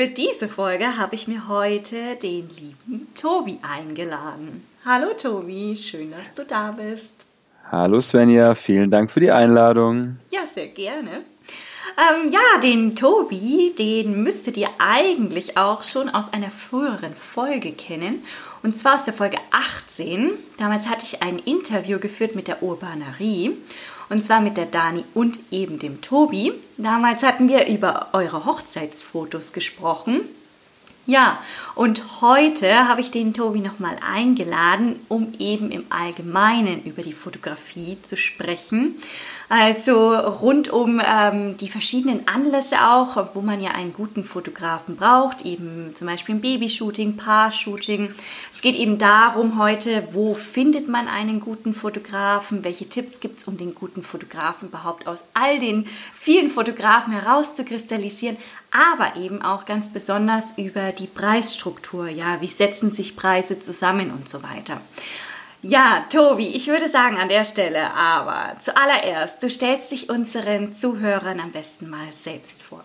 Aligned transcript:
Für 0.00 0.06
diese 0.06 0.48
Folge 0.48 0.96
habe 0.96 1.14
ich 1.14 1.28
mir 1.28 1.46
heute 1.46 2.16
den 2.22 2.48
lieben 2.48 3.08
Tobi 3.14 3.58
eingeladen. 3.60 4.66
Hallo 4.82 5.08
Tobi, 5.12 5.76
schön, 5.76 6.10
dass 6.12 6.32
du 6.32 6.42
da 6.46 6.72
bist. 6.72 7.12
Hallo 7.70 8.00
Svenja, 8.00 8.54
vielen 8.54 8.90
Dank 8.90 9.10
für 9.10 9.20
die 9.20 9.30
Einladung. 9.30 10.16
Ja, 10.30 10.46
sehr 10.46 10.68
gerne. 10.68 11.20
Ähm, 11.98 12.30
ja, 12.30 12.60
den 12.62 12.96
Tobi, 12.96 13.74
den 13.78 14.22
müsstet 14.22 14.56
ihr 14.56 14.70
eigentlich 14.78 15.58
auch 15.58 15.84
schon 15.84 16.08
aus 16.08 16.32
einer 16.32 16.50
früheren 16.50 17.12
Folge 17.12 17.72
kennen. 17.72 18.22
Und 18.62 18.74
zwar 18.76 18.94
aus 18.94 19.04
der 19.04 19.12
Folge 19.12 19.36
18. 19.50 20.30
Damals 20.56 20.88
hatte 20.88 21.04
ich 21.04 21.22
ein 21.22 21.38
Interview 21.40 21.98
geführt 21.98 22.34
mit 22.34 22.48
der 22.48 22.62
Urbanerie. 22.62 23.52
Und 24.10 24.22
zwar 24.22 24.40
mit 24.40 24.56
der 24.56 24.66
Dani 24.66 25.04
und 25.14 25.38
eben 25.50 25.78
dem 25.78 26.02
Tobi. 26.02 26.52
Damals 26.76 27.22
hatten 27.22 27.48
wir 27.48 27.66
über 27.68 28.08
eure 28.12 28.44
Hochzeitsfotos 28.44 29.52
gesprochen. 29.52 30.22
Ja, 31.06 31.42
und 31.74 32.20
heute 32.20 32.88
habe 32.88 33.00
ich 33.00 33.10
den 33.10 33.32
Tobi 33.32 33.60
nochmal 33.60 33.96
eingeladen, 34.06 34.96
um 35.08 35.32
eben 35.38 35.70
im 35.70 35.84
Allgemeinen 35.88 36.82
über 36.84 37.02
die 37.02 37.12
Fotografie 37.12 37.98
zu 38.02 38.16
sprechen. 38.16 38.96
Also 39.52 40.14
rund 40.14 40.68
um 40.70 41.02
ähm, 41.04 41.56
die 41.56 41.68
verschiedenen 41.68 42.28
Anlässe 42.28 42.76
auch, 42.88 43.34
wo 43.34 43.40
man 43.40 43.60
ja 43.60 43.72
einen 43.72 43.92
guten 43.92 44.22
Fotografen 44.22 44.94
braucht, 44.94 45.44
eben 45.44 45.90
zum 45.96 46.06
Beispiel 46.06 46.36
ein 46.36 46.40
Babyshooting, 46.40 47.16
Paar-Shooting. 47.16 48.14
Es 48.52 48.62
geht 48.62 48.76
eben 48.76 48.98
darum 48.98 49.58
heute, 49.58 50.06
wo 50.12 50.34
findet 50.34 50.86
man 50.86 51.08
einen 51.08 51.40
guten 51.40 51.74
Fotografen, 51.74 52.62
welche 52.62 52.88
Tipps 52.88 53.18
gibt 53.18 53.40
es, 53.40 53.48
um 53.48 53.56
den 53.56 53.74
guten 53.74 54.04
Fotografen 54.04 54.68
überhaupt 54.68 55.08
aus 55.08 55.24
all 55.34 55.58
den 55.58 55.88
vielen 56.14 56.48
Fotografen 56.48 57.12
herauszukristallisieren, 57.12 58.36
aber 58.70 59.16
eben 59.16 59.42
auch 59.42 59.64
ganz 59.64 59.92
besonders 59.92 60.58
über 60.58 60.92
die 60.92 61.08
Preisstruktur, 61.08 62.08
ja, 62.08 62.40
wie 62.40 62.46
setzen 62.46 62.92
sich 62.92 63.16
Preise 63.16 63.58
zusammen 63.58 64.12
und 64.12 64.28
so 64.28 64.44
weiter. 64.44 64.80
Ja, 65.62 66.06
Tobi, 66.08 66.48
ich 66.48 66.68
würde 66.68 66.88
sagen 66.88 67.18
an 67.18 67.28
der 67.28 67.44
Stelle 67.44 67.92
aber 67.92 68.58
zuallererst, 68.60 69.42
du 69.42 69.50
stellst 69.50 69.92
dich 69.92 70.08
unseren 70.08 70.74
Zuhörern 70.74 71.38
am 71.38 71.52
besten 71.52 71.90
mal 71.90 72.10
selbst 72.16 72.62
vor. 72.62 72.82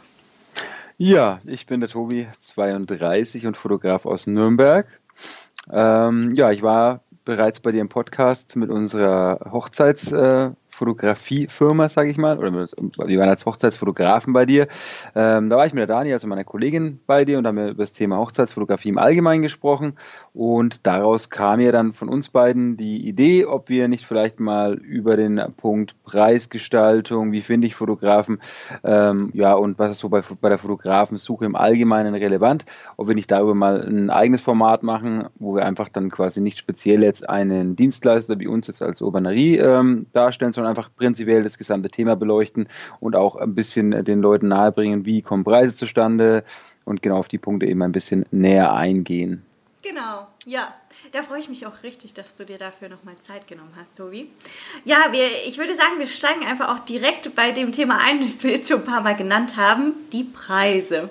Ja, 0.98 1.40
ich 1.46 1.68
bin 1.68 1.80
der 1.80 1.88
Tobi, 1.88 2.28
32 2.42 3.48
und 3.48 3.56
Fotograf 3.56 4.06
aus 4.06 4.28
Nürnberg. 4.28 4.88
Ähm, 5.72 6.34
ja, 6.36 6.52
ich 6.52 6.64
war 6.64 7.00
bereits 7.24 7.62
bei 7.62 7.72
dir 7.72 7.80
im 7.80 7.88
Podcast 7.88 8.58
mit 8.58 8.70
unserer 8.70 9.40
Hochzeits- 9.52 10.12
äh, 10.12 10.52
sage 10.78 12.10
ich 12.10 12.18
mal, 12.18 12.38
oder 12.38 12.54
wir 12.54 13.20
waren 13.20 13.30
als 13.30 13.46
Hochzeitsfotografen 13.46 14.34
bei 14.34 14.46
dir. 14.46 14.68
Ähm, 15.16 15.50
da 15.50 15.56
war 15.56 15.66
ich 15.66 15.74
mit 15.74 15.80
der 15.80 15.88
Dani, 15.88 16.12
also 16.12 16.28
meiner 16.28 16.44
Kollegin, 16.44 17.00
bei 17.08 17.24
dir 17.24 17.38
und 17.38 17.48
haben 17.48 17.58
über 17.58 17.84
das 17.84 17.94
Thema 17.94 18.18
Hochzeitsfotografie 18.18 18.90
im 18.90 18.98
Allgemeinen 18.98 19.42
gesprochen. 19.42 19.98
Und 20.36 20.86
daraus 20.86 21.30
kam 21.30 21.62
ja 21.62 21.72
dann 21.72 21.94
von 21.94 22.10
uns 22.10 22.28
beiden 22.28 22.76
die 22.76 23.08
Idee, 23.08 23.46
ob 23.46 23.70
wir 23.70 23.88
nicht 23.88 24.06
vielleicht 24.06 24.42
mal 24.42 24.74
über 24.74 25.16
den 25.16 25.42
Punkt 25.56 25.96
Preisgestaltung, 26.04 27.32
wie 27.32 27.42
finde 27.42 27.68
ich 27.68 27.76
Fotografen, 27.76 28.42
ähm, 28.84 29.30
ja, 29.34 29.54
und 29.54 29.80
was 29.80 29.92
ist 29.92 30.00
so 30.00 30.10
bei, 30.10 30.24
bei 30.42 30.50
der 30.50 30.58
Fotografensuche 30.58 31.46
im 31.46 31.56
Allgemeinen 31.56 32.16
relevant, 32.16 32.66
ob 32.98 33.08
wir 33.08 33.16
nicht 33.16 33.32
darüber 33.32 33.56
mal 33.56 33.82
ein 33.82 34.10
eigenes 34.10 34.42
Format 34.42 34.84
machen, 34.84 35.30
wo 35.36 35.56
wir 35.56 35.66
einfach 35.66 35.88
dann 35.88 36.12
quasi 36.12 36.42
nicht 36.42 36.58
speziell 36.58 37.02
jetzt 37.02 37.30
einen 37.30 37.78
Dienstleister 37.78 38.38
wie 38.38 38.48
uns 38.48 38.68
jetzt 38.68 38.82
als 38.82 39.02
Urbanerie 39.02 39.60
ähm, 39.60 40.08
darstellen, 40.12 40.52
sondern 40.52 40.72
einfach 40.72 40.90
prinzipiell 40.98 41.44
das 41.44 41.58
gesamte 41.58 41.88
Thema 41.88 42.18
beleuchten 42.18 42.68
und 43.00 43.16
auch 43.16 43.38
ein 43.38 43.56
bisschen 43.56 44.04
den 44.04 44.20
Leuten 44.20 44.50
nahebringen, 44.50 45.06
wie 45.06 45.22
kommen 45.22 45.46
Preise 45.46 45.76
zustande 45.76 46.44
und 46.84 47.02
genau 47.02 47.20
auf 47.20 47.30
die 47.30 47.38
Punkte 47.38 47.68
eben 47.68 47.82
ein 47.84 47.94
bisschen 47.94 48.26
näher 48.32 48.74
eingehen. 48.74 49.44
Genau, 49.86 50.28
ja. 50.46 50.74
Da 51.12 51.22
freue 51.22 51.40
ich 51.40 51.48
mich 51.48 51.68
auch 51.68 51.84
richtig, 51.84 52.16
dass 52.16 52.34
du 52.34 52.44
dir 52.44 52.58
dafür 52.58 52.90
nochmal 52.90 53.18
Zeit 53.20 53.48
genommen 53.48 53.74
hast, 53.78 53.96
Tobi. 53.96 54.32
Ja, 54.84 55.12
wir, 55.12 55.46
ich 55.46 55.60
würde 55.60 55.76
sagen, 55.76 56.00
wir 56.00 56.08
steigen 56.08 56.44
einfach 56.44 56.76
auch 56.76 56.84
direkt 56.86 57.36
bei 57.36 57.52
dem 57.52 57.72
Thema 57.72 58.00
ein, 58.00 58.20
das 58.22 58.44
wir 58.44 58.52
jetzt 58.52 58.68
schon 58.68 58.80
ein 58.80 58.86
paar 58.86 59.02
Mal 59.02 59.16
genannt 59.16 59.58
haben, 59.58 59.94
die 60.12 60.24
Preise. 60.24 61.10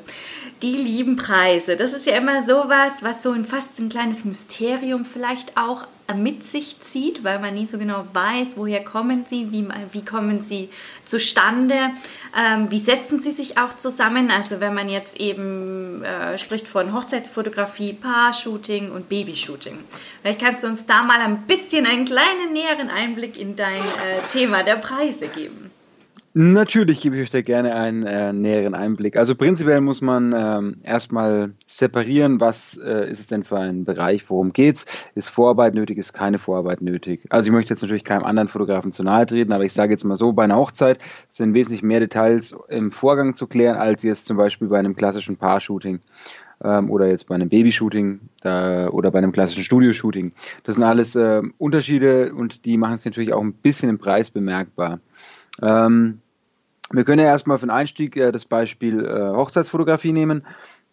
Die 0.62 0.72
lieben 0.72 1.14
Preise. 1.14 1.76
Das 1.76 1.92
ist 1.92 2.06
ja 2.06 2.16
immer 2.16 2.42
sowas, 2.42 3.04
was 3.04 3.22
so 3.22 3.30
ein 3.30 3.44
fast 3.44 3.78
ein 3.78 3.90
kleines 3.90 4.24
Mysterium 4.24 5.04
vielleicht 5.04 5.56
auch 5.56 5.86
mit 6.12 6.44
sich 6.44 6.80
zieht, 6.80 7.24
weil 7.24 7.38
man 7.38 7.54
nie 7.54 7.66
so 7.66 7.78
genau 7.78 8.04
weiß, 8.12 8.56
woher 8.56 8.84
kommen 8.84 9.24
sie, 9.28 9.50
wie, 9.50 9.66
wie 9.92 10.04
kommen 10.04 10.42
sie 10.42 10.68
zustande, 11.04 11.90
ähm, 12.38 12.70
wie 12.70 12.78
setzen 12.78 13.22
sie 13.22 13.30
sich 13.30 13.56
auch 13.56 13.72
zusammen. 13.72 14.30
Also 14.30 14.60
wenn 14.60 14.74
man 14.74 14.88
jetzt 14.88 15.18
eben 15.18 16.04
äh, 16.04 16.36
spricht 16.36 16.68
von 16.68 16.92
Hochzeitsfotografie, 16.92 17.94
Paar-Shooting 17.94 18.90
und 18.90 19.08
Babyshooting. 19.08 19.78
Vielleicht 20.20 20.40
kannst 20.40 20.62
du 20.62 20.68
uns 20.68 20.84
da 20.84 21.02
mal 21.02 21.20
ein 21.20 21.42
bisschen 21.46 21.86
einen 21.86 22.04
kleinen 22.04 22.52
näheren 22.52 22.90
Einblick 22.90 23.38
in 23.38 23.56
dein 23.56 23.82
äh, 23.82 24.26
Thema 24.30 24.62
der 24.62 24.76
Preise 24.76 25.28
geben. 25.28 25.63
Natürlich 26.36 27.00
gebe 27.00 27.14
ich 27.14 27.22
euch 27.22 27.30
da 27.30 27.42
gerne 27.42 27.76
einen 27.76 28.02
äh, 28.02 28.32
näheren 28.32 28.74
Einblick. 28.74 29.16
Also 29.16 29.36
prinzipiell 29.36 29.80
muss 29.80 30.00
man 30.00 30.34
ähm, 30.36 30.80
erstmal 30.82 31.52
separieren, 31.68 32.40
was 32.40 32.76
äh, 32.76 33.08
ist 33.08 33.20
es 33.20 33.26
denn 33.28 33.44
für 33.44 33.60
ein 33.60 33.84
Bereich, 33.84 34.28
worum 34.28 34.52
geht's? 34.52 34.84
Ist 35.14 35.28
Vorarbeit 35.28 35.74
nötig, 35.74 35.96
ist 35.96 36.12
keine 36.12 36.40
Vorarbeit 36.40 36.82
nötig? 36.82 37.24
Also 37.30 37.46
ich 37.46 37.52
möchte 37.52 37.72
jetzt 37.72 37.82
natürlich 37.82 38.02
keinem 38.02 38.24
anderen 38.24 38.48
Fotografen 38.48 38.90
zu 38.90 39.04
nahe 39.04 39.26
treten, 39.26 39.52
aber 39.52 39.64
ich 39.64 39.74
sage 39.74 39.92
jetzt 39.92 40.02
mal 40.02 40.16
so, 40.16 40.32
bei 40.32 40.42
einer 40.42 40.56
Hochzeit 40.56 40.98
sind 41.28 41.54
wesentlich 41.54 41.84
mehr 41.84 42.00
Details 42.00 42.52
im 42.68 42.90
Vorgang 42.90 43.36
zu 43.36 43.46
klären, 43.46 43.76
als 43.76 44.02
jetzt 44.02 44.26
zum 44.26 44.36
Beispiel 44.36 44.66
bei 44.66 44.80
einem 44.80 44.96
klassischen 44.96 45.36
Paar-Shooting 45.36 46.00
ähm, 46.64 46.90
oder 46.90 47.06
jetzt 47.06 47.28
bei 47.28 47.36
einem 47.36 47.48
Babyshooting 47.48 48.18
da, 48.40 48.88
oder 48.88 49.12
bei 49.12 49.18
einem 49.18 49.30
klassischen 49.30 49.62
Studioshooting. 49.62 50.32
Das 50.64 50.74
sind 50.74 50.82
alles 50.82 51.14
äh, 51.14 51.42
Unterschiede 51.58 52.34
und 52.34 52.64
die 52.64 52.76
machen 52.76 52.96
es 52.96 53.04
natürlich 53.04 53.32
auch 53.32 53.40
ein 53.42 53.52
bisschen 53.52 53.88
im 53.88 53.98
Preis 53.98 54.32
bemerkbar. 54.32 54.98
Ähm, 55.62 56.18
wir 56.90 57.04
können 57.04 57.20
ja 57.20 57.26
erstmal 57.26 57.58
für 57.58 57.66
den 57.66 57.70
Einstieg 57.70 58.16
äh, 58.16 58.32
das 58.32 58.44
Beispiel 58.44 59.04
äh, 59.04 59.36
Hochzeitsfotografie 59.36 60.12
nehmen. 60.12 60.46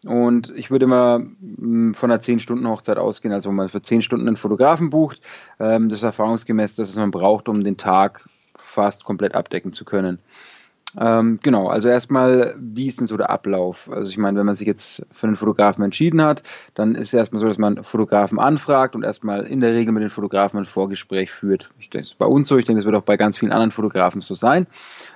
Und 0.04 0.52
ich 0.56 0.72
würde 0.72 0.88
mh, 0.88 1.16
hm, 1.40 1.94
von 1.94 2.12
einer 2.12 2.22
10-Stunden-Hochzeit 2.22 2.98
ausgehen, 2.98 3.34
also 3.34 3.50
wenn 3.50 3.56
man 3.56 3.70
für 3.70 3.84
10 3.84 4.02
Stunden 4.02 4.28
einen 4.28 4.38
Fotografen 4.38 4.90
bucht. 4.90 5.22
Ähm, 5.60 5.90
das 5.90 6.00
ist 6.00 6.04
erfahrungsgemäß, 6.04 6.76
dass 6.76 6.90
es 6.90 6.96
man 6.96 7.12
braucht, 7.12 7.48
um 7.48 7.64
den 7.64 7.78
Tag 7.78 8.26
fast 8.58 9.04
komplett 9.04 9.36
abdecken 9.36 9.74
zu 9.74 9.86
können. 9.86 10.20
Ähm, 11.00 11.40
genau, 11.42 11.68
also 11.68 11.88
erstmal, 11.88 12.56
wie 12.60 12.88
ist 12.88 13.00
denn 13.00 13.08
so 13.08 13.16
der 13.16 13.30
Ablauf? 13.30 13.90
Also 13.90 14.10
ich 14.10 14.18
meine, 14.18 14.38
wenn 14.40 14.46
man 14.46 14.56
sich 14.56 14.68
jetzt 14.68 15.06
für 15.14 15.28
einen 15.28 15.38
Fotografen 15.38 15.84
entschieden 15.84 16.22
hat, 16.22 16.44
dann 16.74 16.96
ist 16.96 17.10
es 17.10 17.14
erstmal 17.14 17.40
so, 17.40 17.48
dass 17.48 17.58
man 17.58 17.84
Fotografen 17.84 18.40
anfragt 18.40 18.96
und 18.96 19.04
erstmal 19.04 19.46
in 19.46 19.62
der 19.62 19.74
Regel 19.74 19.94
mit 19.94 20.04
den 20.04 20.10
Fotografen 20.10 20.60
ein 20.60 20.66
Vorgespräch 20.66 21.32
führt. 21.32 21.70
Ich 21.80 21.90
denke, 21.90 22.04
das 22.04 22.12
ist 22.12 22.18
bei 22.18 22.26
uns 22.26 22.50
so, 22.50 22.58
ich 22.58 22.66
denke, 22.66 22.82
das 22.82 22.86
wird 22.86 22.96
auch 22.96 23.06
bei 23.06 23.16
ganz 23.16 23.38
vielen 23.38 23.54
anderen 23.54 23.72
Fotografen 23.72 24.20
so 24.20 24.36
sein. 24.36 24.68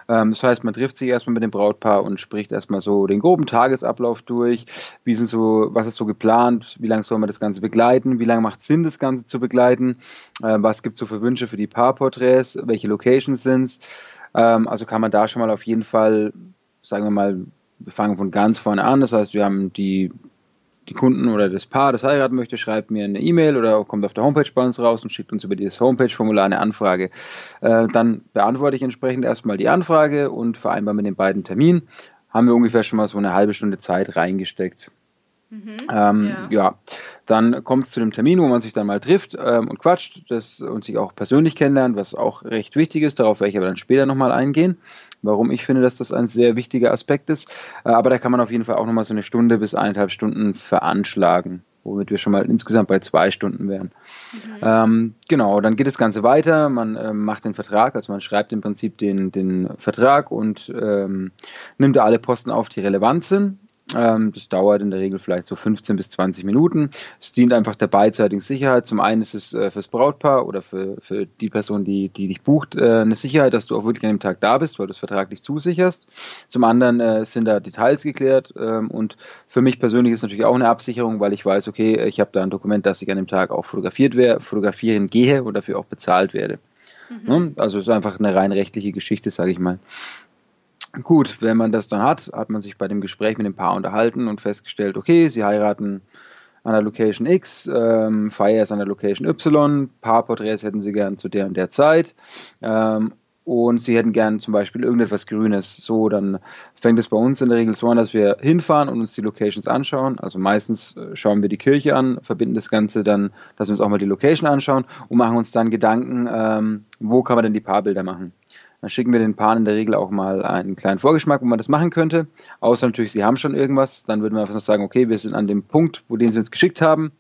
Ähm, 0.08 0.32
das 0.32 0.44
heißt, 0.44 0.64
man 0.64 0.74
trifft 0.74 0.98
sich 0.98 1.10
erstmal 1.10 1.34
mit 1.34 1.44
dem 1.44 1.52
Brautpaar 1.52 2.04
und 2.04 2.20
spricht 2.20 2.52
erstmal 2.52 2.82
so 2.82 3.08
den 3.08 3.20
groben 3.20 3.46
Tagesablauf 3.46 4.22
durch. 4.22 4.66
Wie 5.04 5.14
sind 5.14 5.28
so, 5.28 5.70
was 5.72 5.88
ist 5.88 5.96
so 5.96 6.06
geplant? 6.06 6.76
Wie 6.80 6.88
lange 6.88 7.04
soll 7.04 7.18
man 7.18 7.28
das 7.28 7.40
Ganze 7.40 7.62
begleiten? 7.62 8.20
Wie 8.20 8.26
lange 8.26 8.42
macht 8.42 8.62
es 8.62 8.68
Sinn, 8.68 8.84
das 8.84 9.00
Ganze 9.00 9.26
zu 9.26 9.40
begleiten? 9.40 9.98
Äh, 10.44 10.58
was 10.60 10.84
gibt 10.84 10.94
es 10.94 11.00
so 11.00 11.06
für 11.06 11.22
Wünsche 11.22 11.48
für 11.48 11.58
die 11.58 11.68
Paarporträts? 11.68 12.58
Welche 12.64 12.88
Locations 12.88 13.42
sind 13.42 13.64
es? 13.66 13.80
Ähm, 14.34 14.68
also 14.68 14.86
kann 14.86 15.02
man 15.02 15.12
da 15.12 15.28
schon 15.28 15.42
mal 15.42 15.50
auf 15.50 15.64
jeden 15.64 15.84
Fall, 15.84 16.34
sagen 16.82 17.06
wir 17.06 17.12
mal, 17.12 17.46
wir 17.80 17.92
fangen 17.92 18.18
von 18.18 18.32
ganz 18.32 18.60
vorne 18.60 18.84
an. 18.84 19.02
Das 19.02 19.12
heißt, 19.14 19.34
wir 19.34 19.46
haben 19.46 19.74
die, 19.74 20.12
die 20.90 20.94
Kunden 20.94 21.30
oder 21.30 21.50
das 21.50 21.66
Paar, 21.66 21.92
das 21.92 22.04
heiraten 22.04 22.36
möchte, 22.36 22.58
schreibt 22.58 22.92
mir 22.92 23.06
eine 23.06 23.20
E-Mail 23.20 23.58
oder 23.58 23.84
kommt 23.86 24.06
auf 24.06 24.14
der 24.14 24.24
Homepage 24.24 24.50
bei 24.54 24.64
uns 24.64 24.80
raus 24.80 25.04
und 25.04 25.12
schickt 25.12 25.32
uns 25.32 25.44
über 25.44 25.56
dieses 25.56 25.80
Homepage-Formular 25.80 26.46
eine 26.46 26.60
Anfrage. 26.60 27.10
Äh, 27.62 27.88
dann 27.92 28.22
beantworte 28.34 28.76
ich 28.76 28.84
entsprechend 28.84 29.26
erstmal 29.26 29.58
die 29.58 29.70
Anfrage 29.70 30.30
und 30.32 30.58
vereinbare 30.58 30.96
mit 30.96 31.06
den 31.06 31.16
beiden 31.16 31.44
Termin. 31.44 31.84
Haben 32.30 32.48
wir 32.48 32.56
ungefähr 32.56 32.84
schon 32.84 32.98
mal 32.98 33.08
so 33.08 33.18
eine 33.18 33.34
halbe 33.34 33.54
Stunde 33.54 33.80
Zeit 33.80 34.16
reingesteckt. 34.16 34.92
Mhm, 35.50 35.78
ähm, 35.92 36.28
ja. 36.28 36.48
ja. 36.50 36.76
dann 37.28 37.64
kommt 37.64 37.86
es 37.86 37.92
zu 37.92 38.00
dem 38.00 38.12
Termin, 38.12 38.42
wo 38.42 38.48
man 38.48 38.62
sich 38.62 38.74
dann 38.74 38.88
mal 38.88 39.00
trifft 39.00 39.38
ähm, 39.40 39.70
und 39.70 39.80
quatscht 39.80 40.24
das, 40.28 40.60
und 40.60 40.84
sich 40.84 40.98
auch 40.98 41.14
persönlich 41.16 41.56
kennenlernt, 41.56 41.96
was 41.96 42.16
auch 42.16 42.44
recht 42.44 42.76
wichtig 42.76 43.04
ist. 43.04 43.20
Darauf 43.20 43.40
werde 43.40 43.52
ich 43.52 43.58
aber 43.58 43.68
dann 43.68 43.78
später 43.78 44.06
nochmal 44.06 44.32
eingehen. 44.32 44.78
Warum 45.26 45.52
ich 45.52 45.66
finde, 45.66 45.82
dass 45.82 45.98
das 45.98 46.12
ein 46.12 46.28
sehr 46.28 46.56
wichtiger 46.56 46.92
Aspekt 46.92 47.30
ist. 47.30 47.50
Äh, 47.84 47.90
aber 47.90 48.10
da 48.10 48.18
kann 48.18 48.32
man 48.32 48.42
auf 48.42 48.52
jeden 48.52 48.66
Fall 48.66 48.76
auch 48.76 48.86
nochmal 48.86 49.04
so 49.04 49.14
eine 49.14 49.24
Stunde 49.24 49.58
bis 49.58 49.76
eineinhalb 49.76 50.12
Stunden 50.12 50.54
veranschlagen, 50.56 51.64
womit 51.84 52.10
wir 52.10 52.18
schon 52.18 52.34
mal 52.34 52.46
insgesamt 52.46 52.88
bei 52.88 53.00
zwei 53.00 53.32
Stunden 53.32 53.70
wären. 53.70 53.92
Mhm. 54.34 54.58
Ähm, 54.62 55.16
genau, 55.28 55.62
dann 55.62 55.76
geht 55.76 55.88
das 55.88 55.98
Ganze 55.98 56.24
weiter, 56.24 56.70
man 56.70 56.96
äh, 56.96 57.14
macht 57.14 57.46
den 57.46 57.54
Vertrag, 57.54 57.96
also 57.96 58.12
man 58.12 58.22
schreibt 58.22 58.54
im 58.54 58.62
Prinzip 58.62 58.98
den, 58.98 59.32
den 59.32 59.70
Vertrag 59.78 60.32
und 60.32 60.70
ähm, 60.70 61.32
nimmt 61.78 61.98
alle 61.98 62.20
Posten 62.20 62.52
auf, 62.52 62.70
die 62.70 62.82
relevant 62.82 63.26
sind 63.26 63.60
das 63.88 64.50
dauert 64.50 64.82
in 64.82 64.90
der 64.90 65.00
Regel 65.00 65.20
vielleicht 65.20 65.48
so 65.48 65.56
15 65.56 65.96
bis 65.96 66.10
20 66.10 66.44
Minuten. 66.44 66.90
Es 67.22 67.34
dient 67.34 67.54
einfach 67.54 67.76
der 67.76 67.86
beidseitigen 67.86 68.42
Sicherheit. 68.42 68.88
Zum 68.88 69.00
einen 69.00 69.22
ist 69.22 69.36
es 69.36 69.54
äh, 69.54 69.70
fürs 69.70 69.88
Brautpaar 69.88 70.48
oder 70.48 70.64
für, 70.64 70.98
für 71.02 71.28
die 71.28 71.50
Person, 71.50 71.84
die, 71.84 72.10
die 72.10 72.28
dich 72.28 72.42
bucht, 72.42 72.76
äh, 72.76 73.02
eine 73.02 73.16
Sicherheit, 73.16 73.54
dass 73.54 73.68
du 73.68 73.78
auch 73.78 73.86
wirklich 73.86 74.04
an 74.04 74.10
dem 74.10 74.20
Tag 74.20 74.40
da 74.42 74.58
bist, 74.58 74.80
weil 74.80 74.88
du 74.88 74.92
es 74.92 74.98
vertraglich 74.98 75.44
zusicherst. 75.44 76.08
Zum 76.48 76.64
anderen 76.64 77.00
äh, 77.00 77.26
sind 77.26 77.46
da 77.46 77.60
Details 77.60 78.02
geklärt 78.02 78.54
ähm, 78.58 78.90
und 78.90 79.18
für 79.48 79.62
mich 79.62 79.80
persönlich 79.80 80.14
ist 80.14 80.24
natürlich 80.24 80.46
auch 80.46 80.56
eine 80.56 80.68
Absicherung, 80.68 81.20
weil 81.20 81.34
ich 81.34 81.46
weiß, 81.46 81.68
okay, 81.68 82.08
ich 82.08 82.20
habe 82.20 82.32
da 82.34 82.42
ein 82.42 82.50
Dokument, 82.50 82.88
dass 82.88 83.04
ich 83.04 83.12
an 83.12 83.18
dem 83.18 83.28
Tag 83.28 83.52
auch 83.52 83.66
fotografiert 83.66 84.16
werde, 84.16 84.42
fotografieren 84.42 85.08
gehe 85.12 85.44
und 85.44 85.54
dafür 85.54 85.78
auch 85.78 85.86
bezahlt 85.86 86.34
werde. 86.34 86.58
Mhm. 87.10 87.20
Ne? 87.28 87.54
Also 87.58 87.78
es 87.78 87.88
ist 87.88 87.94
einfach 87.94 88.20
eine 88.20 88.34
rein 88.34 88.52
rechtliche 88.52 88.92
Geschichte, 88.92 89.30
sage 89.32 89.52
ich 89.52 89.60
mal. 89.60 89.80
Gut, 91.04 91.38
wenn 91.42 91.58
man 91.58 91.72
das 91.72 91.88
dann 91.88 92.02
hat, 92.02 92.32
hat 92.34 92.50
man 92.50 92.62
sich 92.62 92.78
bei 92.78 92.88
dem 92.88 93.02
Gespräch 93.02 93.38
mit 93.38 93.46
dem 93.46 93.56
Paar 93.56 93.76
unterhalten 93.76 94.28
und 94.28 94.42
festgestellt, 94.42 94.98
okay, 94.98 95.28
sie 95.28 95.44
heiraten 95.44 96.02
an 96.64 96.74
der 96.74 96.82
Location 96.82 97.28
X, 97.28 97.70
ähm, 97.72 98.32
Feier 98.32 98.64
ist 98.64 98.72
an 98.72 98.80
der 98.80 98.88
Location 98.88 99.28
Y, 99.28 99.90
Paarporträts 100.02 100.64
hätten 100.64 100.82
sie 100.82 100.94
gern 100.94 101.18
zu 101.18 101.30
der 101.30 101.46
und 101.46 101.56
der 101.58 101.70
Zeit 101.70 102.16
ähm, 102.62 103.14
und 103.44 103.82
sie 103.82 103.96
hätten 103.96 104.14
gern 104.14 104.40
zum 104.40 104.52
Beispiel 104.54 104.84
irgendetwas 104.84 105.28
Grünes. 105.28 105.78
So, 105.78 106.10
dann 106.10 106.40
fängt 106.82 106.98
es 106.98 107.10
bei 107.10 107.18
uns 107.18 107.42
in 107.42 107.50
der 107.50 107.60
Regel 107.60 107.76
so 107.76 107.88
an, 107.88 107.98
dass 107.98 108.14
wir 108.14 108.38
hinfahren 108.42 108.90
und 108.90 109.00
uns 109.00 109.14
die 109.14 109.22
Locations 109.22 109.68
anschauen. 109.68 110.18
Also 110.20 110.40
meistens 110.40 110.98
äh, 110.98 111.16
schauen 111.16 111.44
wir 111.44 111.50
die 111.50 111.58
Kirche 111.58 111.96
an, 111.96 112.20
verbinden 112.24 112.56
das 112.56 112.70
Ganze 112.70 113.04
dann, 113.04 113.32
dass 113.58 113.68
wir 113.68 113.74
uns 113.74 113.82
auch 113.82 113.90
mal 113.90 114.00
die 114.00 114.06
Location 114.06 114.50
anschauen 114.50 114.86
und 115.10 115.18
machen 115.18 115.38
uns 115.38 115.52
dann 115.52 115.70
Gedanken, 115.70 116.28
ähm, 116.32 116.86
wo 117.00 117.22
kann 117.22 117.36
man 117.36 117.44
denn 117.44 117.54
die 117.54 117.60
Paarbilder 117.60 118.02
machen. 118.02 118.32
Dann 118.86 118.92
schicken 118.92 119.14
wir 119.14 119.20
den 119.20 119.34
Paaren 119.34 119.58
in 119.58 119.66
der 119.66 119.74
Regel 119.74 119.96
auch 119.96 120.12
mal 120.12 120.46
einen 120.46 120.76
kleinen 120.76 121.00
Vorgeschmack, 121.00 121.42
wo 121.42 121.46
man 121.46 121.58
das 121.58 121.70
machen 121.70 121.90
könnte. 121.90 122.28
Außer 122.60 122.86
natürlich, 122.86 123.14
sie 123.14 123.24
haben 123.24 123.36
schon 123.36 123.56
irgendwas. 123.56 124.04
Dann 124.06 124.22
würden 124.22 124.36
wir 124.36 124.42
einfach 124.42 124.60
sagen, 124.60 124.84
okay, 124.84 125.10
wir 125.10 125.18
sind 125.18 125.34
an 125.34 125.48
dem 125.48 125.64
Punkt, 125.64 126.04
wo 126.08 126.18
den 126.18 126.32
sie 126.32 126.38
uns 126.38 126.52
geschickt 126.52 126.84
haben. 126.84 127.12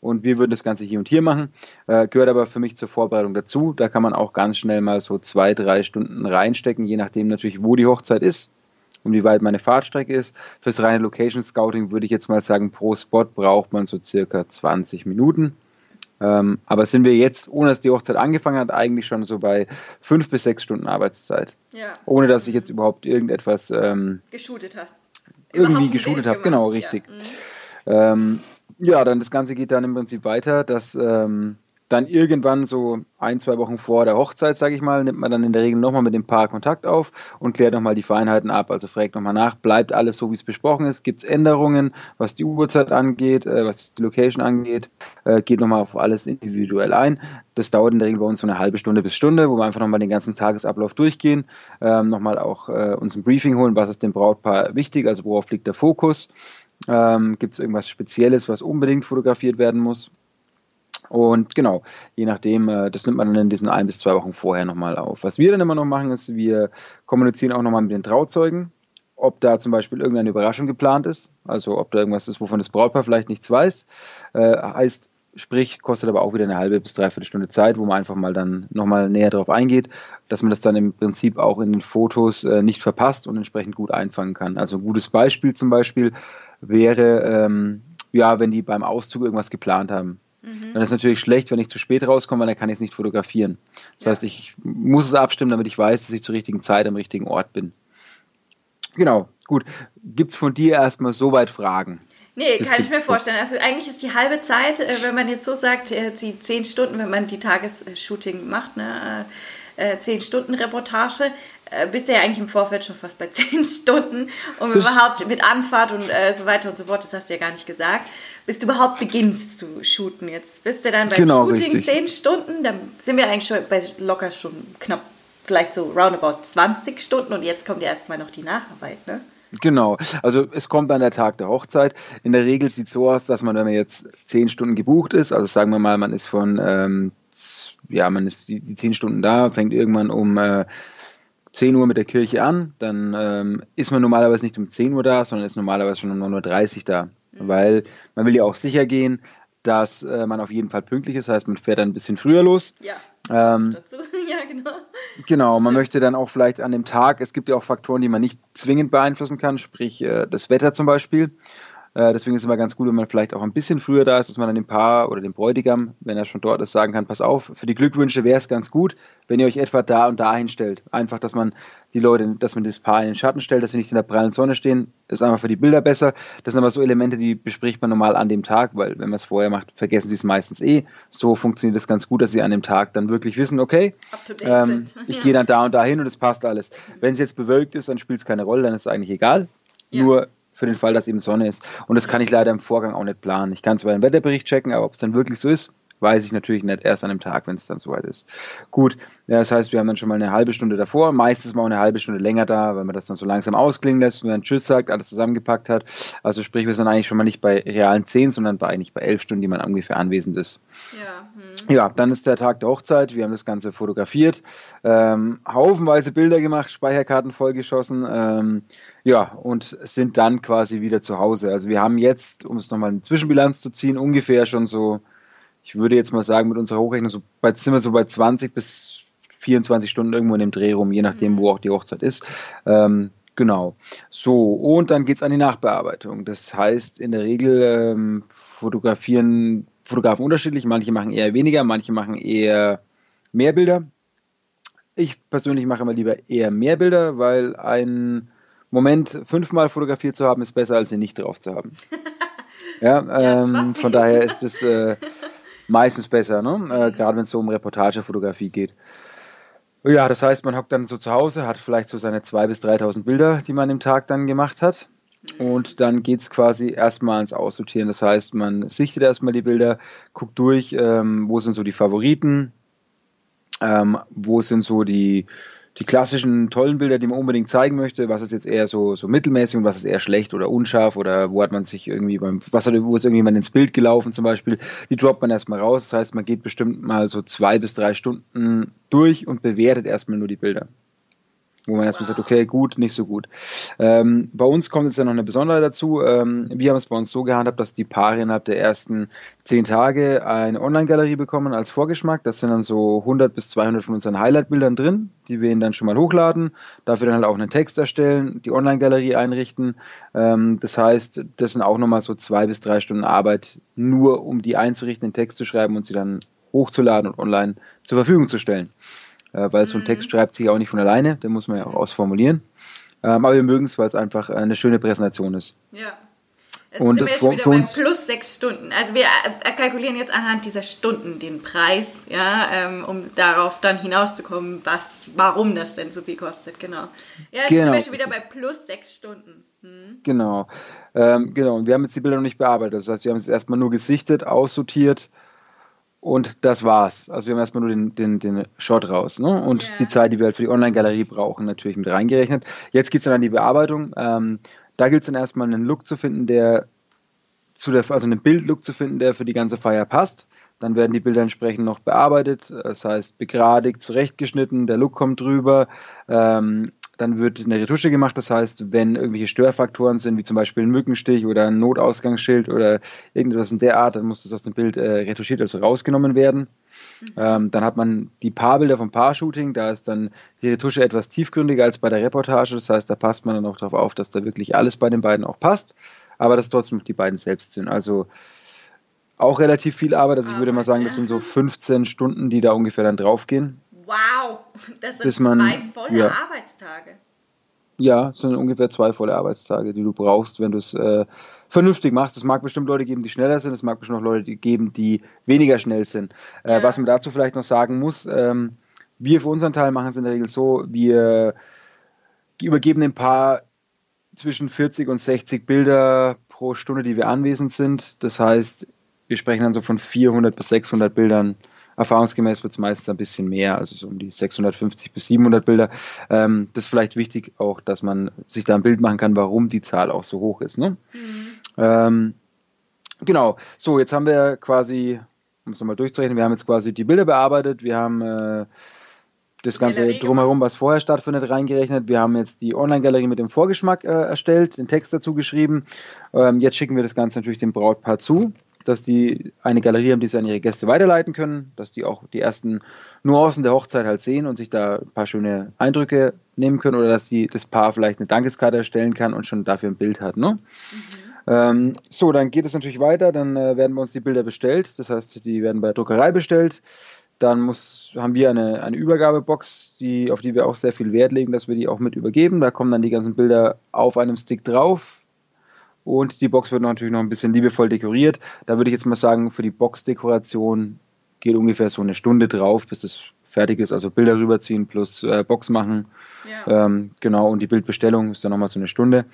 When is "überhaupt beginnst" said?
118.66-119.58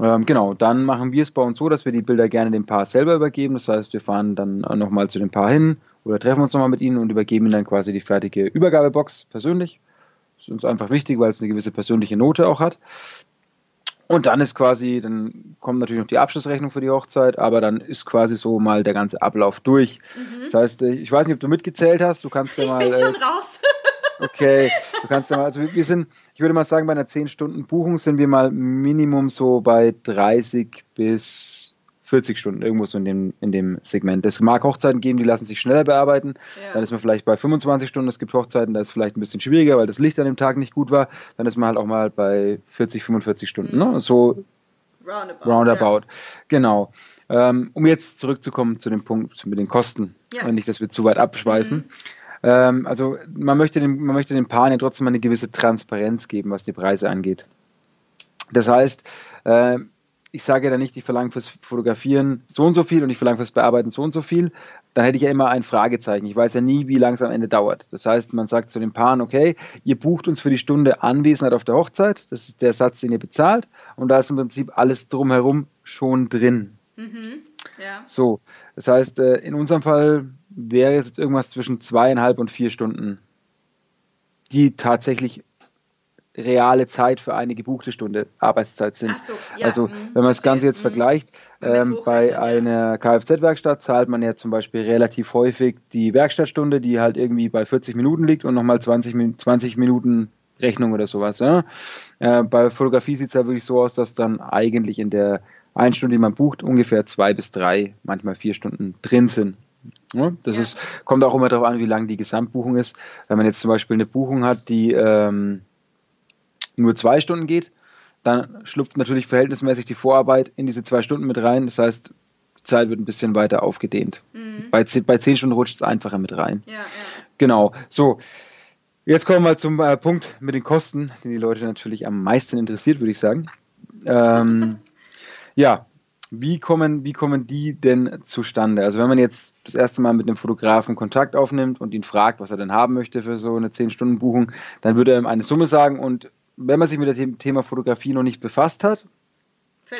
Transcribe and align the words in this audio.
Ähm, 0.00 0.26
genau, 0.26 0.54
dann 0.54 0.84
machen 0.84 1.12
wir 1.12 1.22
es 1.22 1.30
bei 1.30 1.42
uns 1.42 1.58
so, 1.58 1.68
dass 1.68 1.84
wir 1.84 1.92
die 1.92 2.02
Bilder 2.02 2.28
gerne 2.28 2.50
dem 2.50 2.66
Paar 2.66 2.86
selber 2.86 3.14
übergeben. 3.14 3.54
Das 3.54 3.68
heißt, 3.68 3.92
wir 3.92 4.00
fahren 4.00 4.34
dann 4.34 4.58
nochmal 4.58 5.08
zu 5.08 5.18
dem 5.18 5.30
Paar 5.30 5.50
hin 5.50 5.78
oder 6.04 6.18
treffen 6.18 6.42
uns 6.42 6.52
nochmal 6.52 6.68
mit 6.68 6.80
ihnen 6.80 6.98
und 6.98 7.10
übergeben 7.10 7.46
ihnen 7.46 7.52
dann 7.52 7.64
quasi 7.64 7.92
die 7.92 8.00
fertige 8.00 8.46
Übergabebox 8.46 9.26
persönlich. 9.30 9.80
Das 10.36 10.48
ist 10.48 10.52
uns 10.52 10.64
einfach 10.64 10.90
wichtig, 10.90 11.18
weil 11.18 11.30
es 11.30 11.40
eine 11.40 11.48
gewisse 11.48 11.70
persönliche 11.70 12.16
Note 12.16 12.46
auch 12.46 12.60
hat. 12.60 12.78
Und 14.06 14.26
dann 14.26 14.40
ist 14.40 14.54
quasi, 14.54 15.00
dann 15.02 15.56
kommt 15.60 15.78
natürlich 15.78 16.00
noch 16.00 16.08
die 16.08 16.18
Abschlussrechnung 16.18 16.70
für 16.70 16.80
die 16.80 16.90
Hochzeit, 16.90 17.38
aber 17.38 17.60
dann 17.60 17.78
ist 17.78 18.04
quasi 18.04 18.36
so 18.36 18.58
mal 18.58 18.82
der 18.82 18.92
ganze 18.92 19.22
Ablauf 19.22 19.60
durch. 19.60 19.98
Mhm. 20.14 20.44
Das 20.44 20.54
heißt, 20.54 20.82
äh, 20.82 20.92
ich 20.92 21.10
weiß 21.10 21.26
nicht, 21.26 21.34
ob 21.34 21.40
du 21.40 21.48
mitgezählt 21.48 22.02
hast, 22.02 22.22
du 22.22 22.28
kannst 22.28 22.58
ja 22.58 22.66
mal. 22.66 22.82
Ich 22.82 22.90
bin 22.90 23.00
schon 23.00 23.14
äh, 23.14 23.24
raus. 23.24 23.60
okay, 24.20 24.70
du 25.02 25.08
kannst 25.08 25.30
ja 25.30 25.38
mal, 25.38 25.44
also 25.44 25.60
wir 25.60 25.84
sind, 25.84 26.08
ich 26.34 26.40
würde 26.40 26.52
mal 26.52 26.66
sagen, 26.66 26.86
bei 26.86 26.92
einer 26.92 27.08
10-Stunden-Buchung 27.08 27.98
sind 27.98 28.18
wir 28.18 28.28
mal 28.28 28.50
Minimum 28.50 29.30
so 29.30 29.60
bei 29.60 29.94
30 30.02 30.84
bis 30.94 31.63
40 32.14 32.38
Stunden, 32.38 32.62
irgendwo 32.62 32.86
so 32.86 32.96
in 32.96 33.04
dem, 33.04 33.34
in 33.40 33.50
dem 33.50 33.80
Segment. 33.82 34.24
Es 34.24 34.38
mag 34.38 34.62
Hochzeiten 34.62 35.00
geben, 35.00 35.18
die 35.18 35.24
lassen 35.24 35.46
sich 35.46 35.60
schneller 35.60 35.82
bearbeiten. 35.82 36.34
Ja. 36.62 36.72
Dann 36.72 36.84
ist 36.84 36.92
man 36.92 37.00
vielleicht 37.00 37.24
bei 37.24 37.36
25 37.36 37.88
Stunden. 37.88 38.08
Es 38.08 38.20
gibt 38.20 38.32
Hochzeiten, 38.32 38.72
da 38.72 38.82
ist 38.82 38.86
es 38.88 38.92
vielleicht 38.92 39.16
ein 39.16 39.20
bisschen 39.20 39.40
schwieriger, 39.40 39.76
weil 39.78 39.88
das 39.88 39.98
Licht 39.98 40.16
an 40.20 40.26
dem 40.26 40.36
Tag 40.36 40.56
nicht 40.56 40.72
gut 40.72 40.92
war. 40.92 41.08
Dann 41.36 41.48
ist 41.48 41.56
man 41.56 41.70
halt 41.70 41.76
auch 41.76 41.86
mal 41.86 42.10
bei 42.10 42.60
40, 42.68 43.02
45 43.02 43.48
Stunden. 43.48 43.76
Ne? 43.76 43.84
Mhm. 43.84 43.92
Ne? 43.94 44.00
So 44.00 44.44
roundabout. 45.04 45.50
roundabout. 45.50 46.00
Ja. 46.02 46.12
Genau. 46.46 46.92
Ähm, 47.28 47.72
um 47.72 47.84
jetzt 47.84 48.20
zurückzukommen 48.20 48.78
zu 48.78 48.90
dem 48.90 49.02
Punkt 49.02 49.44
mit 49.44 49.58
den 49.58 49.66
Kosten. 49.66 50.14
Ja. 50.32 50.46
Nicht, 50.52 50.68
dass 50.68 50.80
wir 50.80 50.88
zu 50.88 51.02
weit 51.02 51.18
abschweifen. 51.18 51.78
Mhm. 51.78 51.84
Ähm, 52.44 52.86
also 52.86 53.16
man 53.34 53.58
möchte, 53.58 53.80
den, 53.80 53.98
man 54.04 54.14
möchte 54.14 54.34
den 54.34 54.46
Paaren 54.46 54.70
ja 54.70 54.78
trotzdem 54.78 55.08
eine 55.08 55.18
gewisse 55.18 55.50
Transparenz 55.50 56.28
geben, 56.28 56.52
was 56.52 56.62
die 56.62 56.72
Preise 56.72 57.10
angeht. 57.10 57.44
Das 58.52 58.68
heißt, 58.68 59.02
äh, 59.46 59.78
ich 60.34 60.42
sage 60.42 60.66
ja 60.66 60.70
dann 60.72 60.80
nicht, 60.80 60.96
ich 60.96 61.04
verlange 61.04 61.30
fürs 61.30 61.48
Fotografieren 61.60 62.42
so 62.48 62.64
und 62.64 62.74
so 62.74 62.82
viel 62.82 63.04
und 63.04 63.10
ich 63.10 63.18
verlange 63.18 63.36
fürs 63.36 63.52
Bearbeiten 63.52 63.92
so 63.92 64.02
und 64.02 64.12
so 64.12 64.20
viel, 64.20 64.50
dann 64.92 65.04
hätte 65.04 65.14
ich 65.14 65.22
ja 65.22 65.30
immer 65.30 65.48
ein 65.48 65.62
Fragezeichen. 65.62 66.26
Ich 66.26 66.34
weiß 66.34 66.54
ja 66.54 66.60
nie, 66.60 66.88
wie 66.88 66.96
lang 66.96 67.14
es 67.14 67.22
am 67.22 67.30
Ende 67.30 67.46
dauert. 67.46 67.86
Das 67.92 68.04
heißt, 68.04 68.32
man 68.32 68.48
sagt 68.48 68.72
zu 68.72 68.80
den 68.80 68.92
Paaren, 68.92 69.20
okay, 69.20 69.54
ihr 69.84 69.96
bucht 69.96 70.26
uns 70.26 70.40
für 70.40 70.50
die 70.50 70.58
Stunde 70.58 71.04
Anwesenheit 71.04 71.52
auf 71.52 71.62
der 71.62 71.76
Hochzeit, 71.76 72.26
das 72.32 72.48
ist 72.48 72.62
der 72.62 72.72
Satz, 72.72 72.98
den 72.98 73.12
ihr 73.12 73.20
bezahlt, 73.20 73.68
und 73.94 74.08
da 74.08 74.18
ist 74.18 74.28
im 74.28 74.34
Prinzip 74.34 74.76
alles 74.76 75.08
drumherum 75.08 75.68
schon 75.84 76.28
drin. 76.28 76.78
Mhm. 76.96 77.44
Ja. 77.80 78.02
So, 78.06 78.40
das 78.74 78.88
heißt, 78.88 79.20
äh, 79.20 79.36
in 79.36 79.54
unserem 79.54 79.82
Fall 79.82 80.26
wäre 80.48 80.94
es 80.94 81.06
jetzt 81.06 81.20
irgendwas 81.20 81.50
zwischen 81.50 81.80
zweieinhalb 81.80 82.40
und 82.40 82.50
vier 82.50 82.70
Stunden, 82.70 83.18
die 84.50 84.74
tatsächlich 84.76 85.44
reale 86.36 86.88
Zeit 86.88 87.20
für 87.20 87.34
eine 87.34 87.54
gebuchte 87.54 87.92
Stunde 87.92 88.26
Arbeitszeit 88.38 88.96
sind. 88.96 89.18
So, 89.20 89.34
ja, 89.56 89.68
also 89.68 89.86
mh, 89.86 89.92
wenn 90.14 90.22
man 90.22 90.30
das 90.30 90.42
Ganze 90.42 90.66
jetzt 90.66 90.78
mh. 90.78 90.82
vergleicht, 90.82 91.28
ähm, 91.62 91.98
bei 92.04 92.38
einer 92.38 92.98
Kfz-Werkstatt 92.98 93.82
zahlt 93.82 94.08
man 94.08 94.22
ja 94.22 94.34
zum 94.34 94.50
Beispiel 94.50 94.82
relativ 94.82 95.32
häufig 95.32 95.76
die 95.92 96.12
Werkstattstunde, 96.12 96.80
die 96.80 97.00
halt 97.00 97.16
irgendwie 97.16 97.48
bei 97.48 97.64
40 97.64 97.94
Minuten 97.94 98.26
liegt 98.26 98.44
und 98.44 98.54
nochmal 98.54 98.80
20, 98.80 99.38
20 99.38 99.76
Minuten 99.76 100.30
Rechnung 100.60 100.92
oder 100.92 101.06
sowas. 101.06 101.38
Ja? 101.38 101.64
Äh, 102.18 102.42
bei 102.42 102.70
Fotografie 102.70 103.16
sieht 103.16 103.28
es 103.28 103.34
ja 103.34 103.46
wirklich 103.46 103.64
so 103.64 103.80
aus, 103.80 103.94
dass 103.94 104.14
dann 104.14 104.40
eigentlich 104.40 104.98
in 104.98 105.10
der 105.10 105.40
einen 105.74 105.94
Stunde, 105.94 106.14
die 106.14 106.20
man 106.20 106.34
bucht, 106.34 106.62
ungefähr 106.62 107.06
zwei 107.06 107.34
bis 107.34 107.50
drei, 107.50 107.94
manchmal 108.04 108.34
vier 108.34 108.54
Stunden 108.54 108.94
drin 109.02 109.28
sind. 109.28 109.56
Ja, 110.12 110.32
das 110.44 110.56
ja. 110.56 110.62
ist, 110.62 110.78
kommt 111.04 111.24
auch 111.24 111.34
immer 111.34 111.48
darauf 111.48 111.66
an, 111.66 111.78
wie 111.78 111.86
lang 111.86 112.06
die 112.06 112.16
Gesamtbuchung 112.16 112.76
ist. 112.76 112.96
Wenn 113.28 113.36
man 113.36 113.46
jetzt 113.46 113.60
zum 113.60 113.68
Beispiel 113.68 113.94
eine 113.94 114.06
Buchung 114.06 114.44
hat, 114.44 114.68
die 114.68 114.92
ähm, 114.92 115.62
nur 116.76 116.96
zwei 116.96 117.20
Stunden 117.20 117.46
geht, 117.46 117.70
dann 118.22 118.62
schlupft 118.64 118.96
natürlich 118.96 119.26
verhältnismäßig 119.26 119.84
die 119.84 119.94
Vorarbeit 119.94 120.50
in 120.56 120.66
diese 120.66 120.82
zwei 120.82 121.02
Stunden 121.02 121.26
mit 121.26 121.38
rein. 121.38 121.66
Das 121.66 121.78
heißt, 121.78 122.14
die 122.58 122.62
Zeit 122.64 122.88
wird 122.88 122.98
ein 122.98 123.04
bisschen 123.04 123.34
weiter 123.34 123.62
aufgedehnt. 123.62 124.22
Mhm. 124.32 124.70
Bei, 124.70 124.84
bei 124.84 125.18
zehn 125.18 125.36
Stunden 125.36 125.54
rutscht 125.54 125.76
es 125.76 125.82
einfacher 125.82 126.18
mit 126.18 126.32
rein. 126.32 126.62
Ja, 126.66 126.72
ja. 126.72 126.84
Genau. 127.38 127.72
So. 127.88 128.18
Jetzt 129.06 129.26
kommen 129.26 129.44
wir 129.44 129.58
zum 129.58 129.78
äh, 129.80 129.98
Punkt 129.98 130.34
mit 130.40 130.54
den 130.54 130.64
Kosten, 130.64 131.12
den 131.22 131.30
die 131.30 131.36
Leute 131.36 131.62
natürlich 131.66 132.06
am 132.06 132.22
meisten 132.22 132.56
interessiert, 132.56 133.00
würde 133.00 133.10
ich 133.10 133.18
sagen. 133.18 133.50
Ähm, 134.06 134.76
ja, 135.54 135.84
wie 136.30 136.58
kommen, 136.58 137.04
wie 137.04 137.12
kommen 137.12 137.46
die 137.46 137.74
denn 137.74 138.22
zustande? 138.24 138.82
Also 138.82 138.98
wenn 138.98 139.08
man 139.08 139.18
jetzt 139.18 139.56
das 139.64 139.74
erste 139.74 140.00
Mal 140.00 140.14
mit 140.14 140.26
einem 140.26 140.38
Fotografen 140.38 140.96
Kontakt 140.96 141.36
aufnimmt 141.36 141.82
und 141.82 141.92
ihn 141.92 142.02
fragt, 142.02 142.40
was 142.40 142.50
er 142.50 142.56
denn 142.56 142.72
haben 142.72 142.94
möchte 142.94 143.22
für 143.22 143.36
so 143.36 143.56
eine 143.56 143.68
10-Stunden-Buchung, 143.68 144.52
dann 144.80 144.96
würde 144.96 145.12
er 145.12 145.18
ihm 145.18 145.26
eine 145.26 145.42
Summe 145.42 145.66
sagen 145.66 146.00
und 146.00 146.30
wenn 146.56 146.78
man 146.78 146.88
sich 146.88 146.98
mit 146.98 147.16
dem 147.16 147.38
Thema 147.38 147.62
Fotografie 147.62 148.12
noch 148.12 148.22
nicht 148.22 148.40
befasst 148.40 148.84
hat, 148.84 149.06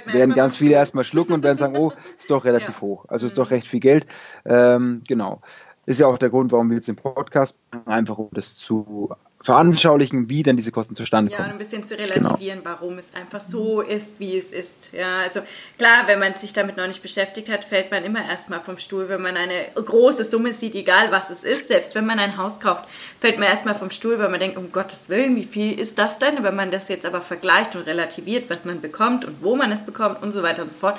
werden 0.06 0.34
ganz 0.34 0.56
viele 0.56 0.74
erstmal 0.74 1.04
schlucken 1.04 1.32
und 1.32 1.42
werden 1.42 1.58
sagen, 1.58 1.76
oh, 1.76 1.92
ist 2.18 2.30
doch 2.30 2.44
relativ 2.44 2.68
ja. 2.76 2.80
hoch. 2.80 3.04
Also 3.08 3.26
ist 3.26 3.36
doch 3.38 3.50
mhm. 3.50 3.54
recht 3.54 3.68
viel 3.68 3.80
Geld. 3.80 4.06
Ähm, 4.44 5.02
genau. 5.06 5.40
Ist 5.86 6.00
ja 6.00 6.06
auch 6.06 6.18
der 6.18 6.30
Grund, 6.30 6.52
warum 6.52 6.70
wir 6.70 6.76
jetzt 6.76 6.88
den 6.88 6.96
Podcast 6.96 7.54
machen, 7.70 7.86
einfach 7.86 8.18
um 8.18 8.28
das 8.32 8.54
zu 8.54 9.10
veranschaulichen, 9.44 10.30
wie 10.30 10.42
denn 10.42 10.56
diese 10.56 10.72
Kosten 10.72 10.96
zustande 10.96 11.30
kommen. 11.30 11.46
Ja, 11.46 11.52
ein 11.52 11.58
bisschen 11.58 11.84
zu 11.84 11.98
relativieren, 11.98 12.60
genau. 12.60 12.76
warum 12.80 12.96
es 12.96 13.14
einfach 13.14 13.40
so 13.40 13.82
ist, 13.82 14.18
wie 14.18 14.38
es 14.38 14.50
ist. 14.50 14.94
Ja, 14.94 15.18
also 15.18 15.40
klar, 15.76 16.04
wenn 16.06 16.18
man 16.18 16.32
sich 16.34 16.54
damit 16.54 16.78
noch 16.78 16.86
nicht 16.86 17.02
beschäftigt 17.02 17.52
hat, 17.52 17.66
fällt 17.66 17.90
man 17.90 18.04
immer 18.04 18.24
erstmal 18.24 18.60
vom 18.60 18.78
Stuhl, 18.78 19.10
wenn 19.10 19.20
man 19.20 19.36
eine 19.36 19.66
große 19.74 20.24
Summe 20.24 20.54
sieht, 20.54 20.74
egal 20.74 21.12
was 21.12 21.28
es 21.28 21.44
ist. 21.44 21.68
Selbst 21.68 21.94
wenn 21.94 22.06
man 22.06 22.18
ein 22.18 22.38
Haus 22.38 22.58
kauft, 22.58 22.88
fällt 23.20 23.38
man 23.38 23.48
erstmal 23.48 23.74
vom 23.74 23.90
Stuhl, 23.90 24.18
weil 24.18 24.30
man 24.30 24.40
denkt, 24.40 24.56
um 24.56 24.72
Gottes 24.72 25.10
Willen, 25.10 25.36
wie 25.36 25.44
viel 25.44 25.78
ist 25.78 25.98
das 25.98 26.18
denn? 26.18 26.42
Wenn 26.42 26.56
man 26.56 26.70
das 26.70 26.88
jetzt 26.88 27.04
aber 27.04 27.20
vergleicht 27.20 27.76
und 27.76 27.82
relativiert, 27.82 28.48
was 28.48 28.64
man 28.64 28.80
bekommt 28.80 29.26
und 29.26 29.42
wo 29.42 29.56
man 29.56 29.70
es 29.72 29.84
bekommt 29.84 30.22
und 30.22 30.32
so 30.32 30.42
weiter 30.42 30.62
und 30.62 30.70
so 30.70 30.78
fort, 30.78 30.98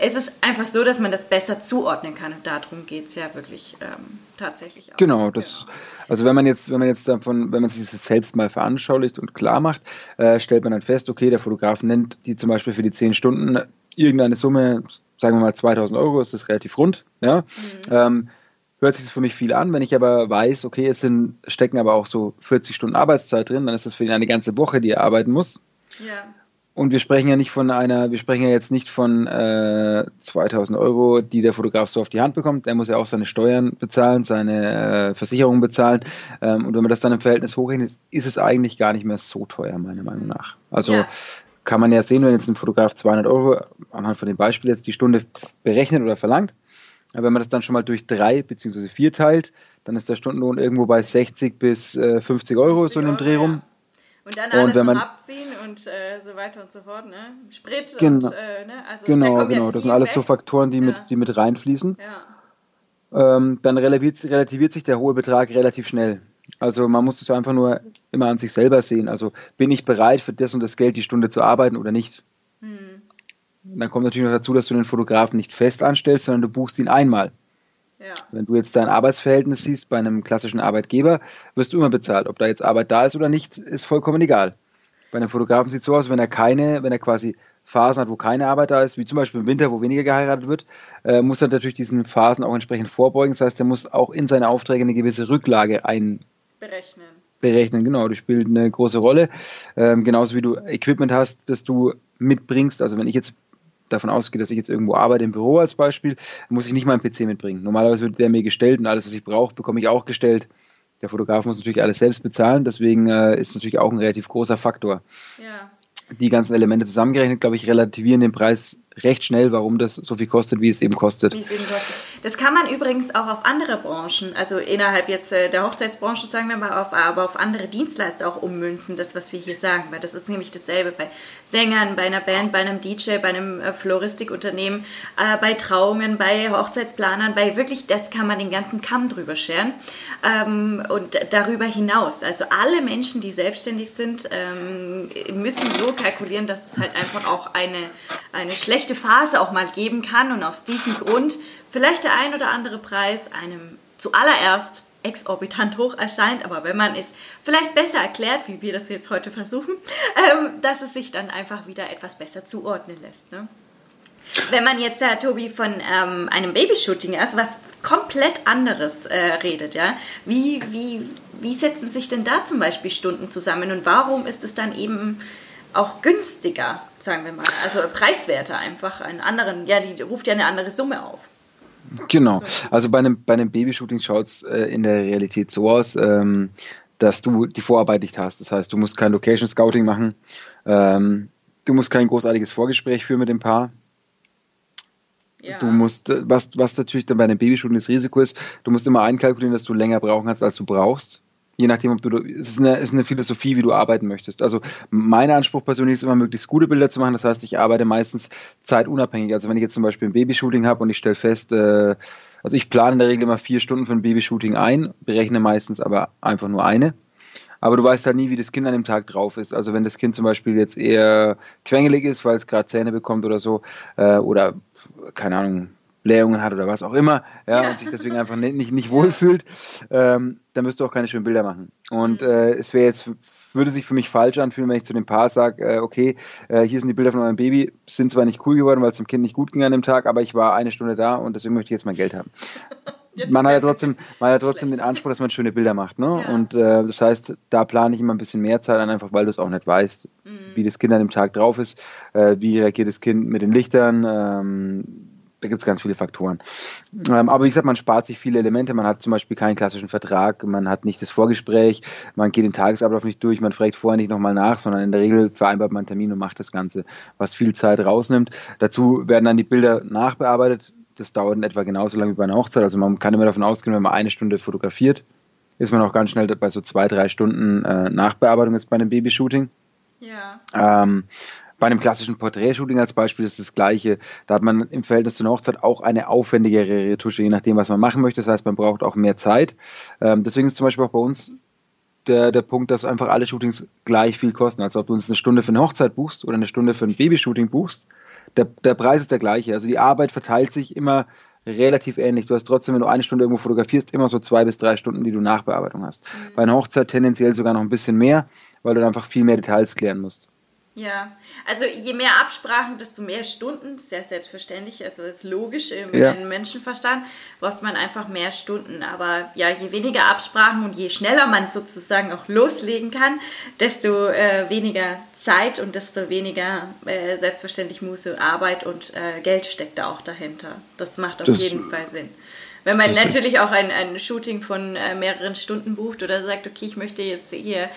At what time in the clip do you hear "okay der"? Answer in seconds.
11.10-11.38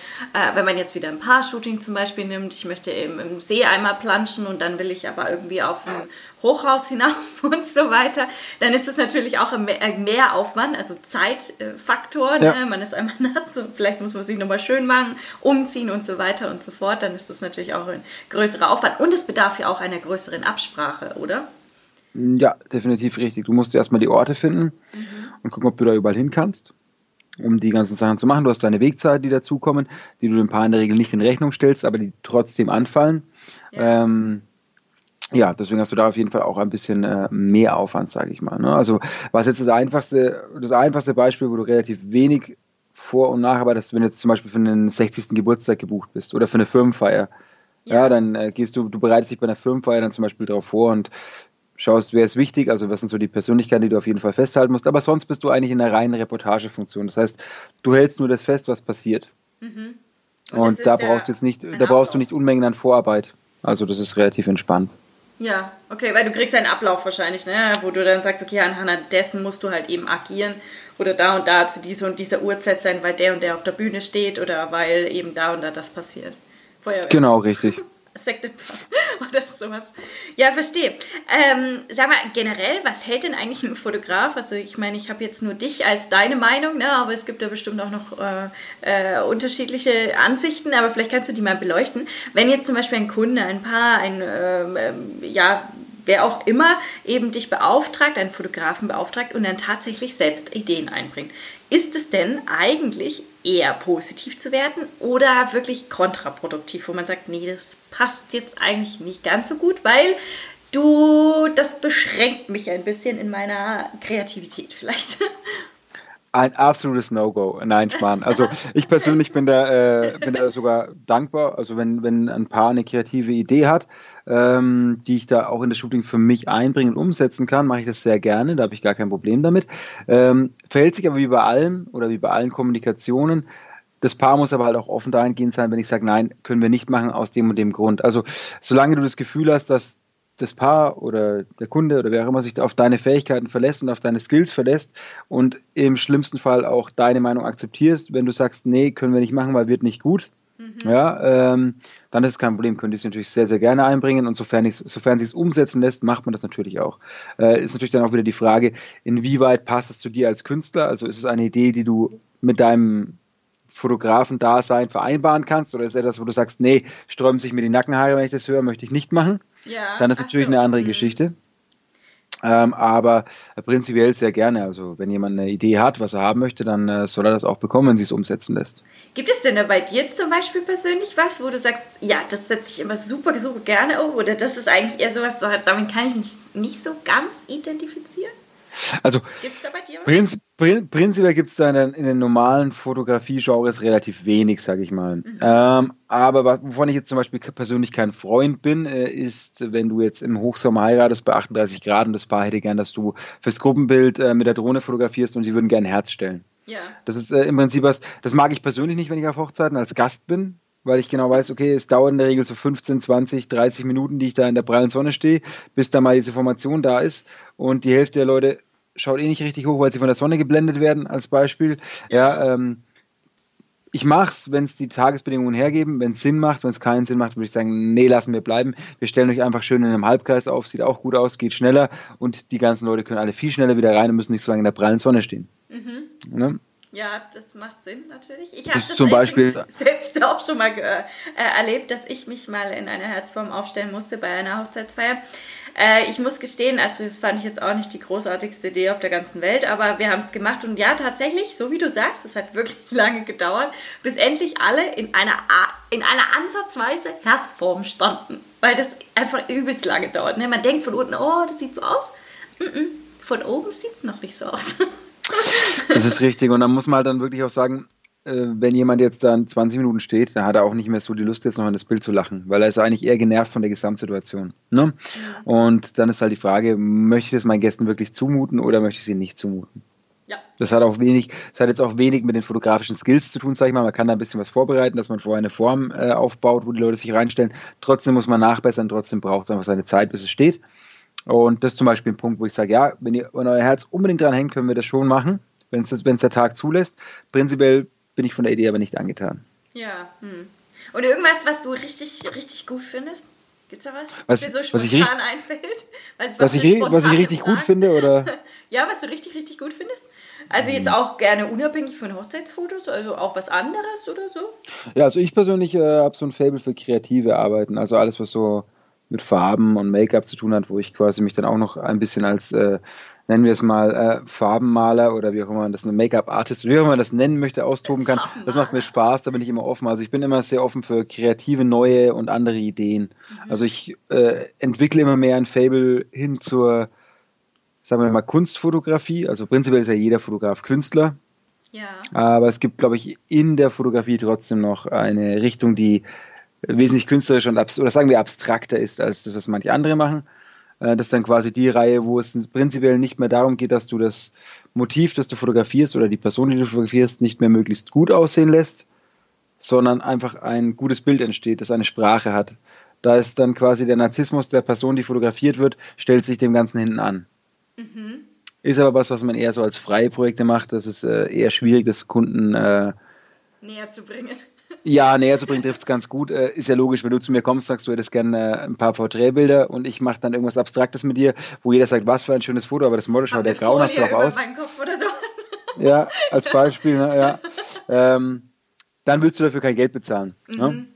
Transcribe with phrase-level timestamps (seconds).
[0.54, 3.94] wenn man jetzt wieder ein Paar-Shooting zum Beispiel nimmt, ich möchte eben im See einmal
[3.94, 6.02] planschen und dann will ich aber irgendwie auf ein
[6.42, 8.28] Hochhaus hinauf und so weiter,
[8.60, 9.64] dann ist das natürlich auch ein
[10.04, 12.42] Mehraufwand, also Zeitfaktor.
[12.42, 12.54] Ja.
[12.54, 12.66] Ne?
[12.66, 16.18] Man ist einmal nass und vielleicht muss man sich nochmal schön machen, umziehen und so
[16.18, 17.02] weiter und so fort.
[17.02, 20.44] Dann ist das natürlich auch ein größerer Aufwand und es bedarf ja auch einer größeren
[20.44, 21.48] Absprache, oder?
[22.14, 23.44] Ja, definitiv richtig.
[23.46, 25.06] Du musst erstmal die Orte finden mhm.
[25.42, 26.74] und gucken, ob du da überall hin kannst,
[27.42, 28.44] um die ganzen Sachen zu machen.
[28.44, 29.88] Du hast deine Wegzeit, die dazukommen,
[30.20, 33.24] die du dem Paar in der Regel nicht in Rechnung stellst, aber die trotzdem anfallen.
[33.72, 34.42] Ja, ähm,
[35.32, 38.30] ja deswegen hast du da auf jeden Fall auch ein bisschen äh, mehr Aufwand, sage
[38.30, 38.60] ich mal.
[38.60, 38.74] Ne?
[38.74, 39.00] Also
[39.32, 42.56] was jetzt das einfachste, das einfachste Beispiel, wo du relativ wenig
[42.92, 45.30] vor- und nacharbeitest, wenn du jetzt zum Beispiel für einen 60.
[45.30, 47.28] Geburtstag gebucht bist oder für eine Firmenfeier.
[47.84, 50.46] Ja, ja dann äh, gehst du, du bereitest dich bei einer Firmenfeier dann zum Beispiel
[50.46, 51.10] darauf vor und
[51.76, 54.32] schaust, wer ist wichtig, also was sind so die Persönlichkeiten, die du auf jeden Fall
[54.32, 54.86] festhalten musst.
[54.86, 57.06] Aber sonst bist du eigentlich in einer reinen Reportagefunktion.
[57.06, 57.42] Das heißt,
[57.82, 59.28] du hältst nur das fest, was passiert.
[59.60, 59.94] Mhm.
[60.52, 63.32] Und, Und da brauchst du jetzt nicht, da brauchst du nicht Unmengen an Vorarbeit.
[63.62, 64.90] Also das ist relativ entspannt.
[65.38, 67.72] Ja, okay, weil du kriegst einen Ablauf wahrscheinlich, ne?
[67.82, 70.54] wo du dann sagst, okay, anhand dessen musst du halt eben agieren
[70.98, 73.64] oder da und da zu dieser und dieser Uhrzeit sein, weil der und der auf
[73.64, 76.34] der Bühne steht oder weil eben da und da das passiert.
[76.82, 77.08] Feuerwehr.
[77.08, 77.80] Genau, richtig.
[78.14, 78.78] Sektempfang
[79.28, 79.84] oder sowas.
[80.36, 80.94] Ja, verstehe.
[81.32, 84.36] Ähm, sag mal, generell, was hält denn eigentlich ein Fotograf?
[84.36, 86.90] Also ich meine, ich habe jetzt nur dich als deine Meinung, ne?
[86.92, 91.32] aber es gibt ja bestimmt auch noch äh, äh, unterschiedliche Ansichten, aber vielleicht kannst du
[91.32, 92.06] die mal beleuchten.
[92.32, 95.68] Wenn jetzt zum Beispiel ein Kunde, ein Paar, ein, ähm, ähm ja,
[96.06, 101.30] wer auch immer eben dich beauftragt, einen Fotografen beauftragt und dann tatsächlich selbst Ideen einbringt.
[101.70, 107.46] Ist es denn eigentlich eher positiv zu werten oder wirklich kontraproduktiv, wo man sagt, nee,
[107.46, 107.62] das
[107.96, 110.16] passt jetzt eigentlich nicht ganz so gut, weil
[110.72, 115.18] du, das beschränkt mich ein bisschen in meiner Kreativität vielleicht.
[116.32, 117.60] Ein absolutes No-Go.
[117.64, 118.24] Nein, Schmarrn.
[118.24, 119.68] Also ich persönlich bin da,
[120.02, 121.58] äh, bin da sogar dankbar.
[121.58, 123.86] Also wenn, wenn ein Paar eine kreative Idee hat,
[124.26, 127.82] ähm, die ich da auch in das Shooting für mich einbringen und umsetzen kann, mache
[127.82, 128.56] ich das sehr gerne.
[128.56, 129.68] Da habe ich gar kein Problem damit.
[130.08, 133.46] Ähm, verhält sich aber wie bei allem oder wie bei allen Kommunikationen.
[134.04, 136.68] Das Paar muss aber halt auch offen dahingehend sein, wenn ich sage, nein, können wir
[136.68, 138.04] nicht machen aus dem und dem Grund.
[138.04, 138.22] Also
[138.60, 139.94] solange du das Gefühl hast, dass
[140.36, 143.88] das Paar oder der Kunde oder wer auch immer sich auf deine Fähigkeiten verlässt und
[143.88, 144.94] auf deine Skills verlässt
[145.28, 149.32] und im schlimmsten Fall auch deine Meinung akzeptierst, wenn du sagst, nee, können wir nicht
[149.32, 150.74] machen, weil wird nicht gut, mhm.
[150.84, 151.76] ja, ähm,
[152.10, 154.66] dann ist es kein Problem, könnt ihr es natürlich sehr, sehr gerne einbringen und sofern,
[154.66, 156.98] ich, sofern sich es umsetzen lässt, macht man das natürlich auch.
[157.38, 160.88] Äh, ist natürlich dann auch wieder die Frage, inwieweit passt es zu dir als Künstler,
[160.88, 163.16] also ist es eine Idee, die du mit deinem
[163.74, 168.16] Fotografen-Dasein vereinbaren kannst oder ist etwas, wo du sagst, nee, sträuben sich mir die Nackenhaare,
[168.16, 169.40] wenn ich das höre, möchte ich nicht machen?
[169.64, 170.52] ja, dann ist natürlich so.
[170.52, 170.86] eine andere mhm.
[170.86, 171.34] Geschichte.
[172.42, 173.24] Ähm, aber
[173.64, 174.64] prinzipiell sehr gerne.
[174.64, 177.44] Also wenn jemand eine Idee hat, was er haben möchte, dann äh, soll er das
[177.44, 178.84] auch bekommen, wenn sie es umsetzen lässt.
[179.14, 182.48] Gibt es denn da bei dir zum Beispiel persönlich was, wo du sagst, ja, das
[182.48, 186.08] setze ich immer super, super gerne um oder das ist eigentlich eher sowas, damit kann
[186.08, 188.32] ich mich nicht so ganz identifizieren?
[189.02, 189.20] Also
[190.04, 194.82] Prinz, Prin, prinzipiell gibt es da in den, in den normalen Fotografie-Genres relativ wenig, sage
[194.82, 195.16] ich mal.
[195.16, 195.38] Mhm.
[195.40, 200.00] Ähm, aber wovon ich jetzt zum Beispiel persönlich kein Freund bin, äh, ist, wenn du
[200.00, 203.58] jetzt im Hochsommer heiratest bei 38 Grad und das Paar hätte gern, dass du fürs
[203.58, 206.44] Gruppenbild äh, mit der Drohne fotografierst und sie würden gerne ein Herz stellen.
[206.66, 206.78] Ja.
[207.04, 209.76] Das ist äh, im Prinzip was, das mag ich persönlich nicht, wenn ich auf Hochzeiten
[209.76, 213.00] als Gast bin, weil ich genau weiß, okay, es dauert in der Regel so 15,
[213.00, 215.40] 20, 30 Minuten, die ich da in der prallen Sonne stehe,
[215.74, 218.58] bis da mal diese Formation da ist und die Hälfte der Leute
[218.96, 221.78] schaut eh nicht richtig hoch, weil sie von der Sonne geblendet werden, als Beispiel.
[222.10, 222.82] Ja, ähm,
[223.94, 226.00] ich mach's, wenn es die Tagesbedingungen hergeben.
[226.00, 228.40] Wenn es Sinn macht, wenn es keinen Sinn macht, würde ich sagen, nee, lassen wir
[228.40, 228.74] bleiben.
[228.98, 231.90] Wir stellen euch einfach schön in einem Halbkreis auf, sieht auch gut aus, geht schneller
[232.18, 234.60] und die ganzen Leute können alle viel schneller wieder rein und müssen nicht so lange
[234.60, 235.48] in der prallen Sonne stehen.
[235.68, 236.36] Mhm.
[236.36, 236.58] Ne?
[236.90, 238.56] Ja, das macht Sinn natürlich.
[238.56, 241.02] Ich habe das zum Beispiel selbst auch schon mal äh,
[241.36, 245.18] erlebt, dass ich mich mal in einer Herzform aufstellen musste bei einer Hochzeitsfeier.
[245.76, 249.00] Äh, ich muss gestehen, also das fand ich jetzt auch nicht die großartigste Idee auf
[249.00, 252.24] der ganzen Welt, aber wir haben es gemacht und ja, tatsächlich, so wie du sagst,
[252.24, 255.36] es hat wirklich lange gedauert, bis endlich alle in einer,
[255.90, 260.38] in einer ansatzweise Herzform standen, weil das einfach übelst lange dauert.
[260.38, 260.46] Ne?
[260.46, 262.14] Man denkt von unten, oh, das sieht so aus.
[263.20, 264.76] Von oben sieht es noch nicht so aus.
[265.88, 266.50] Das ist richtig.
[266.50, 267.88] Und dann muss man halt dann wirklich auch sagen,
[268.32, 271.22] wenn jemand jetzt dann 20 Minuten steht, dann hat er auch nicht mehr so die
[271.22, 273.62] Lust, jetzt noch in das Bild zu lachen, weil er ist eigentlich eher genervt von
[273.62, 274.54] der Gesamtsituation.
[274.70, 274.86] Ne?
[274.86, 274.92] Mhm.
[275.44, 278.98] Und dann ist halt die Frage, möchte ich es meinen Gästen wirklich zumuten oder möchte
[278.98, 279.82] ich sie nicht zumuten?
[280.26, 280.38] Ja.
[280.58, 283.54] Das hat auch wenig, das hat jetzt auch wenig mit den fotografischen Skills zu tun,
[283.54, 283.82] sag ich mal.
[283.82, 286.72] Man kann da ein bisschen was vorbereiten, dass man vorher eine Form äh, aufbaut, wo
[286.72, 287.52] die Leute sich reinstellen.
[287.82, 290.60] Trotzdem muss man nachbessern, trotzdem braucht es einfach seine Zeit, bis es steht.
[291.26, 293.62] Und das ist zum Beispiel ein Punkt, wo ich sage, ja, wenn ihr wenn euer
[293.62, 296.98] Herz unbedingt dran hängt, können wir das schon machen, wenn es der Tag zulässt.
[297.30, 299.44] Prinzipiell bin ich von der Idee aber nicht angetan.
[299.72, 300.08] Ja.
[300.20, 300.48] Hm.
[300.92, 303.24] Und irgendwas, was du richtig, richtig gut findest?
[303.68, 304.10] Gibt's da was?
[304.26, 305.86] Was, dir so spontan was ich, einfällt?
[306.18, 307.56] was, ich, was ich richtig Frage.
[307.56, 308.24] gut finde, oder?
[308.70, 310.02] ja, was du richtig, richtig gut findest?
[310.48, 310.94] Also jetzt hm.
[310.94, 314.40] auch gerne unabhängig von Hochzeitsfotos, also auch was anderes oder so?
[314.94, 318.30] Ja, also ich persönlich äh, habe so ein Fable für kreative Arbeiten, also alles, was
[318.30, 318.64] so
[319.08, 321.98] mit Farben und Make-up zu tun hat, wo ich quasi mich dann auch noch ein
[321.98, 322.78] bisschen als, äh,
[323.26, 326.80] nennen wir es mal, äh, Farbenmaler oder wie auch immer man das, Make-up-Artist, wie auch
[326.80, 328.20] immer man das nennen möchte, austoben kann.
[328.44, 329.88] Das macht mir Spaß, da bin ich immer offen.
[329.88, 333.10] Also ich bin immer sehr offen für kreative, neue und andere Ideen.
[333.30, 333.50] Mhm.
[333.50, 336.88] Also ich äh, entwickle immer mehr ein Fable hin zur,
[337.82, 339.28] sagen wir mal, Kunstfotografie.
[339.28, 341.16] Also prinzipiell ist ja jeder Fotograf Künstler.
[341.72, 341.88] Ja.
[342.12, 346.02] Aber es gibt, glaube ich, in der Fotografie trotzdem noch eine Richtung, die
[346.62, 350.24] wesentlich künstlerischer und oder sagen wir abstrakter ist als das, was manche andere machen.
[350.80, 353.86] Äh, das ist dann quasi die Reihe, wo es prinzipiell nicht mehr darum geht, dass
[353.86, 354.32] du das
[354.74, 358.50] Motiv, das du fotografierst oder die Person, die du fotografierst, nicht mehr möglichst gut aussehen
[358.50, 358.86] lässt,
[359.58, 362.54] sondern einfach ein gutes Bild entsteht, das eine Sprache hat.
[363.02, 366.78] Da ist dann quasi der Narzissmus der Person, die fotografiert wird, stellt sich dem Ganzen
[366.78, 367.26] hinten an.
[367.76, 368.24] Mhm.
[368.62, 370.72] Ist aber was, was man eher so als freie Projekte macht.
[370.72, 372.94] Das ist äh, eher schwierig, das Kunden äh,
[373.60, 374.30] näher zu bringen.
[374.82, 376.30] Ja, näher zu bringen trifft es ganz gut.
[376.30, 378.76] Äh, ist ja logisch, wenn du zu mir kommst, sagst du hättest gerne äh, ein
[378.76, 382.34] paar Porträtbilder und ich mache dann irgendwas Abstraktes mit dir, wo jeder sagt, was für
[382.34, 384.36] ein schönes Foto, aber das Model schaut ja grauenhaft drauf aus.
[384.36, 385.06] Kopf oder so.
[385.82, 387.38] Ja, als Beispiel, ne, ja.
[387.86, 388.48] Ähm,
[389.04, 390.34] dann willst du dafür kein Geld bezahlen.
[390.48, 390.70] Ne?
[390.70, 390.76] Mhm.
[390.76, 390.86] Ne?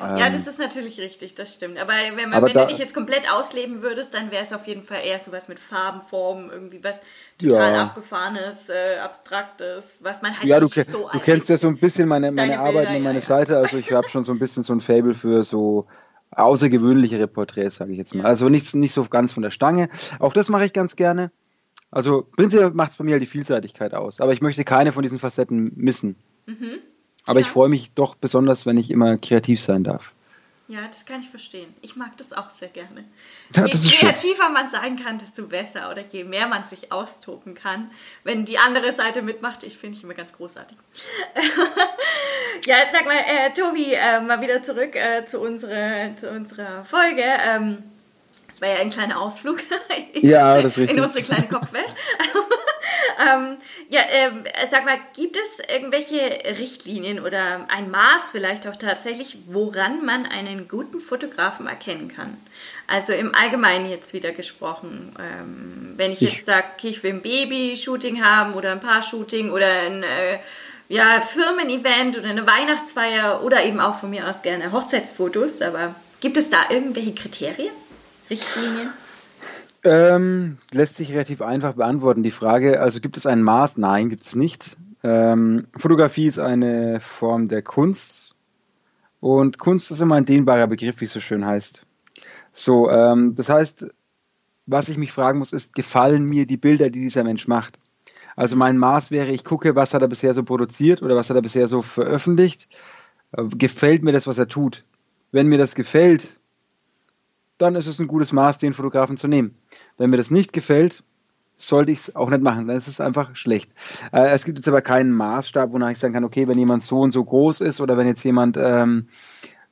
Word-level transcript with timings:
Ja, 0.00 0.28
das 0.28 0.46
ist 0.46 0.58
natürlich 0.58 0.98
richtig, 0.98 1.34
das 1.34 1.54
stimmt. 1.54 1.78
Aber 1.78 1.92
wenn, 1.92 2.30
man, 2.30 2.34
aber 2.34 2.48
wenn 2.48 2.54
da, 2.54 2.62
du 2.62 2.68
dich 2.68 2.78
jetzt 2.78 2.94
komplett 2.94 3.30
ausleben 3.32 3.82
würdest, 3.82 4.12
dann 4.14 4.30
wäre 4.30 4.42
es 4.42 4.52
auf 4.52 4.66
jeden 4.66 4.82
Fall 4.82 5.02
eher 5.04 5.18
sowas 5.18 5.48
mit 5.48 5.58
Farben, 5.58 6.02
Formen, 6.02 6.50
irgendwie 6.50 6.82
was 6.82 7.00
total 7.38 7.72
ja. 7.72 7.82
abgefahrenes, 7.84 8.68
äh, 8.68 8.98
abstraktes, 8.98 9.98
was 10.02 10.22
man 10.22 10.36
halt 10.36 10.44
ja, 10.44 10.58
du, 10.58 10.66
nicht 10.66 10.84
so 10.86 11.08
Du 11.12 11.20
kennst 11.20 11.48
ja 11.48 11.56
so 11.56 11.68
ein 11.68 11.78
bisschen 11.78 12.08
meine, 12.08 12.32
meine 12.32 12.58
Arbeit 12.58 12.88
und 12.88 13.02
meine 13.02 13.20
ja, 13.20 13.24
Seite, 13.24 13.56
also 13.56 13.76
ich 13.76 13.92
habe 13.92 14.08
schon 14.08 14.24
so 14.24 14.32
ein 14.32 14.38
bisschen 14.38 14.64
so 14.64 14.72
ein 14.72 14.80
Fable 14.80 15.14
für 15.14 15.44
so 15.44 15.86
außergewöhnlichere 16.32 17.28
Porträts, 17.28 17.76
sage 17.76 17.92
ich 17.92 17.98
jetzt 17.98 18.14
mal. 18.14 18.26
Also 18.26 18.48
nicht, 18.48 18.74
nicht 18.74 18.94
so 18.94 19.04
ganz 19.04 19.32
von 19.32 19.42
der 19.42 19.50
Stange. 19.50 19.88
Auch 20.18 20.32
das 20.32 20.48
mache 20.48 20.64
ich 20.64 20.72
ganz 20.72 20.96
gerne. 20.96 21.30
Also 21.90 22.26
prinzipiell 22.36 22.70
macht 22.70 22.92
es 22.92 22.96
bei 22.96 23.04
mir 23.04 23.12
halt 23.12 23.22
die 23.22 23.26
Vielseitigkeit 23.26 23.94
aus. 23.94 24.20
Aber 24.20 24.32
ich 24.32 24.40
möchte 24.40 24.64
keine 24.64 24.92
von 24.92 25.02
diesen 25.02 25.20
Facetten 25.20 25.72
missen. 25.76 26.16
Mhm. 26.46 26.80
Aber 27.26 27.40
ja. 27.40 27.46
ich 27.46 27.52
freue 27.52 27.68
mich 27.68 27.90
doch 27.94 28.14
besonders, 28.14 28.66
wenn 28.66 28.76
ich 28.76 28.90
immer 28.90 29.16
kreativ 29.16 29.62
sein 29.62 29.84
darf. 29.84 30.12
Ja, 30.66 30.80
das 30.88 31.04
kann 31.04 31.20
ich 31.20 31.28
verstehen. 31.28 31.74
Ich 31.82 31.94
mag 31.94 32.16
das 32.16 32.32
auch 32.32 32.48
sehr 32.48 32.68
gerne. 32.68 33.04
Ja, 33.54 33.66
je 33.66 33.96
kreativer 33.98 34.48
man 34.48 34.70
sein 34.70 34.98
kann, 34.98 35.18
desto 35.18 35.46
besser. 35.46 35.90
Oder 35.90 36.02
je 36.06 36.24
mehr 36.24 36.48
man 36.48 36.64
sich 36.64 36.90
austoben 36.90 37.54
kann. 37.54 37.90
Wenn 38.22 38.46
die 38.46 38.56
andere 38.56 38.94
Seite 38.94 39.20
mitmacht, 39.20 39.62
ich 39.62 39.76
finde 39.76 39.98
ich 39.98 40.04
immer 40.04 40.14
ganz 40.14 40.32
großartig. 40.32 40.78
ja, 42.66 42.76
sag 42.92 43.04
mal, 43.04 43.12
äh, 43.14 43.52
Tobi, 43.52 43.92
äh, 43.92 44.20
mal 44.20 44.40
wieder 44.40 44.62
zurück 44.62 44.96
äh, 44.96 45.26
zu, 45.26 45.40
unsere, 45.40 46.14
zu 46.16 46.30
unserer 46.30 46.82
Folge. 46.86 47.22
Ähm, 47.22 47.82
das 48.54 48.62
war 48.62 48.68
ja 48.68 48.76
ein 48.76 48.90
kleiner 48.90 49.20
Ausflug 49.20 49.62
in, 50.14 50.30
ja, 50.30 50.56
unsere, 50.56 50.84
in 50.84 51.00
unsere 51.00 51.22
kleine 51.22 51.46
Kopfwelt. 51.46 51.92
ähm, 53.32 53.58
ja, 53.88 54.00
ähm, 54.10 54.44
sag 54.70 54.84
mal, 54.84 54.98
gibt 55.14 55.36
es 55.36 55.58
irgendwelche 55.72 56.18
Richtlinien 56.58 57.20
oder 57.20 57.66
ein 57.68 57.90
Maß 57.90 58.30
vielleicht 58.30 58.66
auch 58.66 58.76
tatsächlich, 58.76 59.38
woran 59.46 60.04
man 60.04 60.26
einen 60.26 60.68
guten 60.68 61.00
Fotografen 61.00 61.66
erkennen 61.66 62.08
kann? 62.08 62.36
Also 62.86 63.12
im 63.12 63.34
Allgemeinen 63.34 63.88
jetzt 63.88 64.12
wieder 64.12 64.32
gesprochen. 64.32 65.14
Ähm, 65.18 65.94
wenn 65.96 66.12
ich 66.12 66.20
jetzt 66.20 66.46
sage, 66.46 66.66
okay, 66.76 66.88
ich 66.88 67.02
will 67.02 67.14
ein 67.14 67.22
Baby-Shooting 67.22 68.22
haben 68.22 68.54
oder 68.54 68.72
ein 68.72 68.80
Paar-Shooting 68.80 69.50
oder 69.50 69.68
ein 69.68 70.02
äh, 70.02 70.38
ja, 70.88 71.20
Firmen-Event 71.20 72.18
oder 72.18 72.28
eine 72.28 72.46
Weihnachtsfeier 72.46 73.42
oder 73.42 73.64
eben 73.64 73.80
auch 73.80 73.98
von 73.98 74.10
mir 74.10 74.28
aus 74.28 74.42
gerne 74.42 74.72
Hochzeitsfotos, 74.72 75.62
aber 75.62 75.94
gibt 76.20 76.36
es 76.36 76.50
da 76.50 76.58
irgendwelche 76.70 77.14
Kriterien? 77.14 77.72
Richtlinien? 78.28 78.90
Ähm, 79.84 80.58
lässt 80.70 80.96
sich 80.96 81.12
relativ 81.12 81.42
einfach 81.42 81.74
beantworten, 81.74 82.22
die 82.22 82.30
Frage. 82.30 82.80
Also 82.80 83.00
gibt 83.00 83.18
es 83.18 83.26
ein 83.26 83.42
Maß? 83.42 83.76
Nein, 83.76 84.08
gibt 84.08 84.24
es 84.24 84.34
nicht. 84.34 84.76
Ähm, 85.02 85.66
Fotografie 85.76 86.26
ist 86.26 86.38
eine 86.38 87.00
Form 87.00 87.48
der 87.48 87.60
Kunst. 87.60 88.34
Und 89.20 89.58
Kunst 89.58 89.90
ist 89.90 90.00
immer 90.00 90.16
ein 90.16 90.24
dehnbarer 90.24 90.66
Begriff, 90.66 91.00
wie 91.00 91.04
es 91.04 91.12
so 91.12 91.20
schön 91.20 91.44
heißt. 91.44 91.82
So, 92.52 92.88
ähm, 92.88 93.34
das 93.36 93.50
heißt, 93.50 93.86
was 94.66 94.88
ich 94.88 94.96
mich 94.96 95.12
fragen 95.12 95.38
muss, 95.38 95.52
ist, 95.52 95.74
gefallen 95.74 96.24
mir 96.24 96.46
die 96.46 96.56
Bilder, 96.56 96.88
die 96.88 97.00
dieser 97.00 97.24
Mensch 97.24 97.46
macht? 97.46 97.78
Also 98.36 98.56
mein 98.56 98.78
Maß 98.78 99.10
wäre, 99.10 99.30
ich 99.30 99.44
gucke, 99.44 99.76
was 99.76 99.92
hat 99.92 100.02
er 100.02 100.08
bisher 100.08 100.32
so 100.32 100.44
produziert 100.44 101.02
oder 101.02 101.14
was 101.14 101.28
hat 101.28 101.36
er 101.36 101.42
bisher 101.42 101.68
so 101.68 101.82
veröffentlicht. 101.82 102.68
Äh, 103.32 103.44
gefällt 103.48 104.02
mir 104.02 104.12
das, 104.12 104.26
was 104.26 104.38
er 104.38 104.48
tut? 104.48 104.84
Wenn 105.30 105.48
mir 105.48 105.58
das 105.58 105.74
gefällt, 105.74 106.38
dann 107.58 107.76
ist 107.76 107.86
es 107.86 108.00
ein 108.00 108.08
gutes 108.08 108.32
Maß, 108.32 108.58
den 108.58 108.74
Fotografen 108.74 109.16
zu 109.16 109.28
nehmen. 109.28 109.56
Wenn 109.96 110.10
mir 110.10 110.16
das 110.16 110.30
nicht 110.30 110.52
gefällt, 110.52 111.02
sollte 111.56 111.92
ich 111.92 112.00
es 112.00 112.16
auch 112.16 112.30
nicht 112.30 112.42
machen. 112.42 112.66
Dann 112.66 112.76
ist 112.76 112.88
es 112.88 113.00
einfach 113.00 113.36
schlecht. 113.36 113.70
Äh, 114.12 114.30
es 114.30 114.44
gibt 114.44 114.58
jetzt 114.58 114.68
aber 114.68 114.82
keinen 114.82 115.12
Maßstab, 115.12 115.72
wonach 115.72 115.90
ich 115.90 115.98
sagen 115.98 116.14
kann, 116.14 116.24
okay, 116.24 116.48
wenn 116.48 116.58
jemand 116.58 116.82
so 116.82 117.00
und 117.00 117.12
so 117.12 117.24
groß 117.24 117.60
ist 117.60 117.80
oder 117.80 117.96
wenn 117.96 118.06
jetzt 118.06 118.24
jemand 118.24 118.56
ähm, 118.58 119.08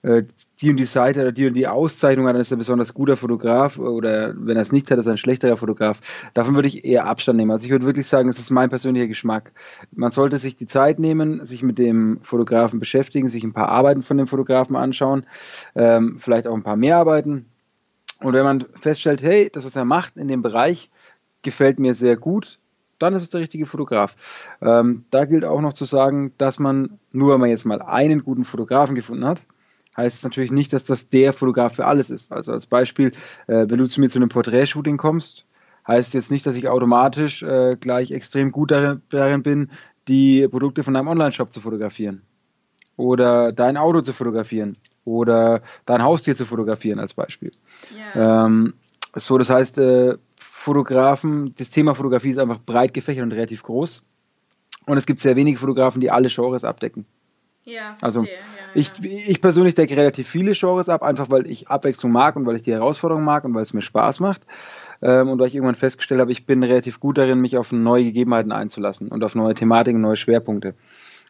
äh, 0.02 0.24
die 0.60 0.70
und 0.70 0.76
die 0.76 0.84
Seite 0.84 1.22
oder 1.22 1.32
die 1.32 1.46
und 1.48 1.54
die 1.54 1.66
Auszeichnung 1.66 2.26
hat, 2.26 2.34
dann 2.34 2.40
ist 2.40 2.52
er 2.52 2.56
besonders 2.56 2.94
guter 2.94 3.16
Fotograf 3.16 3.78
oder 3.78 4.32
wenn 4.36 4.56
er 4.56 4.62
es 4.62 4.70
nicht 4.70 4.88
hat, 4.90 4.98
ist 4.98 5.06
er 5.06 5.14
ein 5.14 5.18
schlechterer 5.18 5.56
Fotograf. 5.56 6.00
Davon 6.34 6.54
würde 6.54 6.68
ich 6.68 6.84
eher 6.84 7.06
Abstand 7.06 7.36
nehmen. 7.36 7.50
Also 7.50 7.64
ich 7.64 7.72
würde 7.72 7.84
wirklich 7.84 8.06
sagen, 8.06 8.28
es 8.28 8.38
ist 8.38 8.50
mein 8.50 8.70
persönlicher 8.70 9.08
Geschmack. 9.08 9.52
Man 9.90 10.12
sollte 10.12 10.38
sich 10.38 10.56
die 10.56 10.68
Zeit 10.68 11.00
nehmen, 11.00 11.44
sich 11.44 11.64
mit 11.64 11.78
dem 11.78 12.20
Fotografen 12.22 12.78
beschäftigen, 12.78 13.28
sich 13.28 13.42
ein 13.42 13.52
paar 13.52 13.70
Arbeiten 13.70 14.02
von 14.02 14.16
dem 14.18 14.28
Fotografen 14.28 14.76
anschauen, 14.76 15.26
ähm, 15.74 16.18
vielleicht 16.20 16.46
auch 16.46 16.54
ein 16.54 16.62
paar 16.62 16.76
mehr 16.76 16.96
Arbeiten 16.96 17.46
und 18.22 18.34
wenn 18.34 18.44
man 18.44 18.64
feststellt, 18.80 19.22
hey, 19.22 19.50
das, 19.52 19.64
was 19.64 19.76
er 19.76 19.84
macht 19.84 20.16
in 20.16 20.28
dem 20.28 20.42
Bereich, 20.42 20.90
gefällt 21.42 21.78
mir 21.78 21.94
sehr 21.94 22.16
gut, 22.16 22.58
dann 22.98 23.14
ist 23.14 23.22
es 23.22 23.30
der 23.30 23.40
richtige 23.40 23.66
Fotograf. 23.66 24.14
Ähm, 24.60 25.04
da 25.10 25.24
gilt 25.24 25.44
auch 25.44 25.60
noch 25.60 25.72
zu 25.72 25.84
sagen, 25.84 26.32
dass 26.38 26.58
man, 26.58 26.98
nur 27.10 27.32
wenn 27.32 27.40
man 27.40 27.50
jetzt 27.50 27.64
mal 27.64 27.82
einen 27.82 28.22
guten 28.22 28.44
Fotografen 28.44 28.94
gefunden 28.94 29.24
hat, 29.24 29.42
heißt 29.96 30.18
es 30.18 30.22
natürlich 30.22 30.52
nicht, 30.52 30.72
dass 30.72 30.84
das 30.84 31.08
der 31.08 31.32
Fotograf 31.32 31.74
für 31.74 31.86
alles 31.86 32.10
ist. 32.10 32.32
Also 32.32 32.52
als 32.52 32.66
Beispiel, 32.66 33.12
äh, 33.46 33.66
wenn 33.68 33.78
du 33.78 33.86
zu 33.86 34.00
mir 34.00 34.08
zu 34.08 34.18
einem 34.18 34.28
Porträtshooting 34.28 34.96
kommst, 34.96 35.44
heißt 35.86 36.14
jetzt 36.14 36.30
nicht, 36.30 36.46
dass 36.46 36.56
ich 36.56 36.68
automatisch 36.68 37.42
äh, 37.42 37.76
gleich 37.78 38.12
extrem 38.12 38.52
gut 38.52 38.70
darin, 38.70 39.42
bin, 39.42 39.70
die 40.08 40.46
Produkte 40.48 40.84
von 40.84 40.94
deinem 40.94 41.08
Online-Shop 41.08 41.52
zu 41.52 41.60
fotografieren. 41.60 42.22
Oder 42.96 43.52
dein 43.52 43.76
Auto 43.76 44.00
zu 44.00 44.12
fotografieren. 44.12 44.76
Oder 45.04 45.62
dein 45.84 46.02
Haustier 46.02 46.36
zu 46.36 46.46
fotografieren 46.46 47.00
als 47.00 47.14
Beispiel. 47.14 47.52
Yeah. 47.92 48.46
Ähm, 48.46 48.74
so, 49.16 49.36
das 49.36 49.50
heißt, 49.50 49.78
äh, 49.78 50.16
Fotografen, 50.38 51.54
das 51.58 51.70
Thema 51.70 51.94
Fotografie 51.94 52.30
ist 52.30 52.38
einfach 52.38 52.60
breit 52.60 52.94
gefächert 52.94 53.24
und 53.24 53.32
relativ 53.32 53.62
groß. 53.62 54.06
Und 54.86 54.96
es 54.96 55.06
gibt 55.06 55.18
sehr 55.18 55.36
wenige 55.36 55.58
Fotografen, 55.58 56.00
die 56.00 56.10
alle 56.10 56.28
Genres 56.28 56.64
abdecken. 56.64 57.04
Ja, 57.64 57.96
also 58.00 58.20
verstehe. 58.20 58.38
Also 58.38 58.52
ich, 58.74 58.88
ja. 58.98 59.30
ich 59.30 59.40
persönlich 59.40 59.74
decke 59.74 59.96
relativ 59.96 60.28
viele 60.28 60.52
Genres 60.52 60.88
ab, 60.88 61.02
einfach 61.02 61.30
weil 61.30 61.46
ich 61.46 61.68
Abwechslung 61.68 62.10
mag 62.10 62.36
und 62.36 62.46
weil 62.46 62.56
ich 62.56 62.62
die 62.62 62.72
Herausforderung 62.72 63.24
mag 63.24 63.44
und 63.44 63.54
weil 63.54 63.62
es 63.62 63.72
mir 63.72 63.82
Spaß 63.82 64.20
macht. 64.20 64.42
Ähm, 65.02 65.28
und 65.28 65.38
weil 65.38 65.48
ich 65.48 65.54
irgendwann 65.54 65.74
festgestellt 65.74 66.20
habe, 66.20 66.32
ich 66.32 66.46
bin 66.46 66.62
relativ 66.62 67.00
gut 67.00 67.18
darin, 67.18 67.40
mich 67.40 67.56
auf 67.56 67.72
neue 67.72 68.04
Gegebenheiten 68.04 68.52
einzulassen 68.52 69.08
und 69.08 69.22
auf 69.24 69.34
neue 69.34 69.54
Thematiken, 69.54 70.00
neue 70.00 70.16
Schwerpunkte. 70.16 70.74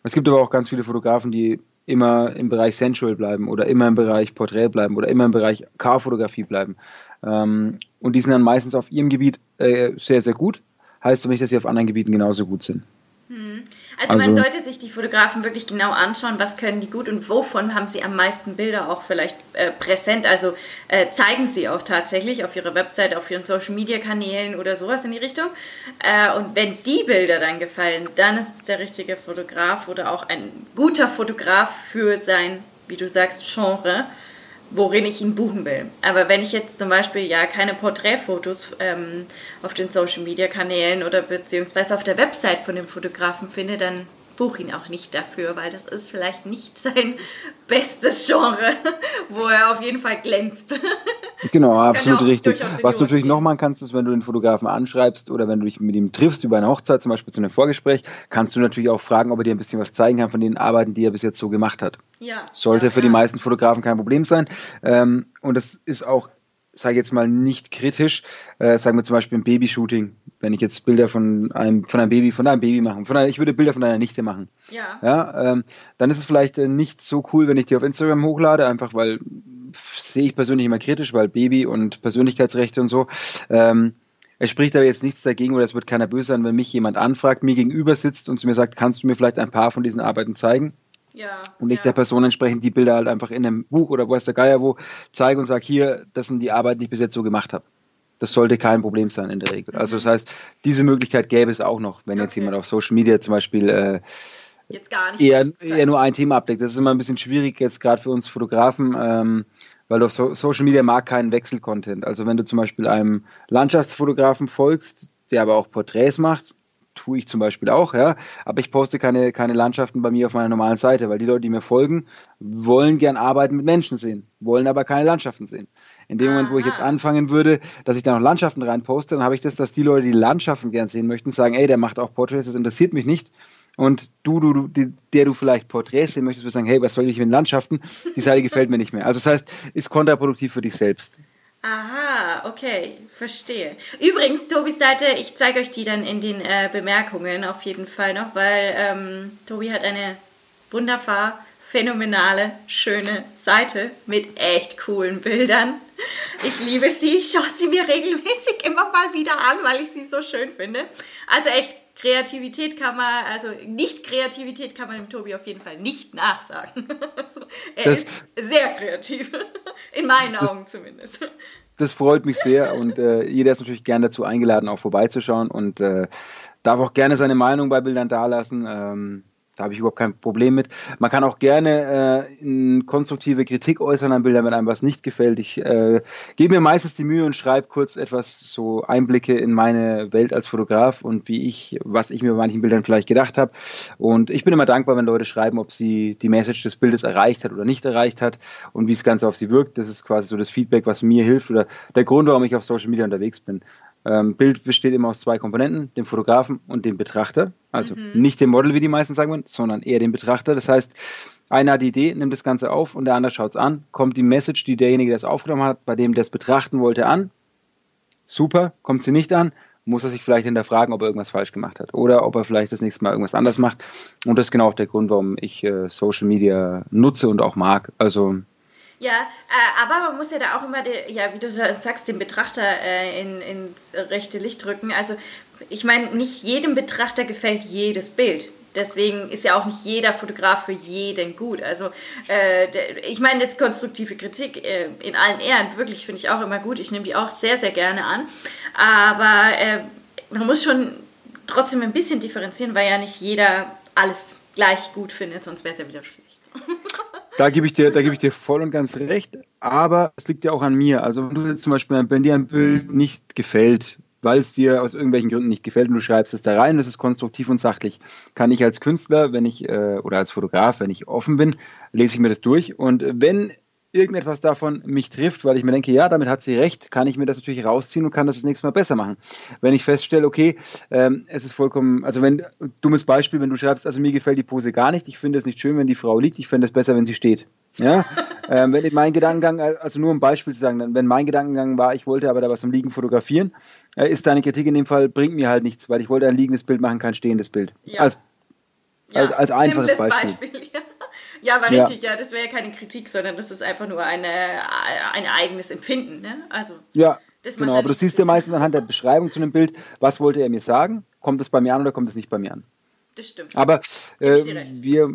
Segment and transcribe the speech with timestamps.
[0.03, 3.89] Es gibt aber auch ganz viele Fotografen, die immer im Bereich Sensual bleiben oder immer
[3.89, 6.77] im Bereich Porträt bleiben oder immer im Bereich Car-Fotografie bleiben.
[7.25, 10.63] Ähm, und die sind dann meistens auf ihrem Gebiet äh, sehr, sehr gut.
[11.03, 12.85] Heißt aber nicht, dass sie auf anderen Gebieten genauso gut sind.
[13.33, 13.65] Hm.
[13.99, 17.31] Also, also, man sollte sich die Fotografen wirklich genau anschauen, was können die gut und
[17.31, 20.27] wovon haben sie am meisten Bilder auch vielleicht äh, präsent.
[20.27, 20.55] Also
[20.89, 25.07] äh, zeigen sie auch tatsächlich auf ihrer Website, auf ihren Social Media Kanälen oder sowas
[25.07, 25.47] in die Richtung.
[26.01, 30.29] Äh, und wenn die Bilder dann gefallen, dann ist es der richtige Fotograf oder auch
[30.29, 34.05] ein guter Fotograf für sein, wie du sagst, Genre
[34.75, 35.87] worin ich ihn buchen will.
[36.01, 39.27] Aber wenn ich jetzt zum Beispiel ja keine Porträtfotos ähm,
[39.63, 44.07] auf den Social Media Kanälen oder beziehungsweise auf der Website von dem Fotografen finde, dann
[44.37, 47.19] buche ihn auch nicht dafür, weil das ist vielleicht nicht sein
[47.69, 48.77] bestes Genre,
[49.29, 50.75] wo er auf jeden Fall glänzt.
[51.51, 52.63] Genau, absolut ja richtig.
[52.83, 55.65] Was du natürlich noch machen kannst, ist, wenn du den Fotografen anschreibst oder wenn du
[55.65, 58.91] dich mit ihm triffst über eine Hochzeit, zum Beispiel zu einem Vorgespräch, kannst du natürlich
[58.91, 61.11] auch fragen, ob er dir ein bisschen was zeigen kann von den Arbeiten, die er
[61.11, 61.99] bis jetzt so gemacht hat.
[62.21, 62.47] Ja.
[62.53, 64.49] Sollte ja, für die meisten Fotografen kein Problem sein.
[64.83, 66.29] Ähm, und das ist auch
[66.73, 68.23] sage jetzt mal nicht kritisch,
[68.59, 72.09] äh, sagen wir zum Beispiel ein Babyshooting, wenn ich jetzt Bilder von einem von einem
[72.09, 74.99] Baby von einem Baby machen, von einer, ich würde Bilder von einer Nichte machen, ja,
[75.03, 75.65] ja ähm,
[75.99, 78.95] dann ist es vielleicht äh, nicht so cool, wenn ich die auf Instagram hochlade, einfach
[78.95, 79.21] weil
[79.99, 83.07] sehe ich persönlich immer kritisch, weil Baby und Persönlichkeitsrechte und so.
[83.51, 83.95] Ähm,
[84.39, 86.97] es spricht aber jetzt nichts dagegen oder es wird keiner böse sein, wenn mich jemand
[86.97, 89.85] anfragt, mir gegenüber sitzt und zu mir sagt, kannst du mir vielleicht ein paar von
[89.85, 90.73] diesen Arbeiten zeigen?
[91.13, 91.83] Ja, und ich ja.
[91.85, 94.77] der Person entsprechend die Bilder halt einfach in einem Buch oder weiß der Geier wo
[95.13, 97.65] zeige und sage, hier, das sind die Arbeiten, die ich bis jetzt so gemacht habe.
[98.19, 99.77] Das sollte kein Problem sein in der Regel.
[99.77, 100.11] Also das mhm.
[100.11, 100.29] heißt,
[100.65, 102.25] diese Möglichkeit gäbe es auch noch, wenn okay.
[102.25, 104.01] jetzt jemand auf Social Media zum Beispiel äh,
[104.73, 106.63] jetzt gar nicht eher, eher nur ein Thema abdeckt.
[106.63, 109.45] Das ist immer ein bisschen schwierig jetzt gerade für uns Fotografen, ähm,
[109.89, 112.07] weil du auf so Social Media mag keinen Wechselcontent.
[112.07, 116.55] Also wenn du zum Beispiel einem Landschaftsfotografen folgst, der aber auch Porträts macht,
[116.95, 118.17] tue ich zum Beispiel auch, ja.
[118.45, 121.41] Aber ich poste keine, keine Landschaften bei mir auf meiner normalen Seite, weil die Leute,
[121.41, 122.07] die mir folgen,
[122.39, 125.69] wollen gern Arbeiten mit Menschen sehen, wollen aber keine Landschaften sehen.
[126.09, 126.35] In dem Aha.
[126.35, 129.35] Moment, wo ich jetzt anfangen würde, dass ich da noch Landschaften rein poste, dann habe
[129.35, 132.13] ich das, dass die Leute, die Landschaften gern sehen möchten, sagen, ey, der macht auch
[132.13, 133.31] Porträts, das interessiert mich nicht.
[133.77, 136.95] Und du, du, du die, der du vielleicht Porträts sehen möchtest, wirst sagen, hey, was
[136.95, 137.81] soll ich mit Landschaften?
[138.17, 139.07] Die Seite gefällt mir nicht mehr.
[139.07, 139.45] Also das heißt,
[139.75, 141.19] ist kontraproduktiv für dich selbst.
[141.63, 143.77] Aha, okay, verstehe.
[144.01, 148.15] Übrigens, Tobis Seite, ich zeige euch die dann in den äh, Bemerkungen auf jeden Fall
[148.15, 150.17] noch, weil ähm, Tobi hat eine
[150.73, 155.75] wunderbar phänomenale, schöne Seite mit echt coolen Bildern.
[156.43, 160.07] Ich liebe sie, ich schaue sie mir regelmäßig immer mal wieder an, weil ich sie
[160.07, 160.81] so schön finde.
[161.29, 166.15] Also echt Kreativität kann man, also Nicht-Kreativität kann man dem Tobi auf jeden Fall nicht
[166.15, 166.89] nachsagen.
[167.17, 167.41] Also,
[167.77, 169.31] er das, ist sehr kreativ,
[169.93, 171.29] in meinen das, Augen zumindest.
[171.77, 175.81] Das freut mich sehr und äh, jeder ist natürlich gerne dazu eingeladen, auch vorbeizuschauen und
[175.81, 176.09] äh,
[176.63, 178.67] darf auch gerne seine Meinung bei Bildern dalassen.
[178.69, 179.25] Ähm,
[179.63, 180.69] da habe ich überhaupt kein Problem mit.
[180.99, 185.39] Man kann auch gerne äh, konstruktive Kritik äußern an Bildern, wenn einem was nicht gefällt.
[185.39, 186.03] Ich äh,
[186.35, 190.49] gebe mir meistens die Mühe und schreibe kurz etwas so Einblicke in meine Welt als
[190.49, 193.53] Fotograf und wie ich, was ich mir bei manchen Bildern vielleicht gedacht habe.
[193.99, 197.45] Und ich bin immer dankbar, wenn Leute schreiben, ob sie die Message des Bildes erreicht
[197.45, 198.41] hat oder nicht erreicht hat
[198.73, 199.79] und wie das Ganze auf sie wirkt.
[199.79, 202.65] Das ist quasi so das Feedback, was mir hilft oder der Grund, warum ich auf
[202.65, 203.61] Social Media unterwegs bin.
[204.05, 207.53] Ähm, Bild besteht immer aus zwei Komponenten, dem Fotografen und dem Betrachter.
[207.71, 208.21] Also mhm.
[208.21, 210.55] nicht dem Model, wie die meisten sagen würden, sondern eher dem Betrachter.
[210.55, 210.93] Das heißt,
[211.49, 213.85] einer hat die Idee, nimmt das Ganze auf und der andere schaut es an.
[213.93, 217.07] Kommt die Message, die derjenige, der es aufgenommen hat, bei dem der es betrachten wollte,
[217.07, 217.31] an.
[218.25, 219.53] Super, kommt sie nicht an,
[219.85, 222.73] muss er sich vielleicht hinterfragen, ob er irgendwas falsch gemacht hat oder ob er vielleicht
[222.73, 223.85] das nächste Mal irgendwas anders macht.
[224.27, 227.57] Und das ist genau auch der Grund, warum ich äh, Social Media nutze und auch
[227.57, 227.93] mag.
[227.99, 228.37] Also
[229.03, 232.21] ja, äh, aber man muss ja da auch immer, die, ja, wie du sagst, den
[232.21, 234.93] Betrachter äh, in, ins rechte Licht rücken.
[234.93, 235.17] Also
[235.69, 238.49] ich meine, nicht jedem Betrachter gefällt jedes Bild.
[238.77, 241.61] Deswegen ist ja auch nicht jeder Fotograf für jeden gut.
[241.65, 241.91] Also
[242.29, 242.69] äh,
[243.01, 246.79] ich meine, jetzt konstruktive Kritik äh, in allen Ehren, wirklich finde ich auch immer gut.
[246.79, 248.29] Ich nehme die auch sehr, sehr gerne an.
[248.75, 249.81] Aber äh,
[250.31, 250.93] man muss schon
[251.49, 255.81] trotzdem ein bisschen differenzieren, weil ja nicht jeder alles gleich gut findet, sonst wäre es
[255.81, 256.32] ja wieder schlecht.
[257.39, 259.39] Da gebe ich dir, da gebe ich dir voll und ganz recht.
[259.61, 261.03] Aber es liegt ja auch an mir.
[261.03, 264.83] Also wenn du jetzt zum Beispiel, wenn dir ein Bild nicht gefällt, weil es dir
[264.83, 267.61] aus irgendwelchen Gründen nicht gefällt und du schreibst es da rein, das ist konstruktiv und
[267.61, 267.99] sachlich,
[268.35, 271.57] kann ich als Künstler, wenn ich äh, oder als Fotograf, wenn ich offen bin,
[271.93, 273.53] lese ich mir das durch und wenn
[273.93, 277.19] irgendetwas davon mich trifft, weil ich mir denke, ja, damit hat sie recht, kann ich
[277.19, 279.19] mir das natürlich rausziehen und kann das das nächste Mal besser machen.
[279.61, 280.57] Wenn ich feststelle, okay,
[280.91, 282.43] ähm, es ist vollkommen, also wenn,
[282.81, 285.45] dummes Beispiel, wenn du schreibst, also mir gefällt die Pose gar nicht, ich finde es
[285.45, 287.47] nicht schön, wenn die Frau liegt, ich finde es besser, wenn sie steht.
[287.77, 288.05] Ja,
[288.49, 291.95] ähm, wenn mein Gedankengang, also nur um ein Beispiel zu sagen, wenn mein Gedankengang war,
[291.95, 293.53] ich wollte aber da was am Liegen fotografieren,
[293.97, 296.37] äh, ist deine Kritik in dem Fall, bringt mir halt nichts, weil ich wollte ein
[296.37, 297.75] liegendes Bild machen, kein stehendes Bild.
[297.85, 298.01] Ja.
[298.01, 298.19] Als,
[299.13, 300.33] ja, als, als einfaches Beispiel.
[300.41, 300.81] Beispiel ja.
[301.43, 301.85] Ja, ja.
[301.85, 304.29] richtig, ja, das wäre ja keine Kritik, sondern das ist einfach nur eine,
[305.13, 306.21] ein eigenes Empfinden.
[306.21, 306.37] Ne?
[306.49, 310.21] Also, ja, genau, aber du siehst ja meistens anhand der Beschreibung zu einem Bild, was
[310.21, 312.53] wollte er mir sagen, kommt es bei mir an oder kommt es nicht bei mir
[312.53, 312.65] an.
[313.17, 313.57] Das stimmt.
[313.57, 313.83] Aber
[314.21, 314.37] äh,
[314.81, 315.15] wir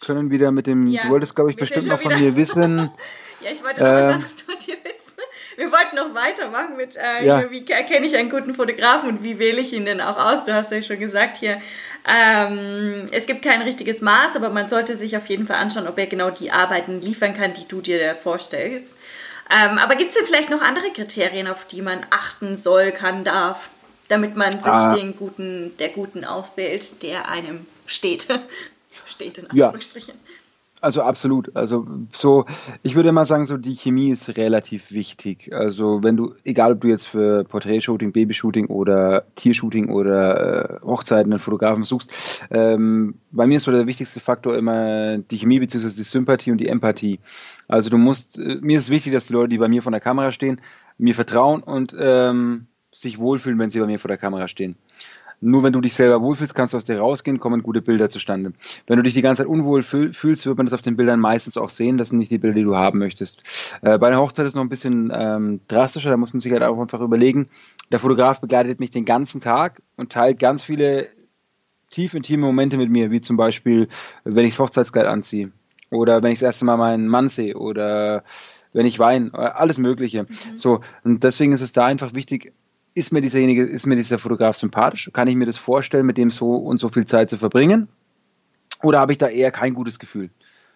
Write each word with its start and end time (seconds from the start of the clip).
können 0.00 0.30
wieder 0.30 0.50
mit 0.50 0.66
dem, 0.66 0.88
ja, 0.88 1.04
du 1.04 1.10
wolltest, 1.10 1.34
glaube 1.34 1.50
ich, 1.50 1.56
bestimmt 1.56 1.86
noch 1.86 2.00
von 2.00 2.18
mir 2.18 2.34
wissen. 2.34 2.78
ja, 3.40 3.50
ich 3.52 3.62
wollte 3.62 3.80
noch 3.80 3.88
äh, 3.88 4.06
was 4.06 4.14
anderes 4.14 4.40
von 4.42 4.54
dir 4.58 4.74
wissen. 4.82 5.00
Wir 5.56 5.70
wollten 5.70 5.96
noch 5.96 6.14
weitermachen 6.14 6.76
mit, 6.76 6.96
äh, 6.96 7.26
ja. 7.26 7.50
wie 7.50 7.66
erkenne 7.70 8.06
ich 8.06 8.16
einen 8.16 8.30
guten 8.30 8.54
Fotografen 8.54 9.10
und 9.10 9.22
wie 9.22 9.38
wähle 9.38 9.60
ich 9.60 9.72
ihn 9.72 9.84
denn 9.84 10.00
auch 10.00 10.16
aus? 10.16 10.44
Du 10.44 10.54
hast 10.54 10.72
ja 10.72 10.82
schon 10.82 10.98
gesagt 10.98 11.36
hier, 11.36 11.60
ähm, 12.08 13.08
es 13.12 13.26
gibt 13.26 13.42
kein 13.42 13.62
richtiges 13.62 14.00
Maß, 14.00 14.36
aber 14.36 14.50
man 14.50 14.68
sollte 14.68 14.96
sich 14.96 15.16
auf 15.16 15.26
jeden 15.26 15.46
Fall 15.46 15.56
anschauen, 15.56 15.86
ob 15.86 15.98
er 15.98 16.06
genau 16.06 16.30
die 16.30 16.50
Arbeiten 16.50 17.00
liefern 17.00 17.34
kann, 17.34 17.54
die 17.54 17.68
du 17.68 17.80
dir 17.80 18.14
vorstellst. 18.14 18.98
Ähm, 19.50 19.78
aber 19.78 19.96
gibt 19.96 20.10
es 20.10 20.16
denn 20.16 20.26
vielleicht 20.26 20.50
noch 20.50 20.62
andere 20.62 20.90
Kriterien, 20.92 21.48
auf 21.48 21.66
die 21.66 21.82
man 21.82 22.06
achten 22.10 22.56
soll, 22.56 22.92
kann, 22.92 23.24
darf, 23.24 23.70
damit 24.08 24.36
man 24.36 24.54
sich 24.54 24.72
ah. 24.72 24.94
den 24.94 25.16
guten, 25.16 25.76
der 25.78 25.88
guten 25.88 26.24
auswählt, 26.24 27.02
der 27.02 27.28
einem 27.28 27.66
steht? 27.86 28.28
steht 29.04 29.38
in 29.38 29.50
Anführungsstrichen. 29.50 30.14
Ja. 30.14 30.29
Also 30.80 31.02
absolut. 31.02 31.54
Also 31.54 31.86
so, 32.12 32.46
ich 32.82 32.94
würde 32.94 33.12
mal 33.12 33.26
sagen, 33.26 33.46
so 33.46 33.58
die 33.58 33.74
Chemie 33.74 34.10
ist 34.10 34.36
relativ 34.36 34.90
wichtig. 34.90 35.52
Also 35.52 36.02
wenn 36.02 36.16
du, 36.16 36.34
egal 36.44 36.72
ob 36.72 36.80
du 36.80 36.88
jetzt 36.88 37.06
für 37.06 37.44
Porträtshooting, 37.44 38.12
Babyshooting 38.12 38.66
oder 38.66 39.24
Tiershooting 39.36 39.90
oder 39.90 40.80
äh, 40.80 40.86
Hochzeiten 40.86 41.32
einen 41.32 41.40
Fotografen 41.40 41.84
suchst, 41.84 42.10
ähm, 42.50 43.16
bei 43.30 43.46
mir 43.46 43.58
ist 43.58 43.64
so 43.64 43.72
der 43.72 43.86
wichtigste 43.86 44.20
Faktor 44.20 44.56
immer 44.56 45.18
die 45.18 45.38
Chemie 45.38 45.60
bzw. 45.60 45.90
die 45.90 46.02
Sympathie 46.02 46.50
und 46.50 46.58
die 46.58 46.68
Empathie. 46.68 47.20
Also 47.68 47.90
du 47.90 47.98
musst, 47.98 48.38
äh, 48.38 48.58
mir 48.62 48.78
ist 48.78 48.88
wichtig, 48.88 49.12
dass 49.12 49.26
die 49.26 49.34
Leute, 49.34 49.50
die 49.50 49.58
bei 49.58 49.68
mir 49.68 49.82
vor 49.82 49.92
der 49.92 50.00
Kamera 50.00 50.32
stehen, 50.32 50.62
mir 50.96 51.14
vertrauen 51.14 51.62
und 51.62 51.94
ähm, 51.98 52.68
sich 52.92 53.18
wohlfühlen, 53.18 53.58
wenn 53.58 53.70
sie 53.70 53.80
bei 53.80 53.86
mir 53.86 53.98
vor 53.98 54.08
der 54.08 54.18
Kamera 54.18 54.48
stehen. 54.48 54.76
Nur 55.42 55.62
wenn 55.62 55.72
du 55.72 55.80
dich 55.80 55.94
selber 55.94 56.20
wohlfühlst, 56.20 56.54
kannst 56.54 56.74
du 56.74 56.78
aus 56.78 56.84
dir 56.84 56.98
rausgehen, 56.98 57.40
kommen 57.40 57.62
gute 57.62 57.80
Bilder 57.80 58.10
zustande. 58.10 58.52
Wenn 58.86 58.96
du 58.96 59.02
dich 59.02 59.14
die 59.14 59.22
ganze 59.22 59.42
Zeit 59.42 59.48
unwohl 59.48 59.82
fühlst, 59.82 60.44
wird 60.44 60.56
man 60.58 60.66
das 60.66 60.74
auf 60.74 60.82
den 60.82 60.96
Bildern 60.96 61.18
meistens 61.18 61.56
auch 61.56 61.70
sehen. 61.70 61.96
Das 61.96 62.10
sind 62.10 62.18
nicht 62.18 62.30
die 62.30 62.38
Bilder, 62.38 62.56
die 62.56 62.64
du 62.64 62.76
haben 62.76 62.98
möchtest. 62.98 63.42
Äh, 63.80 63.98
bei 63.98 64.10
der 64.10 64.18
Hochzeit 64.18 64.44
ist 64.44 64.52
es 64.52 64.54
noch 64.54 64.62
ein 64.62 64.68
bisschen 64.68 65.10
ähm, 65.14 65.60
drastischer. 65.66 66.10
Da 66.10 66.18
muss 66.18 66.34
man 66.34 66.40
sich 66.40 66.52
halt 66.52 66.62
auch 66.62 66.78
einfach 66.78 67.00
überlegen. 67.00 67.48
Der 67.90 68.00
Fotograf 68.00 68.40
begleitet 68.40 68.80
mich 68.80 68.90
den 68.90 69.06
ganzen 69.06 69.40
Tag 69.40 69.82
und 69.96 70.12
teilt 70.12 70.38
ganz 70.38 70.62
viele 70.62 71.08
tief 71.90 72.14
intime 72.14 72.46
Momente 72.46 72.76
mit 72.76 72.90
mir, 72.90 73.10
wie 73.10 73.20
zum 73.20 73.36
Beispiel, 73.36 73.88
wenn 74.24 74.44
ich 74.44 74.54
das 74.54 74.60
Hochzeitskleid 74.60 75.06
anziehe 75.06 75.52
oder 75.90 76.22
wenn 76.22 76.32
ich 76.32 76.38
das 76.38 76.48
erste 76.48 76.64
Mal 76.64 76.76
meinen 76.76 77.08
Mann 77.08 77.28
sehe 77.28 77.56
oder 77.56 78.24
wenn 78.72 78.86
ich 78.86 78.98
weine, 78.98 79.34
alles 79.34 79.78
Mögliche. 79.78 80.24
Mhm. 80.24 80.56
So, 80.56 80.80
und 81.02 81.24
deswegen 81.24 81.52
ist 81.52 81.60
es 81.60 81.72
da 81.72 81.86
einfach 81.86 82.14
wichtig, 82.14 82.52
ist 82.94 83.12
mir 83.12 83.20
dieserjenige, 83.20 83.64
ist 83.64 83.86
mir 83.86 83.96
dieser 83.96 84.18
Fotograf 84.18 84.56
sympathisch? 84.56 85.10
Kann 85.12 85.28
ich 85.28 85.36
mir 85.36 85.46
das 85.46 85.56
vorstellen, 85.56 86.06
mit 86.06 86.16
dem 86.16 86.30
so 86.30 86.54
und 86.54 86.78
so 86.78 86.88
viel 86.88 87.06
Zeit 87.06 87.30
zu 87.30 87.38
verbringen? 87.38 87.88
Oder 88.82 89.00
habe 89.00 89.12
ich 89.12 89.18
da 89.18 89.28
eher 89.28 89.50
kein 89.50 89.74
gutes 89.74 89.98
Gefühl? 89.98 90.30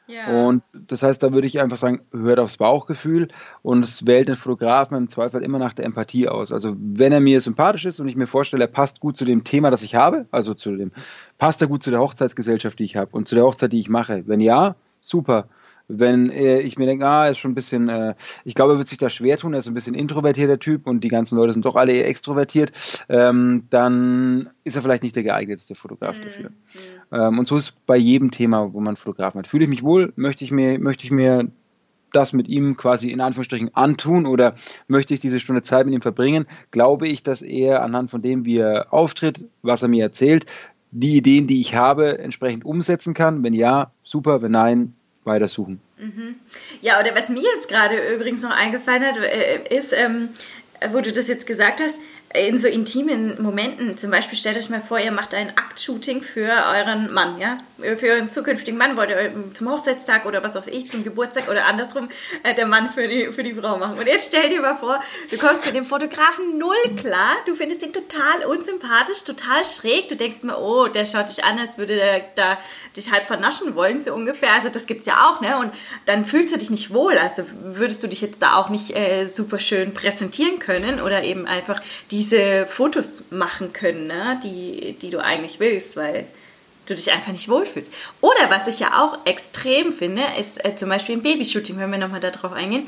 Ja. 0.06 0.46
Und 0.46 0.62
das 0.74 1.02
heißt, 1.02 1.22
da 1.22 1.32
würde 1.32 1.46
ich 1.46 1.60
einfach 1.60 1.78
sagen, 1.78 2.02
hört 2.12 2.38
aufs 2.38 2.58
Bauchgefühl 2.58 3.28
und 3.62 3.82
es 3.82 4.06
wählt 4.06 4.28
den 4.28 4.34
Fotografen 4.34 4.98
im 4.98 5.08
Zweifel 5.08 5.42
immer 5.42 5.58
nach 5.58 5.72
der 5.72 5.86
Empathie 5.86 6.28
aus. 6.28 6.52
Also 6.52 6.76
wenn 6.78 7.12
er 7.12 7.20
mir 7.20 7.40
sympathisch 7.40 7.86
ist 7.86 8.00
und 8.00 8.08
ich 8.08 8.16
mir 8.16 8.26
vorstelle, 8.26 8.64
er 8.64 8.68
passt 8.68 9.00
gut 9.00 9.16
zu 9.16 9.24
dem 9.24 9.44
Thema, 9.44 9.70
das 9.70 9.82
ich 9.82 9.94
habe, 9.94 10.26
also 10.30 10.52
zu 10.52 10.76
dem, 10.76 10.92
passt 11.38 11.62
er 11.62 11.68
gut 11.68 11.82
zu 11.82 11.90
der 11.90 12.00
Hochzeitsgesellschaft, 12.00 12.78
die 12.78 12.84
ich 12.84 12.96
habe 12.96 13.10
und 13.12 13.28
zu 13.28 13.34
der 13.34 13.44
Hochzeit, 13.44 13.72
die 13.72 13.80
ich 13.80 13.88
mache. 13.88 14.24
Wenn 14.26 14.40
ja, 14.40 14.76
super 15.00 15.48
wenn 15.88 16.30
äh, 16.30 16.60
ich 16.60 16.78
mir 16.78 16.86
denke, 16.86 17.06
ah, 17.06 17.28
ist 17.28 17.38
schon 17.38 17.52
ein 17.52 17.54
bisschen, 17.54 17.88
äh, 17.88 18.14
ich 18.44 18.54
glaube, 18.54 18.74
er 18.74 18.78
wird 18.78 18.88
sich 18.88 18.98
da 18.98 19.10
schwer 19.10 19.36
tun, 19.36 19.52
er 19.52 19.60
ist 19.60 19.66
ein 19.66 19.74
bisschen 19.74 19.94
introvertierter 19.94 20.58
Typ 20.58 20.86
und 20.86 21.02
die 21.02 21.08
ganzen 21.08 21.36
Leute 21.36 21.52
sind 21.52 21.64
doch 21.64 21.76
alle 21.76 21.92
eher 21.92 22.08
extrovertiert, 22.08 22.72
ähm, 23.08 23.64
dann 23.70 24.50
ist 24.64 24.76
er 24.76 24.82
vielleicht 24.82 25.02
nicht 25.02 25.16
der 25.16 25.24
geeignetste 25.24 25.74
Fotograf 25.74 26.16
mhm. 26.18 26.22
dafür. 26.24 26.50
Mhm. 26.50 27.12
Ähm, 27.12 27.38
und 27.38 27.46
so 27.46 27.56
ist 27.56 27.74
bei 27.86 27.96
jedem 27.96 28.30
Thema, 28.30 28.72
wo 28.72 28.80
man 28.80 28.96
Fotografen 28.96 29.38
hat. 29.38 29.46
Fühle 29.46 29.64
ich 29.64 29.70
mich 29.70 29.82
wohl, 29.82 30.12
möchte 30.16 30.44
ich 30.44 30.50
mir, 30.50 30.78
möchte 30.78 31.04
ich 31.04 31.10
mir 31.10 31.48
das 32.12 32.32
mit 32.32 32.48
ihm 32.48 32.76
quasi 32.76 33.10
in 33.10 33.20
Anführungsstrichen 33.20 33.74
antun 33.74 34.26
oder 34.26 34.54
möchte 34.86 35.14
ich 35.14 35.20
diese 35.20 35.40
Stunde 35.40 35.64
Zeit 35.64 35.84
mit 35.84 35.94
ihm 35.94 36.00
verbringen, 36.00 36.46
glaube 36.70 37.08
ich, 37.08 37.22
dass 37.22 37.42
er 37.42 37.82
anhand 37.82 38.10
von 38.10 38.22
dem, 38.22 38.44
wie 38.44 38.58
er 38.58 38.92
auftritt, 38.92 39.44
was 39.62 39.82
er 39.82 39.88
mir 39.88 40.04
erzählt, 40.04 40.46
die 40.92 41.16
Ideen, 41.16 41.48
die 41.48 41.60
ich 41.60 41.74
habe, 41.74 42.18
entsprechend 42.18 42.64
umsetzen 42.64 43.14
kann. 43.14 43.42
Wenn 43.42 43.52
ja, 43.52 43.90
super, 44.04 44.42
wenn 44.42 44.52
nein, 44.52 44.94
weitersuchen. 45.24 45.80
Mhm. 45.98 46.36
Ja, 46.80 47.00
oder 47.00 47.14
was 47.14 47.28
mir 47.28 47.42
jetzt 47.42 47.68
gerade 47.68 47.96
übrigens 48.14 48.42
noch 48.42 48.50
eingefallen 48.50 49.04
hat, 49.04 49.16
äh, 49.18 49.76
ist, 49.76 49.92
ähm, 49.92 50.30
wo 50.92 51.00
du 51.00 51.12
das 51.12 51.28
jetzt 51.28 51.46
gesagt 51.46 51.80
hast, 51.80 51.96
in 52.34 52.58
so 52.58 52.66
intimen 52.66 53.40
Momenten, 53.40 53.96
zum 53.96 54.10
Beispiel 54.10 54.36
stellt 54.36 54.56
euch 54.56 54.68
mal 54.68 54.82
vor, 54.82 54.98
ihr 54.98 55.12
macht 55.12 55.34
ein 55.34 55.56
Aktshooting 55.56 56.20
für 56.20 56.50
euren 56.50 57.12
Mann, 57.14 57.38
ja, 57.38 57.60
für 57.78 58.08
euren 58.08 58.28
zukünftigen 58.28 58.76
Mann, 58.76 58.96
wollt 58.96 59.10
ihr 59.10 59.32
zum 59.54 59.70
Hochzeitstag 59.70 60.26
oder 60.26 60.42
was 60.42 60.56
auch 60.56 60.66
ich, 60.66 60.90
zum 60.90 61.04
Geburtstag 61.04 61.48
oder 61.48 61.66
andersrum 61.66 62.08
äh, 62.42 62.52
der 62.54 62.66
Mann 62.66 62.90
für 62.90 63.06
die, 63.06 63.28
für 63.28 63.44
die 63.44 63.54
Frau 63.54 63.78
machen. 63.78 63.98
Und 63.98 64.06
jetzt 64.06 64.28
stell 64.28 64.48
dir 64.48 64.60
mal 64.60 64.74
vor, 64.74 65.00
du 65.30 65.38
kommst 65.38 65.64
mit 65.64 65.76
dem 65.76 65.84
Fotografen 65.84 66.58
null 66.58 66.74
klar, 66.96 67.36
du 67.46 67.54
findest 67.54 67.82
ihn 67.82 67.92
total 67.92 68.44
unsympathisch, 68.48 69.22
total 69.22 69.64
schräg, 69.64 70.08
du 70.08 70.16
denkst 70.16 70.42
mir, 70.42 70.58
oh, 70.58 70.88
der 70.88 71.06
schaut 71.06 71.28
dich 71.28 71.44
an, 71.44 71.58
als 71.60 71.78
würde 71.78 71.94
der 71.94 72.20
da 72.34 72.58
dich 72.96 73.12
halt 73.12 73.26
vernaschen 73.26 73.76
wollen, 73.76 74.00
so 74.00 74.12
ungefähr, 74.12 74.52
also 74.54 74.70
das 74.70 74.86
gibt's 74.86 75.06
ja 75.06 75.30
auch, 75.30 75.40
ne, 75.40 75.56
und 75.58 75.72
dann 76.06 76.26
fühlst 76.26 76.52
du 76.52 76.58
dich 76.58 76.70
nicht 76.70 76.92
wohl, 76.92 77.16
also 77.16 77.44
würdest 77.62 78.02
du 78.02 78.08
dich 78.08 78.22
jetzt 78.22 78.42
da 78.42 78.56
auch 78.56 78.70
nicht 78.70 78.96
äh, 78.96 79.26
super 79.28 79.60
schön 79.60 79.94
präsentieren 79.94 80.58
können 80.58 81.00
oder 81.00 81.22
eben 81.22 81.46
einfach 81.46 81.80
die 82.10 82.23
diese 82.24 82.66
Fotos 82.66 83.24
machen 83.30 83.72
können, 83.72 84.06
ne? 84.06 84.40
die, 84.42 84.94
die 85.00 85.10
du 85.10 85.22
eigentlich 85.22 85.60
willst, 85.60 85.96
weil 85.96 86.26
du 86.86 86.94
dich 86.94 87.12
einfach 87.12 87.32
nicht 87.32 87.48
wohlfühlst. 87.48 87.90
Oder 88.20 88.50
was 88.50 88.66
ich 88.66 88.80
ja 88.80 89.02
auch 89.02 89.18
extrem 89.24 89.92
finde, 89.92 90.22
ist 90.38 90.62
äh, 90.64 90.76
zum 90.76 90.90
Beispiel 90.90 91.16
ein 91.16 91.22
Babyshooting, 91.22 91.78
wenn 91.78 91.90
wir 91.90 91.98
nochmal 91.98 92.20
darauf 92.20 92.52
eingehen. 92.52 92.86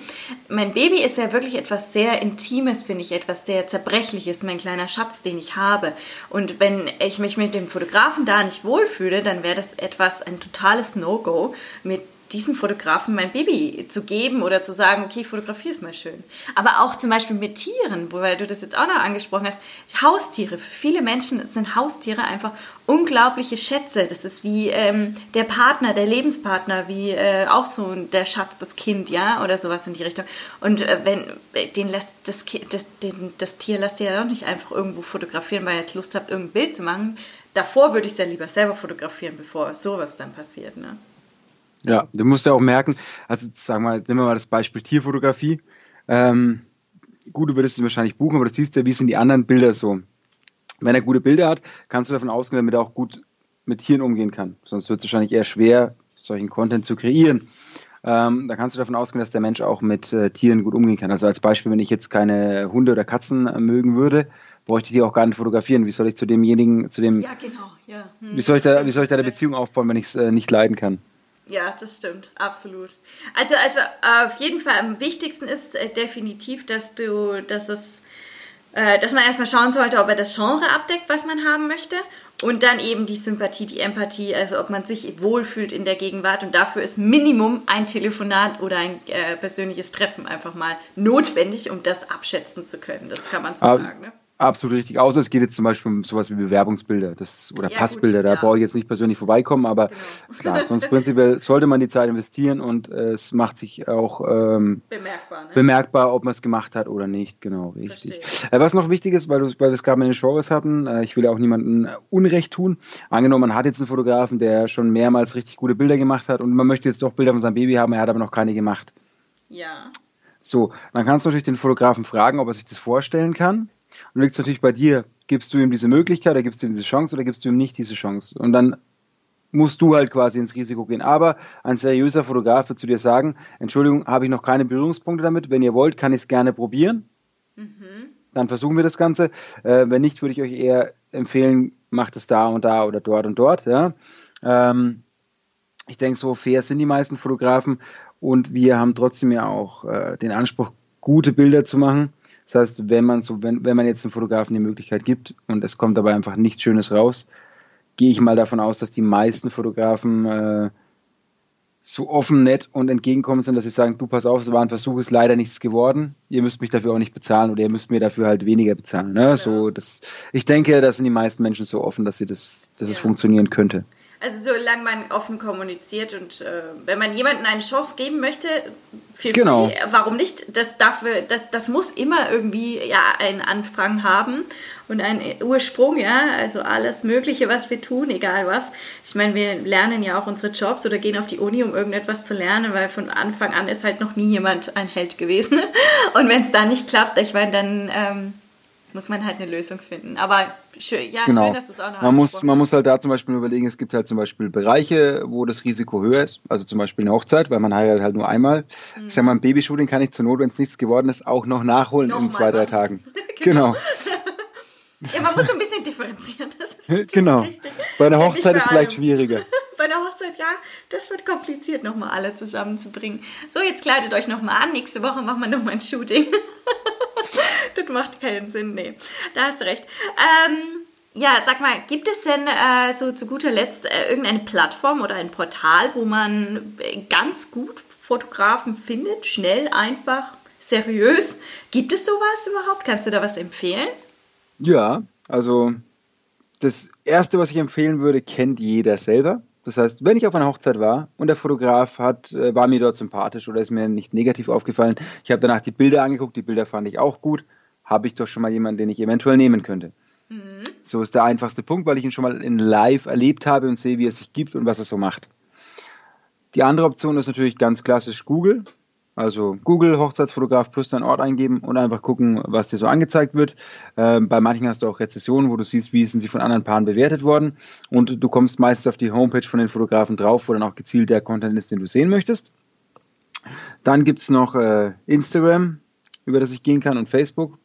Mein 0.48 0.74
Baby 0.74 1.02
ist 1.02 1.16
ja 1.16 1.32
wirklich 1.32 1.54
etwas 1.54 1.94
sehr 1.94 2.20
Intimes, 2.20 2.82
finde 2.82 3.02
ich, 3.02 3.12
etwas 3.12 3.46
sehr 3.46 3.66
Zerbrechliches, 3.68 4.42
mein 4.42 4.58
kleiner 4.58 4.88
Schatz, 4.88 5.22
den 5.22 5.38
ich 5.38 5.56
habe. 5.56 5.92
Und 6.28 6.60
wenn 6.60 6.90
ich 6.98 7.18
mich 7.18 7.38
mit 7.38 7.54
dem 7.54 7.68
Fotografen 7.68 8.26
da 8.26 8.42
nicht 8.42 8.64
wohlfühle, 8.64 9.22
dann 9.22 9.42
wäre 9.42 9.56
das 9.56 9.72
etwas, 9.78 10.20
ein 10.20 10.40
totales 10.40 10.94
No-Go, 10.94 11.54
mit 11.82 12.02
diesem 12.36 12.54
Fotografen 12.54 13.14
mein 13.14 13.32
Baby 13.32 13.86
zu 13.88 14.02
geben 14.02 14.42
oder 14.42 14.62
zu 14.62 14.74
sagen, 14.74 15.04
okay, 15.04 15.24
fotografier 15.24 15.72
es 15.72 15.80
mal 15.80 15.94
schön. 15.94 16.22
Aber 16.54 16.82
auch 16.82 16.96
zum 16.96 17.08
Beispiel 17.08 17.34
mit 17.34 17.54
Tieren, 17.54 18.12
weil 18.12 18.36
du 18.36 18.46
das 18.46 18.60
jetzt 18.60 18.76
auch 18.76 18.86
noch 18.86 18.96
angesprochen 18.96 19.46
hast, 19.46 19.58
Haustiere. 20.02 20.58
Für 20.58 20.70
viele 20.70 21.00
Menschen 21.00 21.48
sind 21.48 21.74
Haustiere 21.74 22.22
einfach 22.24 22.50
unglaubliche 22.84 23.56
Schätze. 23.56 24.06
Das 24.06 24.26
ist 24.26 24.44
wie 24.44 24.68
ähm, 24.68 25.16
der 25.32 25.44
Partner, 25.44 25.94
der 25.94 26.04
Lebenspartner, 26.04 26.88
wie 26.88 27.12
äh, 27.12 27.46
auch 27.46 27.64
so 27.64 27.94
der 27.94 28.26
Schatz, 28.26 28.58
das 28.60 28.76
Kind, 28.76 29.08
ja, 29.08 29.42
oder 29.42 29.56
sowas 29.56 29.86
in 29.86 29.94
die 29.94 30.02
Richtung. 30.02 30.26
Und 30.60 30.82
äh, 30.82 30.98
wenn 31.04 31.24
den 31.74 31.88
lässt 31.88 32.08
das, 32.24 32.44
das, 32.70 32.84
den, 33.02 33.32
das 33.38 33.56
Tier 33.56 33.78
lasst 33.78 34.00
ihr 34.00 34.10
ja 34.10 34.22
doch 34.22 34.28
nicht 34.28 34.44
einfach 34.44 34.72
irgendwo 34.72 35.00
fotografieren, 35.00 35.64
weil 35.64 35.76
ihr 35.76 35.80
jetzt 35.80 35.94
Lust 35.94 36.14
habt, 36.14 36.30
irgendein 36.30 36.52
Bild 36.52 36.76
zu 36.76 36.82
machen. 36.82 37.16
Davor 37.54 37.94
würde 37.94 38.06
ich 38.06 38.12
es 38.12 38.18
ja 38.18 38.26
lieber 38.26 38.48
selber 38.48 38.74
fotografieren, 38.74 39.36
bevor 39.38 39.74
sowas 39.74 40.18
dann 40.18 40.34
passiert, 40.34 40.76
ne? 40.76 40.98
Ja, 41.86 42.08
du 42.12 42.24
musst 42.24 42.46
ja 42.46 42.52
auch 42.52 42.60
merken, 42.60 42.96
also 43.28 43.46
sagen 43.54 43.84
wir 43.84 43.90
mal, 43.90 43.98
nehmen 43.98 44.20
wir 44.20 44.26
mal 44.26 44.34
das 44.34 44.46
Beispiel 44.46 44.82
Tierfotografie. 44.82 45.60
Ähm, 46.08 46.62
gut, 47.32 47.50
du 47.50 47.56
würdest 47.56 47.78
es 47.78 47.82
wahrscheinlich 47.82 48.16
buchen, 48.16 48.36
aber 48.36 48.46
du 48.46 48.52
siehst 48.52 48.74
ja, 48.74 48.84
wie 48.84 48.92
sind 48.92 49.06
die 49.06 49.16
anderen 49.16 49.46
Bilder 49.46 49.72
so. 49.72 50.00
Wenn 50.80 50.94
er 50.96 51.00
gute 51.00 51.20
Bilder 51.20 51.48
hat, 51.48 51.62
kannst 51.88 52.10
du 52.10 52.14
davon 52.14 52.28
ausgehen, 52.28 52.58
damit 52.58 52.74
er 52.74 52.80
auch 52.80 52.92
gut 52.92 53.22
mit 53.66 53.80
Tieren 53.80 54.02
umgehen 54.02 54.32
kann. 54.32 54.56
Sonst 54.64 54.90
wird 54.90 55.00
es 55.00 55.04
wahrscheinlich 55.04 55.30
eher 55.30 55.44
schwer, 55.44 55.94
solchen 56.16 56.50
Content 56.50 56.84
zu 56.84 56.96
kreieren. 56.96 57.48
Ähm, 58.02 58.48
da 58.48 58.56
kannst 58.56 58.74
du 58.74 58.78
davon 58.78 58.94
ausgehen, 58.96 59.20
dass 59.20 59.30
der 59.30 59.40
Mensch 59.40 59.60
auch 59.60 59.80
mit 59.80 60.12
äh, 60.12 60.30
Tieren 60.30 60.64
gut 60.64 60.74
umgehen 60.74 60.96
kann. 60.96 61.12
Also 61.12 61.26
als 61.26 61.38
Beispiel, 61.40 61.70
wenn 61.70 61.78
ich 61.78 61.90
jetzt 61.90 62.10
keine 62.10 62.70
Hunde 62.72 62.92
oder 62.92 63.04
Katzen 63.04 63.46
äh, 63.46 63.60
mögen 63.60 63.96
würde, 63.96 64.26
bräuchte 64.64 64.88
ich 64.88 64.92
die 64.92 65.02
auch 65.02 65.12
gar 65.12 65.26
nicht 65.26 65.36
fotografieren. 65.36 65.86
Wie 65.86 65.92
soll 65.92 66.08
ich 66.08 66.16
zu 66.16 66.26
demjenigen, 66.26 66.90
zu 66.90 67.00
dem. 67.00 67.20
Ja, 67.20 67.30
genau, 67.40 67.70
ja. 67.86 68.10
Hm, 68.20 68.36
wie 68.36 68.42
soll 68.42 68.56
ich 68.56 68.64
da, 68.64 68.84
wie 68.84 68.90
soll 68.90 69.04
ich 69.04 69.10
da 69.10 69.16
eine 69.16 69.24
Beziehung 69.24 69.54
aufbauen, 69.54 69.88
wenn 69.88 69.96
ich 69.96 70.06
es 70.06 70.16
äh, 70.16 70.32
nicht 70.32 70.50
leiden 70.50 70.76
kann? 70.76 70.98
Ja, 71.48 71.76
das 71.78 71.96
stimmt, 71.96 72.30
absolut. 72.34 72.90
Also, 73.34 73.54
also 73.54 73.78
auf 74.24 74.40
jeden 74.40 74.60
Fall 74.60 74.78
am 74.78 74.98
wichtigsten 74.98 75.46
ist 75.46 75.76
äh, 75.76 75.88
definitiv, 75.88 76.66
dass 76.66 76.94
du, 76.96 77.40
dass 77.40 77.68
es, 77.68 78.02
äh, 78.72 78.98
dass 78.98 79.12
man 79.12 79.22
erstmal 79.22 79.46
schauen 79.46 79.72
sollte, 79.72 80.00
ob 80.00 80.08
er 80.08 80.16
das 80.16 80.34
Genre 80.34 80.68
abdeckt, 80.70 81.08
was 81.08 81.24
man 81.24 81.44
haben 81.44 81.68
möchte. 81.68 81.96
Und 82.42 82.62
dann 82.62 82.80
eben 82.80 83.06
die 83.06 83.16
Sympathie, 83.16 83.64
die 83.64 83.80
Empathie, 83.80 84.34
also 84.34 84.60
ob 84.60 84.68
man 84.68 84.84
sich 84.84 85.22
wohlfühlt 85.22 85.72
in 85.72 85.86
der 85.86 85.94
Gegenwart. 85.94 86.42
Und 86.42 86.54
dafür 86.54 86.82
ist 86.82 86.98
Minimum 86.98 87.62
ein 87.64 87.86
Telefonat 87.86 88.60
oder 88.60 88.76
ein 88.76 89.00
äh, 89.06 89.36
persönliches 89.36 89.90
Treffen 89.92 90.26
einfach 90.26 90.54
mal 90.54 90.76
notwendig, 90.96 91.70
um 91.70 91.82
das 91.82 92.10
abschätzen 92.10 92.64
zu 92.64 92.78
können. 92.78 93.08
Das 93.08 93.24
kann 93.30 93.42
man 93.42 93.54
so 93.54 93.64
Aber 93.64 93.82
sagen. 93.82 94.00
Ne? 94.00 94.12
Absolut 94.38 94.76
richtig. 94.76 94.98
Außer 94.98 95.20
es 95.20 95.30
geht 95.30 95.40
jetzt 95.40 95.56
zum 95.56 95.64
Beispiel 95.64 95.90
um 95.90 96.04
sowas 96.04 96.28
wie 96.28 96.34
Bewerbungsbilder 96.34 97.14
das, 97.14 97.54
oder 97.58 97.70
ja, 97.70 97.78
Passbilder. 97.78 98.18
Gut, 98.18 98.26
da 98.26 98.34
ja. 98.34 98.40
brauche 98.40 98.58
ich 98.58 98.60
jetzt 98.60 98.74
nicht 98.74 98.86
persönlich 98.86 99.16
vorbeikommen, 99.16 99.64
aber 99.64 99.88
genau. 99.88 99.98
klar, 100.40 100.66
sonst 100.68 100.90
prinzipiell 100.90 101.38
sollte 101.38 101.66
man 101.66 101.80
die 101.80 101.88
Zeit 101.88 102.10
investieren 102.10 102.60
und 102.60 102.90
äh, 102.90 103.12
es 103.12 103.32
macht 103.32 103.58
sich 103.58 103.88
auch 103.88 104.20
ähm, 104.20 104.82
bemerkbar, 104.90 105.44
ne? 105.44 105.50
bemerkbar, 105.54 106.12
ob 106.12 106.24
man 106.24 106.32
es 106.32 106.42
gemacht 106.42 106.76
hat 106.76 106.86
oder 106.86 107.06
nicht. 107.06 107.40
Genau, 107.40 107.70
richtig. 107.70 108.20
Äh, 108.50 108.60
was 108.60 108.74
noch 108.74 108.90
wichtig 108.90 109.14
ist, 109.14 109.30
weil, 109.30 109.40
weil 109.40 109.70
wir 109.70 109.72
es 109.72 109.82
gerade 109.82 109.98
mit 109.98 110.08
den 110.08 110.20
Genres 110.20 110.50
hatten, 110.50 110.86
äh, 110.86 111.02
ich 111.02 111.16
will 111.16 111.24
ja 111.24 111.30
auch 111.30 111.38
niemandem 111.38 111.88
Unrecht 112.10 112.52
tun. 112.52 112.76
Angenommen, 113.08 113.48
man 113.48 113.54
hat 113.54 113.64
jetzt 113.64 113.78
einen 113.78 113.88
Fotografen, 113.88 114.38
der 114.38 114.68
schon 114.68 114.90
mehrmals 114.90 115.34
richtig 115.34 115.56
gute 115.56 115.74
Bilder 115.74 115.96
gemacht 115.96 116.28
hat 116.28 116.42
und 116.42 116.52
man 116.52 116.66
möchte 116.66 116.90
jetzt 116.90 117.00
doch 117.00 117.12
Bilder 117.12 117.32
von 117.32 117.40
seinem 117.40 117.54
Baby 117.54 117.74
haben, 117.74 117.94
er 117.94 118.02
hat 118.02 118.10
aber 118.10 118.18
noch 118.18 118.32
keine 118.32 118.52
gemacht. 118.52 118.92
Ja. 119.48 119.90
So, 120.42 120.72
dann 120.92 121.06
kannst 121.06 121.24
du 121.24 121.30
natürlich 121.30 121.44
den 121.44 121.56
Fotografen 121.56 122.04
fragen, 122.04 122.38
ob 122.38 122.48
er 122.48 122.54
sich 122.54 122.66
das 122.66 122.76
vorstellen 122.76 123.32
kann 123.32 123.70
und 124.14 124.22
liegt 124.22 124.32
es 124.32 124.38
natürlich 124.38 124.60
bei 124.60 124.72
dir, 124.72 125.04
gibst 125.26 125.52
du 125.52 125.58
ihm 125.58 125.70
diese 125.70 125.88
Möglichkeit, 125.88 126.32
oder 126.32 126.42
gibst 126.42 126.62
du 126.62 126.66
ihm 126.66 126.74
diese 126.74 126.86
Chance 126.86 127.14
oder 127.14 127.24
gibst 127.24 127.44
du 127.44 127.48
ihm 127.48 127.56
nicht 127.56 127.76
diese 127.78 127.94
Chance? 127.94 128.38
Und 128.38 128.52
dann 128.52 128.76
musst 129.52 129.80
du 129.80 129.94
halt 129.94 130.10
quasi 130.10 130.38
ins 130.38 130.54
Risiko 130.54 130.84
gehen. 130.84 131.02
Aber 131.02 131.36
ein 131.62 131.76
seriöser 131.76 132.24
Fotograf 132.24 132.68
wird 132.68 132.78
zu 132.78 132.86
dir 132.86 132.98
sagen, 132.98 133.36
Entschuldigung, 133.58 134.06
habe 134.06 134.26
ich 134.26 134.30
noch 134.30 134.42
keine 134.42 134.64
Berührungspunkte 134.64 135.22
damit. 135.22 135.50
Wenn 135.50 135.62
ihr 135.62 135.74
wollt, 135.74 135.96
kann 135.96 136.12
ich 136.12 136.22
es 136.22 136.28
gerne 136.28 136.52
probieren. 136.52 137.08
Mhm. 137.56 138.10
Dann 138.34 138.48
versuchen 138.48 138.76
wir 138.76 138.82
das 138.82 138.98
Ganze. 138.98 139.30
Äh, 139.62 139.88
wenn 139.88 140.02
nicht, 140.02 140.20
würde 140.20 140.32
ich 140.32 140.42
euch 140.42 140.52
eher 140.52 140.92
empfehlen, 141.10 141.72
macht 141.90 142.16
es 142.16 142.26
da 142.26 142.48
und 142.48 142.64
da 142.64 142.84
oder 142.84 143.00
dort 143.00 143.26
und 143.26 143.38
dort. 143.38 143.64
Ja. 143.64 143.94
Ähm, 144.42 145.02
ich 145.88 145.98
denke, 145.98 146.18
so 146.18 146.34
fair 146.34 146.62
sind 146.62 146.78
die 146.78 146.86
meisten 146.86 147.16
Fotografen 147.16 147.78
und 148.20 148.52
wir 148.52 148.78
haben 148.78 148.94
trotzdem 148.94 149.32
ja 149.32 149.46
auch 149.46 149.84
äh, 149.84 150.16
den 150.18 150.32
Anspruch, 150.32 150.72
gute 151.00 151.32
Bilder 151.32 151.64
zu 151.64 151.78
machen. 151.78 152.12
Das 152.46 152.54
heißt, 152.54 152.88
wenn 152.88 153.04
man 153.04 153.22
so, 153.22 153.42
wenn, 153.42 153.64
wenn 153.64 153.76
man 153.76 153.86
jetzt 153.86 154.04
einem 154.04 154.12
Fotografen 154.12 154.54
die 154.54 154.60
Möglichkeit 154.60 155.04
gibt 155.04 155.34
und 155.48 155.62
es 155.64 155.76
kommt 155.76 155.98
dabei 155.98 156.14
einfach 156.14 156.36
nichts 156.36 156.62
Schönes 156.62 156.92
raus, 156.92 157.26
gehe 157.96 158.10
ich 158.10 158.20
mal 158.20 158.36
davon 158.36 158.60
aus, 158.60 158.78
dass 158.78 158.90
die 158.90 159.02
meisten 159.02 159.50
Fotografen 159.50 160.26
äh, 160.26 160.70
so 161.82 162.08
offen, 162.08 162.42
nett 162.42 162.68
und 162.72 162.88
entgegenkommen 162.88 163.42
sind, 163.42 163.54
dass 163.54 163.64
sie 163.64 163.70
sagen, 163.70 163.96
du 163.98 164.06
pass 164.06 164.26
auf, 164.26 164.40
es 164.40 164.50
war 164.50 164.62
ein 164.62 164.68
Versuch, 164.68 164.98
ist 164.98 165.10
leider 165.10 165.36
nichts 165.36 165.60
geworden. 165.60 166.14
Ihr 166.28 166.42
müsst 166.42 166.60
mich 166.60 166.70
dafür 166.70 166.92
auch 166.92 166.98
nicht 166.98 167.14
bezahlen 167.14 167.50
oder 167.50 167.62
ihr 167.62 167.68
müsst 167.68 167.90
mir 167.90 168.00
dafür 168.00 168.26
halt 168.26 168.44
weniger 168.44 168.74
bezahlen. 168.74 169.12
Ne? 169.12 169.22
Ja. 169.22 169.36
So, 169.36 169.70
das, 169.70 170.00
ich 170.32 170.44
denke, 170.44 170.80
da 170.80 170.92
sind 170.92 171.04
die 171.04 171.10
meisten 171.10 171.42
Menschen 171.42 171.64
so 171.64 171.82
offen, 171.82 172.04
dass 172.04 172.18
sie 172.18 172.26
das, 172.26 172.70
dass 172.76 172.88
ja. 172.88 172.94
es 172.94 172.98
funktionieren 172.98 173.50
könnte. 173.50 173.84
Also 174.18 174.52
solange 174.52 174.82
man 174.82 175.10
offen 175.10 175.38
kommuniziert 175.38 176.14
und 176.14 176.40
äh, 176.40 176.62
wenn 176.86 176.98
man 176.98 177.14
jemandem 177.14 177.44
eine 177.44 177.60
Chance 177.60 177.96
geben 177.96 178.18
möchte, 178.18 178.48
viel, 179.14 179.32
Genau. 179.32 179.68
viel, 179.68 179.76
warum 179.90 180.16
nicht? 180.16 180.56
Das, 180.56 180.78
dafür, 180.78 181.20
das, 181.20 181.42
das 181.50 181.68
muss 181.68 181.90
immer 181.90 182.30
irgendwie 182.30 182.80
ja, 182.82 183.00
einen 183.18 183.42
Anfang 183.42 184.02
haben 184.02 184.44
und 184.88 185.02
einen 185.02 185.20
Ursprung, 185.42 185.98
ja. 185.98 186.30
Also 186.38 186.62
alles 186.62 187.04
Mögliche, 187.04 187.48
was 187.50 187.68
wir 187.68 187.80
tun, 187.80 188.08
egal 188.08 188.46
was. 188.46 188.72
Ich 189.04 189.14
meine, 189.14 189.34
wir 189.34 189.54
lernen 189.56 190.02
ja 190.02 190.18
auch 190.18 190.26
unsere 190.26 190.52
Jobs 190.52 190.86
oder 190.86 190.96
gehen 190.96 191.18
auf 191.18 191.26
die 191.26 191.38
Uni, 191.38 191.62
um 191.62 191.74
irgendetwas 191.74 192.24
zu 192.24 192.32
lernen, 192.32 192.72
weil 192.72 192.88
von 192.88 193.10
Anfang 193.10 193.52
an 193.52 193.68
ist 193.68 193.84
halt 193.84 194.00
noch 194.00 194.16
nie 194.16 194.30
jemand 194.30 194.76
ein 194.76 194.88
Held 194.88 195.18
gewesen. 195.18 195.60
Und 196.14 196.28
wenn 196.30 196.42
es 196.42 196.52
da 196.52 196.64
nicht 196.64 196.88
klappt, 196.88 197.18
ich 197.18 197.34
meine, 197.34 197.52
dann 197.52 197.90
ähm, 197.94 198.34
muss 198.94 199.08
man 199.08 199.24
halt 199.24 199.40
eine 199.40 199.50
Lösung 199.50 199.78
finden. 199.78 200.16
Aber 200.16 200.46
schön, 200.78 201.10
ja, 201.10 201.22
Genau. 201.26 201.46
schön, 201.46 201.54
dass 201.54 201.66
du 201.66 201.72
es 201.72 201.80
auch 201.80 201.92
noch 201.92 202.02
Man 202.02 202.14
muss, 202.14 202.42
man 202.42 202.56
muss 202.58 202.72
halt 202.72 202.86
da 202.86 203.00
zum 203.00 203.10
Beispiel 203.10 203.34
überlegen, 203.34 203.66
es 203.66 203.76
gibt 203.78 203.92
halt 203.94 204.08
zum 204.08 204.16
Beispiel 204.16 204.48
Bereiche, 204.48 205.22
wo 205.26 205.44
das 205.44 205.64
Risiko 205.64 206.02
höher 206.02 206.24
ist. 206.24 206.40
Also 206.48 206.64
zum 206.64 206.78
Beispiel 206.78 207.04
eine 207.04 207.12
Hochzeit, 207.12 207.50
weil 207.50 207.58
man 207.60 207.74
heiratet 207.74 208.02
halt 208.02 208.14
nur 208.14 208.28
einmal. 208.28 208.64
Ich 209.06 209.14
sag 209.14 209.24
mal, 209.24 209.32
ein 209.32 209.40
Babyshooting 209.40 209.86
kann 209.86 210.02
ich 210.02 210.12
zur 210.12 210.24
Not, 210.24 210.38
wenn 210.40 210.50
es 210.50 210.58
nichts 210.58 210.78
geworden 210.78 211.08
ist, 211.08 211.26
auch 211.26 211.46
noch 211.46 211.62
nachholen 211.64 212.10
in 212.10 212.16
Nochmal 212.16 212.32
zwei, 212.32 212.50
drei 212.52 212.58
machen. 212.60 212.70
Tagen. 212.70 213.04
Genau. 213.38 213.72
Genau. 213.72 213.76
Ja, 215.00 215.20
man 215.20 215.34
muss 215.34 215.50
ein 215.50 215.58
bisschen 215.58 215.84
differenzieren. 215.84 216.50
Das 216.58 216.70
ist 216.70 216.88
natürlich 216.88 217.12
genau. 217.12 217.40
richtig. 217.40 217.72
Bei 217.98 218.06
einer 218.06 218.18
Hochzeit 218.18 218.56
ist 218.56 218.62
vielleicht 218.68 218.90
allem. 218.90 218.98
schwieriger. 218.98 219.44
Bei 219.76 219.84
einer 219.84 219.96
Hochzeit, 219.96 220.38
ja, 220.38 220.46
das 220.88 221.10
wird 221.10 221.26
kompliziert, 221.26 221.82
nochmal 221.82 222.08
alle 222.08 222.34
zusammenzubringen. 222.34 223.22
So, 223.50 223.60
jetzt 223.60 223.82
kleidet 223.82 224.14
euch 224.14 224.26
nochmal 224.26 224.62
an. 224.62 224.72
Nächste 224.72 225.02
Woche 225.02 225.20
machen 225.20 225.40
wir 225.40 225.48
nochmal 225.48 225.74
ein 225.74 225.82
Shooting. 225.82 226.32
das 227.74 227.88
macht 227.88 228.22
keinen 228.22 228.50
Sinn, 228.50 228.72
nee. 228.72 228.94
Da 229.34 229.42
hast 229.42 229.60
du 229.60 229.64
recht. 229.66 229.84
Ähm, 230.16 230.86
ja, 231.12 231.42
sag 231.44 231.60
mal, 231.60 231.82
gibt 231.88 232.08
es 232.08 232.22
denn 232.22 232.46
äh, 232.46 232.96
so 232.98 233.12
zu 233.12 233.26
guter 233.26 233.50
Letzt 233.50 233.84
äh, 233.84 234.08
irgendeine 234.08 234.38
Plattform 234.38 235.02
oder 235.02 235.16
ein 235.16 235.30
Portal, 235.30 235.90
wo 235.92 236.06
man 236.06 236.74
äh, 236.78 237.02
ganz 237.10 237.50
gut 237.50 237.82
Fotografen 238.00 238.78
findet? 238.78 239.26
Schnell, 239.26 239.68
einfach, 239.68 240.24
seriös? 240.58 241.38
Gibt 241.70 241.92
es 241.92 242.06
sowas 242.06 242.46
überhaupt? 242.46 242.86
Kannst 242.86 243.06
du 243.06 243.10
da 243.10 243.20
was 243.20 243.36
empfehlen? 243.36 243.88
Ja, 244.58 245.02
also 245.28 245.72
das 246.60 246.88
Erste, 247.04 247.38
was 247.38 247.50
ich 247.50 247.56
empfehlen 247.56 248.00
würde, 248.00 248.22
kennt 248.22 248.60
jeder 248.60 248.96
selber. 248.96 249.42
Das 249.64 249.76
heißt, 249.76 250.04
wenn 250.04 250.16
ich 250.16 250.26
auf 250.26 250.34
einer 250.34 250.46
Hochzeit 250.46 250.78
war 250.78 251.08
und 251.16 251.26
der 251.26 251.36
Fotograf 251.36 251.98
hat, 251.98 252.32
äh, 252.32 252.54
war 252.54 252.68
mir 252.68 252.78
dort 252.78 252.96
sympathisch 252.96 253.48
oder 253.48 253.60
ist 253.60 253.70
mir 253.70 253.88
nicht 253.88 254.14
negativ 254.14 254.48
aufgefallen, 254.48 254.94
ich 255.24 255.30
habe 255.32 255.40
danach 255.40 255.60
die 255.60 255.72
Bilder 255.72 256.02
angeguckt, 256.04 256.36
die 256.36 256.42
Bilder 256.42 256.66
fand 256.66 256.86
ich 256.86 256.98
auch 257.00 257.20
gut, 257.20 257.44
habe 257.84 258.06
ich 258.06 258.14
doch 258.14 258.28
schon 258.28 258.42
mal 258.42 258.52
jemanden, 258.52 258.78
den 258.78 258.90
ich 258.90 259.00
eventuell 259.00 259.36
nehmen 259.36 259.62
könnte. 259.62 259.92
So 260.82 261.02
ist 261.02 261.14
der 261.16 261.24
einfachste 261.24 261.64
Punkt, 261.64 261.84
weil 261.86 261.98
ich 261.98 262.04
ihn 262.04 262.12
schon 262.12 262.22
mal 262.22 262.40
in 262.42 262.58
live 262.60 263.06
erlebt 263.06 263.44
habe 263.46 263.68
und 263.68 263.76
sehe, 263.76 263.98
wie 263.98 264.06
er 264.06 264.12
sich 264.12 264.32
gibt 264.32 264.54
und 264.54 264.66
was 264.66 264.78
er 264.78 264.84
so 264.84 264.96
macht. 264.96 265.28
Die 266.54 266.62
andere 266.62 266.86
Option 266.86 267.16
ist 267.18 267.26
natürlich 267.26 267.58
ganz 267.58 267.82
klassisch 267.84 268.24
Google. 268.24 268.64
Also 269.16 269.56
Google 269.64 269.98
Hochzeitsfotograf 269.98 270.70
plus 270.70 270.90
dein 270.90 271.02
Ort 271.02 271.20
eingeben 271.20 271.60
und 271.60 271.78
einfach 271.78 272.02
gucken, 272.02 272.42
was 272.44 272.68
dir 272.68 272.76
so 272.76 272.86
angezeigt 272.86 273.34
wird. 273.34 273.56
Ähm, 273.96 274.28
bei 274.28 274.40
manchen 274.40 274.68
hast 274.68 274.82
du 274.82 274.88
auch 274.88 275.00
Rezessionen, 275.00 275.50
wo 275.50 275.56
du 275.56 275.64
siehst, 275.64 275.94
wie 275.94 276.04
sind 276.04 276.20
sie 276.20 276.28
von 276.28 276.42
anderen 276.42 276.64
Paaren 276.64 276.84
bewertet 276.84 277.22
worden. 277.22 277.56
Und 277.88 278.22
du 278.22 278.28
kommst 278.28 278.60
meistens 278.60 278.86
auf 278.86 278.98
die 278.98 279.10
Homepage 279.10 279.48
von 279.48 279.58
den 279.58 279.70
Fotografen 279.70 280.18
drauf, 280.18 280.48
wo 280.48 280.52
dann 280.52 280.62
auch 280.62 280.74
gezielt 280.74 281.08
der 281.08 281.22
Content 281.22 281.56
ist, 281.56 281.70
den 281.70 281.78
du 281.78 281.86
sehen 281.86 282.10
möchtest. 282.10 282.52
Dann 283.84 284.04
gibt's 284.04 284.28
noch 284.28 284.54
äh, 284.54 284.92
Instagram, 285.06 285.78
über 286.26 286.38
das 286.38 286.50
ich 286.50 286.62
gehen 286.62 286.80
kann, 286.80 286.98
und 286.98 287.08
Facebook, 287.08 287.58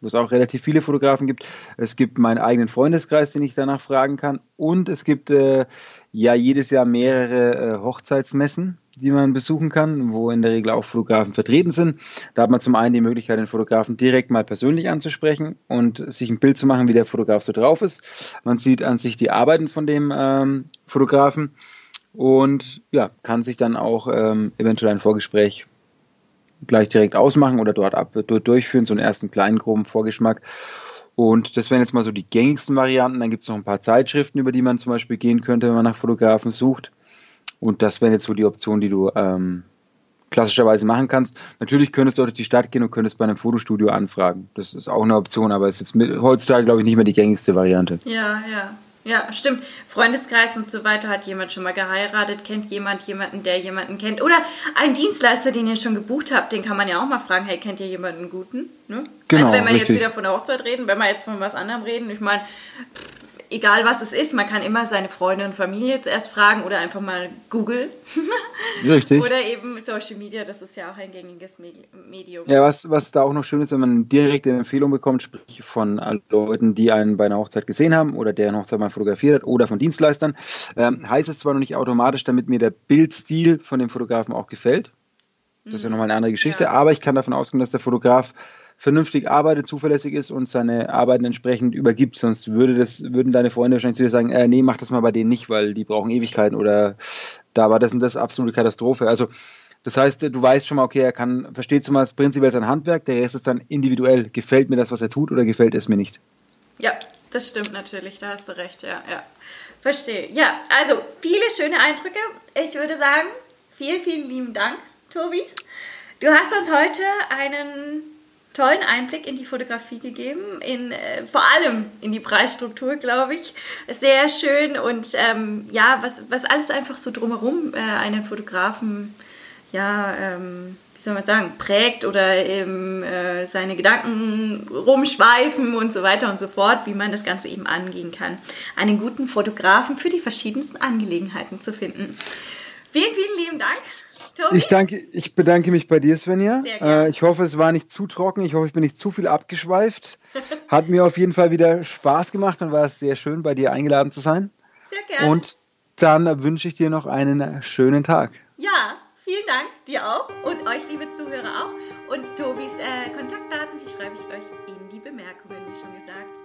wo 0.00 0.06
es 0.06 0.14
auch 0.14 0.30
relativ 0.30 0.62
viele 0.62 0.82
Fotografen 0.82 1.26
gibt. 1.26 1.44
Es 1.76 1.96
gibt 1.96 2.18
meinen 2.18 2.38
eigenen 2.38 2.68
Freundeskreis, 2.68 3.30
den 3.30 3.42
ich 3.42 3.54
danach 3.54 3.80
fragen 3.80 4.16
kann. 4.16 4.40
Und 4.56 4.88
es 4.88 5.04
gibt 5.04 5.30
äh, 5.30 5.66
ja 6.12 6.34
jedes 6.34 6.70
Jahr 6.70 6.84
mehrere 6.84 7.74
äh, 7.74 7.78
Hochzeitsmessen, 7.78 8.78
die 8.96 9.10
man 9.10 9.32
besuchen 9.32 9.68
kann, 9.68 10.12
wo 10.12 10.30
in 10.30 10.42
der 10.42 10.52
Regel 10.52 10.70
auch 10.70 10.84
Fotografen 10.84 11.34
vertreten 11.34 11.70
sind. 11.70 12.00
Da 12.34 12.42
hat 12.42 12.50
man 12.50 12.60
zum 12.60 12.74
einen 12.74 12.94
die 12.94 13.00
Möglichkeit, 13.00 13.38
den 13.38 13.46
Fotografen 13.46 13.96
direkt 13.96 14.30
mal 14.30 14.44
persönlich 14.44 14.88
anzusprechen 14.88 15.56
und 15.68 16.02
sich 16.12 16.30
ein 16.30 16.38
Bild 16.38 16.56
zu 16.58 16.66
machen, 16.66 16.88
wie 16.88 16.94
der 16.94 17.06
Fotograf 17.06 17.42
so 17.42 17.52
drauf 17.52 17.82
ist. 17.82 18.02
Man 18.44 18.58
sieht 18.58 18.82
an 18.82 18.98
sich 18.98 19.16
die 19.16 19.30
Arbeiten 19.30 19.68
von 19.68 19.86
dem 19.86 20.12
ähm, 20.14 20.66
Fotografen 20.86 21.50
und 22.14 22.82
ja, 22.90 23.10
kann 23.22 23.42
sich 23.42 23.58
dann 23.58 23.76
auch 23.76 24.08
ähm, 24.10 24.52
eventuell 24.56 24.92
ein 24.92 25.00
Vorgespräch 25.00 25.66
gleich 26.66 26.88
direkt 26.88 27.16
ausmachen 27.16 27.60
oder 27.60 27.72
dort 27.72 27.94
ab, 27.94 28.12
durchführen, 28.26 28.86
so 28.86 28.94
einen 28.94 29.00
ersten 29.00 29.30
kleinen 29.30 29.58
groben 29.58 29.84
Vorgeschmack. 29.84 30.42
Und 31.14 31.56
das 31.56 31.70
wären 31.70 31.80
jetzt 31.80 31.94
mal 31.94 32.04
so 32.04 32.12
die 32.12 32.28
gängigsten 32.28 32.76
Varianten. 32.76 33.20
Dann 33.20 33.30
gibt 33.30 33.42
es 33.42 33.48
noch 33.48 33.56
ein 33.56 33.64
paar 33.64 33.82
Zeitschriften, 33.82 34.38
über 34.38 34.52
die 34.52 34.62
man 34.62 34.78
zum 34.78 34.92
Beispiel 34.92 35.16
gehen 35.16 35.40
könnte, 35.40 35.66
wenn 35.66 35.74
man 35.74 35.84
nach 35.84 35.96
Fotografen 35.96 36.50
sucht. 36.50 36.92
Und 37.58 37.80
das 37.80 38.00
wären 38.00 38.12
jetzt 38.12 38.26
so 38.26 38.34
die 38.34 38.44
Optionen, 38.44 38.82
die 38.82 38.90
du 38.90 39.10
ähm, 39.14 39.62
klassischerweise 40.30 40.84
machen 40.84 41.08
kannst. 41.08 41.34
Natürlich 41.58 41.92
könntest 41.92 42.18
du 42.18 42.22
auch 42.22 42.26
durch 42.26 42.34
die 42.34 42.44
Stadt 42.44 42.70
gehen 42.70 42.82
und 42.82 42.90
könntest 42.90 43.16
bei 43.16 43.24
einem 43.24 43.38
Fotostudio 43.38 43.88
anfragen. 43.88 44.50
Das 44.54 44.74
ist 44.74 44.88
auch 44.88 45.02
eine 45.02 45.16
Option, 45.16 45.52
aber 45.52 45.68
ist 45.68 45.80
jetzt 45.80 45.94
mit, 45.94 46.20
heutzutage, 46.20 46.66
glaube 46.66 46.82
ich, 46.82 46.84
nicht 46.84 46.96
mehr 46.96 47.04
die 47.04 47.14
gängigste 47.14 47.54
Variante. 47.54 47.98
Ja, 48.04 48.42
ja. 48.50 48.76
Ja, 49.06 49.32
stimmt. 49.32 49.62
Freundeskreis 49.88 50.56
und 50.56 50.68
so 50.68 50.82
weiter 50.82 51.08
hat 51.08 51.26
jemand 51.26 51.52
schon 51.52 51.62
mal 51.62 51.72
geheiratet, 51.72 52.42
kennt 52.44 52.72
jemand 52.72 53.04
jemanden, 53.04 53.44
der 53.44 53.60
jemanden 53.60 53.98
kennt. 53.98 54.20
Oder 54.20 54.34
ein 54.74 54.94
Dienstleister, 54.94 55.52
den 55.52 55.68
ihr 55.68 55.76
schon 55.76 55.94
gebucht 55.94 56.34
habt, 56.34 56.52
den 56.52 56.62
kann 56.62 56.76
man 56.76 56.88
ja 56.88 57.00
auch 57.00 57.06
mal 57.06 57.20
fragen, 57.20 57.44
hey, 57.44 57.58
kennt 57.58 57.78
ihr 57.78 57.86
jemanden 57.86 58.30
guten? 58.30 58.68
Ne? 58.88 59.04
Genau, 59.28 59.46
also 59.46 59.52
wenn 59.52 59.64
wir 59.64 59.76
jetzt 59.76 59.92
wieder 59.92 60.10
von 60.10 60.24
der 60.24 60.32
Hochzeit 60.32 60.64
reden, 60.64 60.88
wenn 60.88 60.98
wir 60.98 61.08
jetzt 61.08 61.22
von 61.22 61.38
was 61.38 61.54
anderem 61.54 61.84
reden, 61.84 62.10
ich 62.10 62.18
meine, 62.18 62.42
egal 63.50 63.84
was 63.84 64.02
es 64.02 64.12
ist, 64.12 64.34
man 64.34 64.46
kann 64.46 64.62
immer 64.62 64.86
seine 64.86 65.08
Freunde 65.08 65.44
und 65.44 65.54
Familie 65.54 65.88
jetzt 65.94 66.06
erst 66.06 66.30
fragen 66.30 66.62
oder 66.64 66.78
einfach 66.78 67.00
mal 67.00 67.28
googeln. 67.50 67.88
Richtig. 68.84 69.22
oder 69.22 69.42
eben 69.42 69.78
Social 69.80 70.16
Media, 70.16 70.44
das 70.44 70.62
ist 70.62 70.76
ja 70.76 70.90
auch 70.90 70.96
ein 70.98 71.10
gängiges 71.12 71.58
Medi- 71.58 71.84
Medium. 72.08 72.44
Ja, 72.48 72.62
was, 72.62 72.88
was 72.90 73.10
da 73.10 73.22
auch 73.22 73.32
noch 73.32 73.44
schön 73.44 73.60
ist, 73.62 73.72
wenn 73.72 73.80
man 73.80 74.08
direkt 74.08 74.46
eine 74.46 74.58
Empfehlung 74.58 74.90
bekommt, 74.90 75.22
sprich 75.22 75.62
von 75.64 76.00
Leuten, 76.30 76.74
die 76.74 76.92
einen 76.92 77.16
bei 77.16 77.26
einer 77.26 77.38
Hochzeit 77.38 77.66
gesehen 77.66 77.94
haben 77.94 78.16
oder 78.16 78.32
deren 78.32 78.56
Hochzeit 78.56 78.78
man 78.78 78.90
fotografiert 78.90 79.36
hat 79.36 79.44
oder 79.44 79.66
von 79.68 79.78
Dienstleistern, 79.78 80.36
ähm, 80.76 81.08
heißt 81.08 81.28
es 81.28 81.38
zwar 81.38 81.52
noch 81.54 81.60
nicht 81.60 81.76
automatisch, 81.76 82.24
damit 82.24 82.48
mir 82.48 82.58
der 82.58 82.70
Bildstil 82.70 83.58
von 83.60 83.78
dem 83.78 83.88
Fotografen 83.88 84.34
auch 84.34 84.46
gefällt. 84.48 84.90
Das 85.64 85.74
ist 85.74 85.82
ja 85.82 85.90
nochmal 85.90 86.04
eine 86.06 86.14
andere 86.14 86.30
Geschichte, 86.32 86.64
Ja. 86.64 86.70
aber 86.70 86.92
ich 86.92 87.00
kann 87.00 87.16
davon 87.16 87.32
ausgehen, 87.32 87.58
dass 87.58 87.70
der 87.72 87.80
Fotograf 87.80 88.32
vernünftig 88.78 89.30
arbeitet, 89.30 89.66
zuverlässig 89.66 90.14
ist 90.14 90.30
und 90.30 90.48
seine 90.48 90.90
Arbeiten 90.90 91.24
entsprechend 91.24 91.74
übergibt. 91.74 92.16
Sonst 92.16 92.48
würde 92.48 92.74
das, 92.74 93.02
würden 93.02 93.32
deine 93.32 93.50
Freunde 93.50 93.76
wahrscheinlich 93.76 93.96
zu 93.96 94.02
dir 94.02 94.10
sagen, 94.10 94.30
äh, 94.30 94.48
nee, 94.48 94.62
mach 94.62 94.76
das 94.76 94.90
mal 94.90 95.00
bei 95.00 95.12
denen 95.12 95.30
nicht, 95.30 95.48
weil 95.48 95.74
die 95.74 95.84
brauchen 95.84 96.10
Ewigkeiten 96.10 96.56
oder 96.56 96.96
da 97.54 97.70
war 97.70 97.78
das 97.78 97.92
und 97.92 98.00
das 98.00 98.16
absolute 98.16 98.54
Katastrophe. 98.54 99.08
Also 99.08 99.28
das 99.82 99.96
heißt, 99.96 100.22
du 100.22 100.42
weißt 100.42 100.66
schon 100.66 100.76
mal, 100.76 100.84
okay, 100.84 101.00
er 101.00 101.12
kann, 101.12 101.54
versteht 101.54 101.84
zumal 101.84 102.06
prinzipiell 102.14 102.50
sein 102.50 102.66
Handwerk, 102.66 103.04
der 103.04 103.22
Rest 103.22 103.36
ist 103.36 103.46
dann 103.46 103.62
individuell. 103.68 104.28
Gefällt 104.30 104.68
mir 104.68 104.76
das, 104.76 104.90
was 104.90 105.00
er 105.00 105.10
tut, 105.10 105.30
oder 105.30 105.44
gefällt 105.44 105.76
es 105.76 105.88
mir 105.88 105.96
nicht? 105.96 106.18
Ja, 106.78 106.90
das 107.30 107.48
stimmt 107.48 107.72
natürlich, 107.72 108.18
da 108.18 108.30
hast 108.30 108.48
du 108.48 108.56
recht, 108.56 108.82
ja, 108.82 109.02
ja. 109.08 109.22
Verstehe. 109.80 110.28
Ja, 110.32 110.60
also 110.80 111.00
viele 111.20 111.44
schöne 111.56 111.78
Eindrücke. 111.80 112.18
Ich 112.54 112.74
würde 112.74 112.98
sagen, 112.98 113.28
vielen, 113.70 114.02
vielen 114.02 114.28
lieben 114.28 114.52
Dank, 114.52 114.78
Tobi. 115.08 115.42
Du 116.18 116.26
hast 116.26 116.52
uns 116.52 116.68
heute 116.68 117.02
einen 117.30 118.15
tollen 118.56 118.82
Einblick 118.82 119.26
in 119.26 119.36
die 119.36 119.44
Fotografie 119.44 119.98
gegeben, 119.98 120.60
in, 120.60 120.90
äh, 120.90 121.26
vor 121.30 121.42
allem 121.54 121.86
in 122.00 122.12
die 122.12 122.20
Preisstruktur, 122.20 122.96
glaube 122.96 123.34
ich. 123.34 123.54
Sehr 123.88 124.28
schön 124.28 124.78
und 124.78 125.08
ähm, 125.14 125.66
ja, 125.70 125.98
was, 126.00 126.22
was 126.30 126.44
alles 126.44 126.70
einfach 126.70 126.96
so 126.96 127.10
drumherum 127.10 127.74
äh, 127.74 127.78
einen 127.78 128.24
Fotografen, 128.24 129.14
ja, 129.72 130.14
ähm, 130.18 130.78
wie 130.94 131.02
soll 131.02 131.12
man 131.12 131.24
sagen, 131.24 131.52
prägt 131.58 132.04
oder 132.06 132.44
eben 132.44 133.02
äh, 133.02 133.46
seine 133.46 133.76
Gedanken 133.76 134.66
rumschweifen 134.70 135.76
und 135.76 135.92
so 135.92 136.02
weiter 136.02 136.30
und 136.30 136.38
so 136.38 136.48
fort, 136.48 136.86
wie 136.86 136.94
man 136.94 137.12
das 137.12 137.24
Ganze 137.24 137.48
eben 137.48 137.66
angehen 137.66 138.10
kann. 138.10 138.38
Einen 138.74 138.98
guten 138.98 139.28
Fotografen 139.28 139.98
für 139.98 140.08
die 140.08 140.20
verschiedensten 140.20 140.78
Angelegenheiten 140.78 141.60
zu 141.60 141.72
finden. 141.72 142.16
Vielen, 142.90 143.14
vielen 143.14 143.38
lieben 143.38 143.58
Dank, 143.58 143.82
Tobi. 144.36 144.58
Ich, 144.58 144.68
danke, 144.68 144.96
ich 145.12 145.34
bedanke 145.34 145.70
mich 145.70 145.88
bei 145.88 145.98
dir, 145.98 146.18
Svenja. 146.18 146.62
Sehr 146.62 146.78
gerne. 146.78 147.04
Äh, 147.06 147.08
ich 147.08 147.22
hoffe, 147.22 147.42
es 147.44 147.56
war 147.56 147.72
nicht 147.72 147.92
zu 147.92 148.06
trocken. 148.06 148.44
Ich 148.44 148.54
hoffe, 148.54 148.66
ich 148.66 148.72
bin 148.72 148.82
nicht 148.82 148.98
zu 148.98 149.10
viel 149.10 149.26
abgeschweift. 149.26 150.18
Hat 150.68 150.88
mir 150.88 151.04
auf 151.04 151.16
jeden 151.16 151.32
Fall 151.32 151.50
wieder 151.50 151.82
Spaß 151.84 152.32
gemacht 152.32 152.60
und 152.62 152.70
war 152.72 152.84
es 152.84 152.98
sehr 152.98 153.16
schön, 153.16 153.42
bei 153.42 153.54
dir 153.54 153.72
eingeladen 153.72 154.12
zu 154.12 154.20
sein. 154.20 154.50
Sehr 154.90 155.02
gerne. 155.08 155.32
Und 155.32 155.56
dann 155.96 156.42
wünsche 156.42 156.68
ich 156.68 156.74
dir 156.74 156.90
noch 156.90 157.06
einen 157.06 157.62
schönen 157.62 158.04
Tag. 158.04 158.32
Ja, 158.58 158.96
vielen 159.16 159.46
Dank, 159.46 159.68
dir 159.86 160.06
auch 160.06 160.28
und 160.44 160.68
euch, 160.68 160.88
liebe 160.90 161.06
Zuhörer, 161.16 161.64
auch. 161.64 162.12
Und 162.12 162.36
Tobis 162.36 162.72
äh, 162.78 163.10
Kontaktdaten, 163.10 163.78
die 163.82 163.90
schreibe 163.90 164.14
ich 164.14 164.26
euch 164.26 164.44
in 164.68 164.88
die 164.90 165.00
Bemerkungen, 165.00 165.58
wie 165.70 165.74
schon 165.74 165.92
gesagt. 165.92 166.35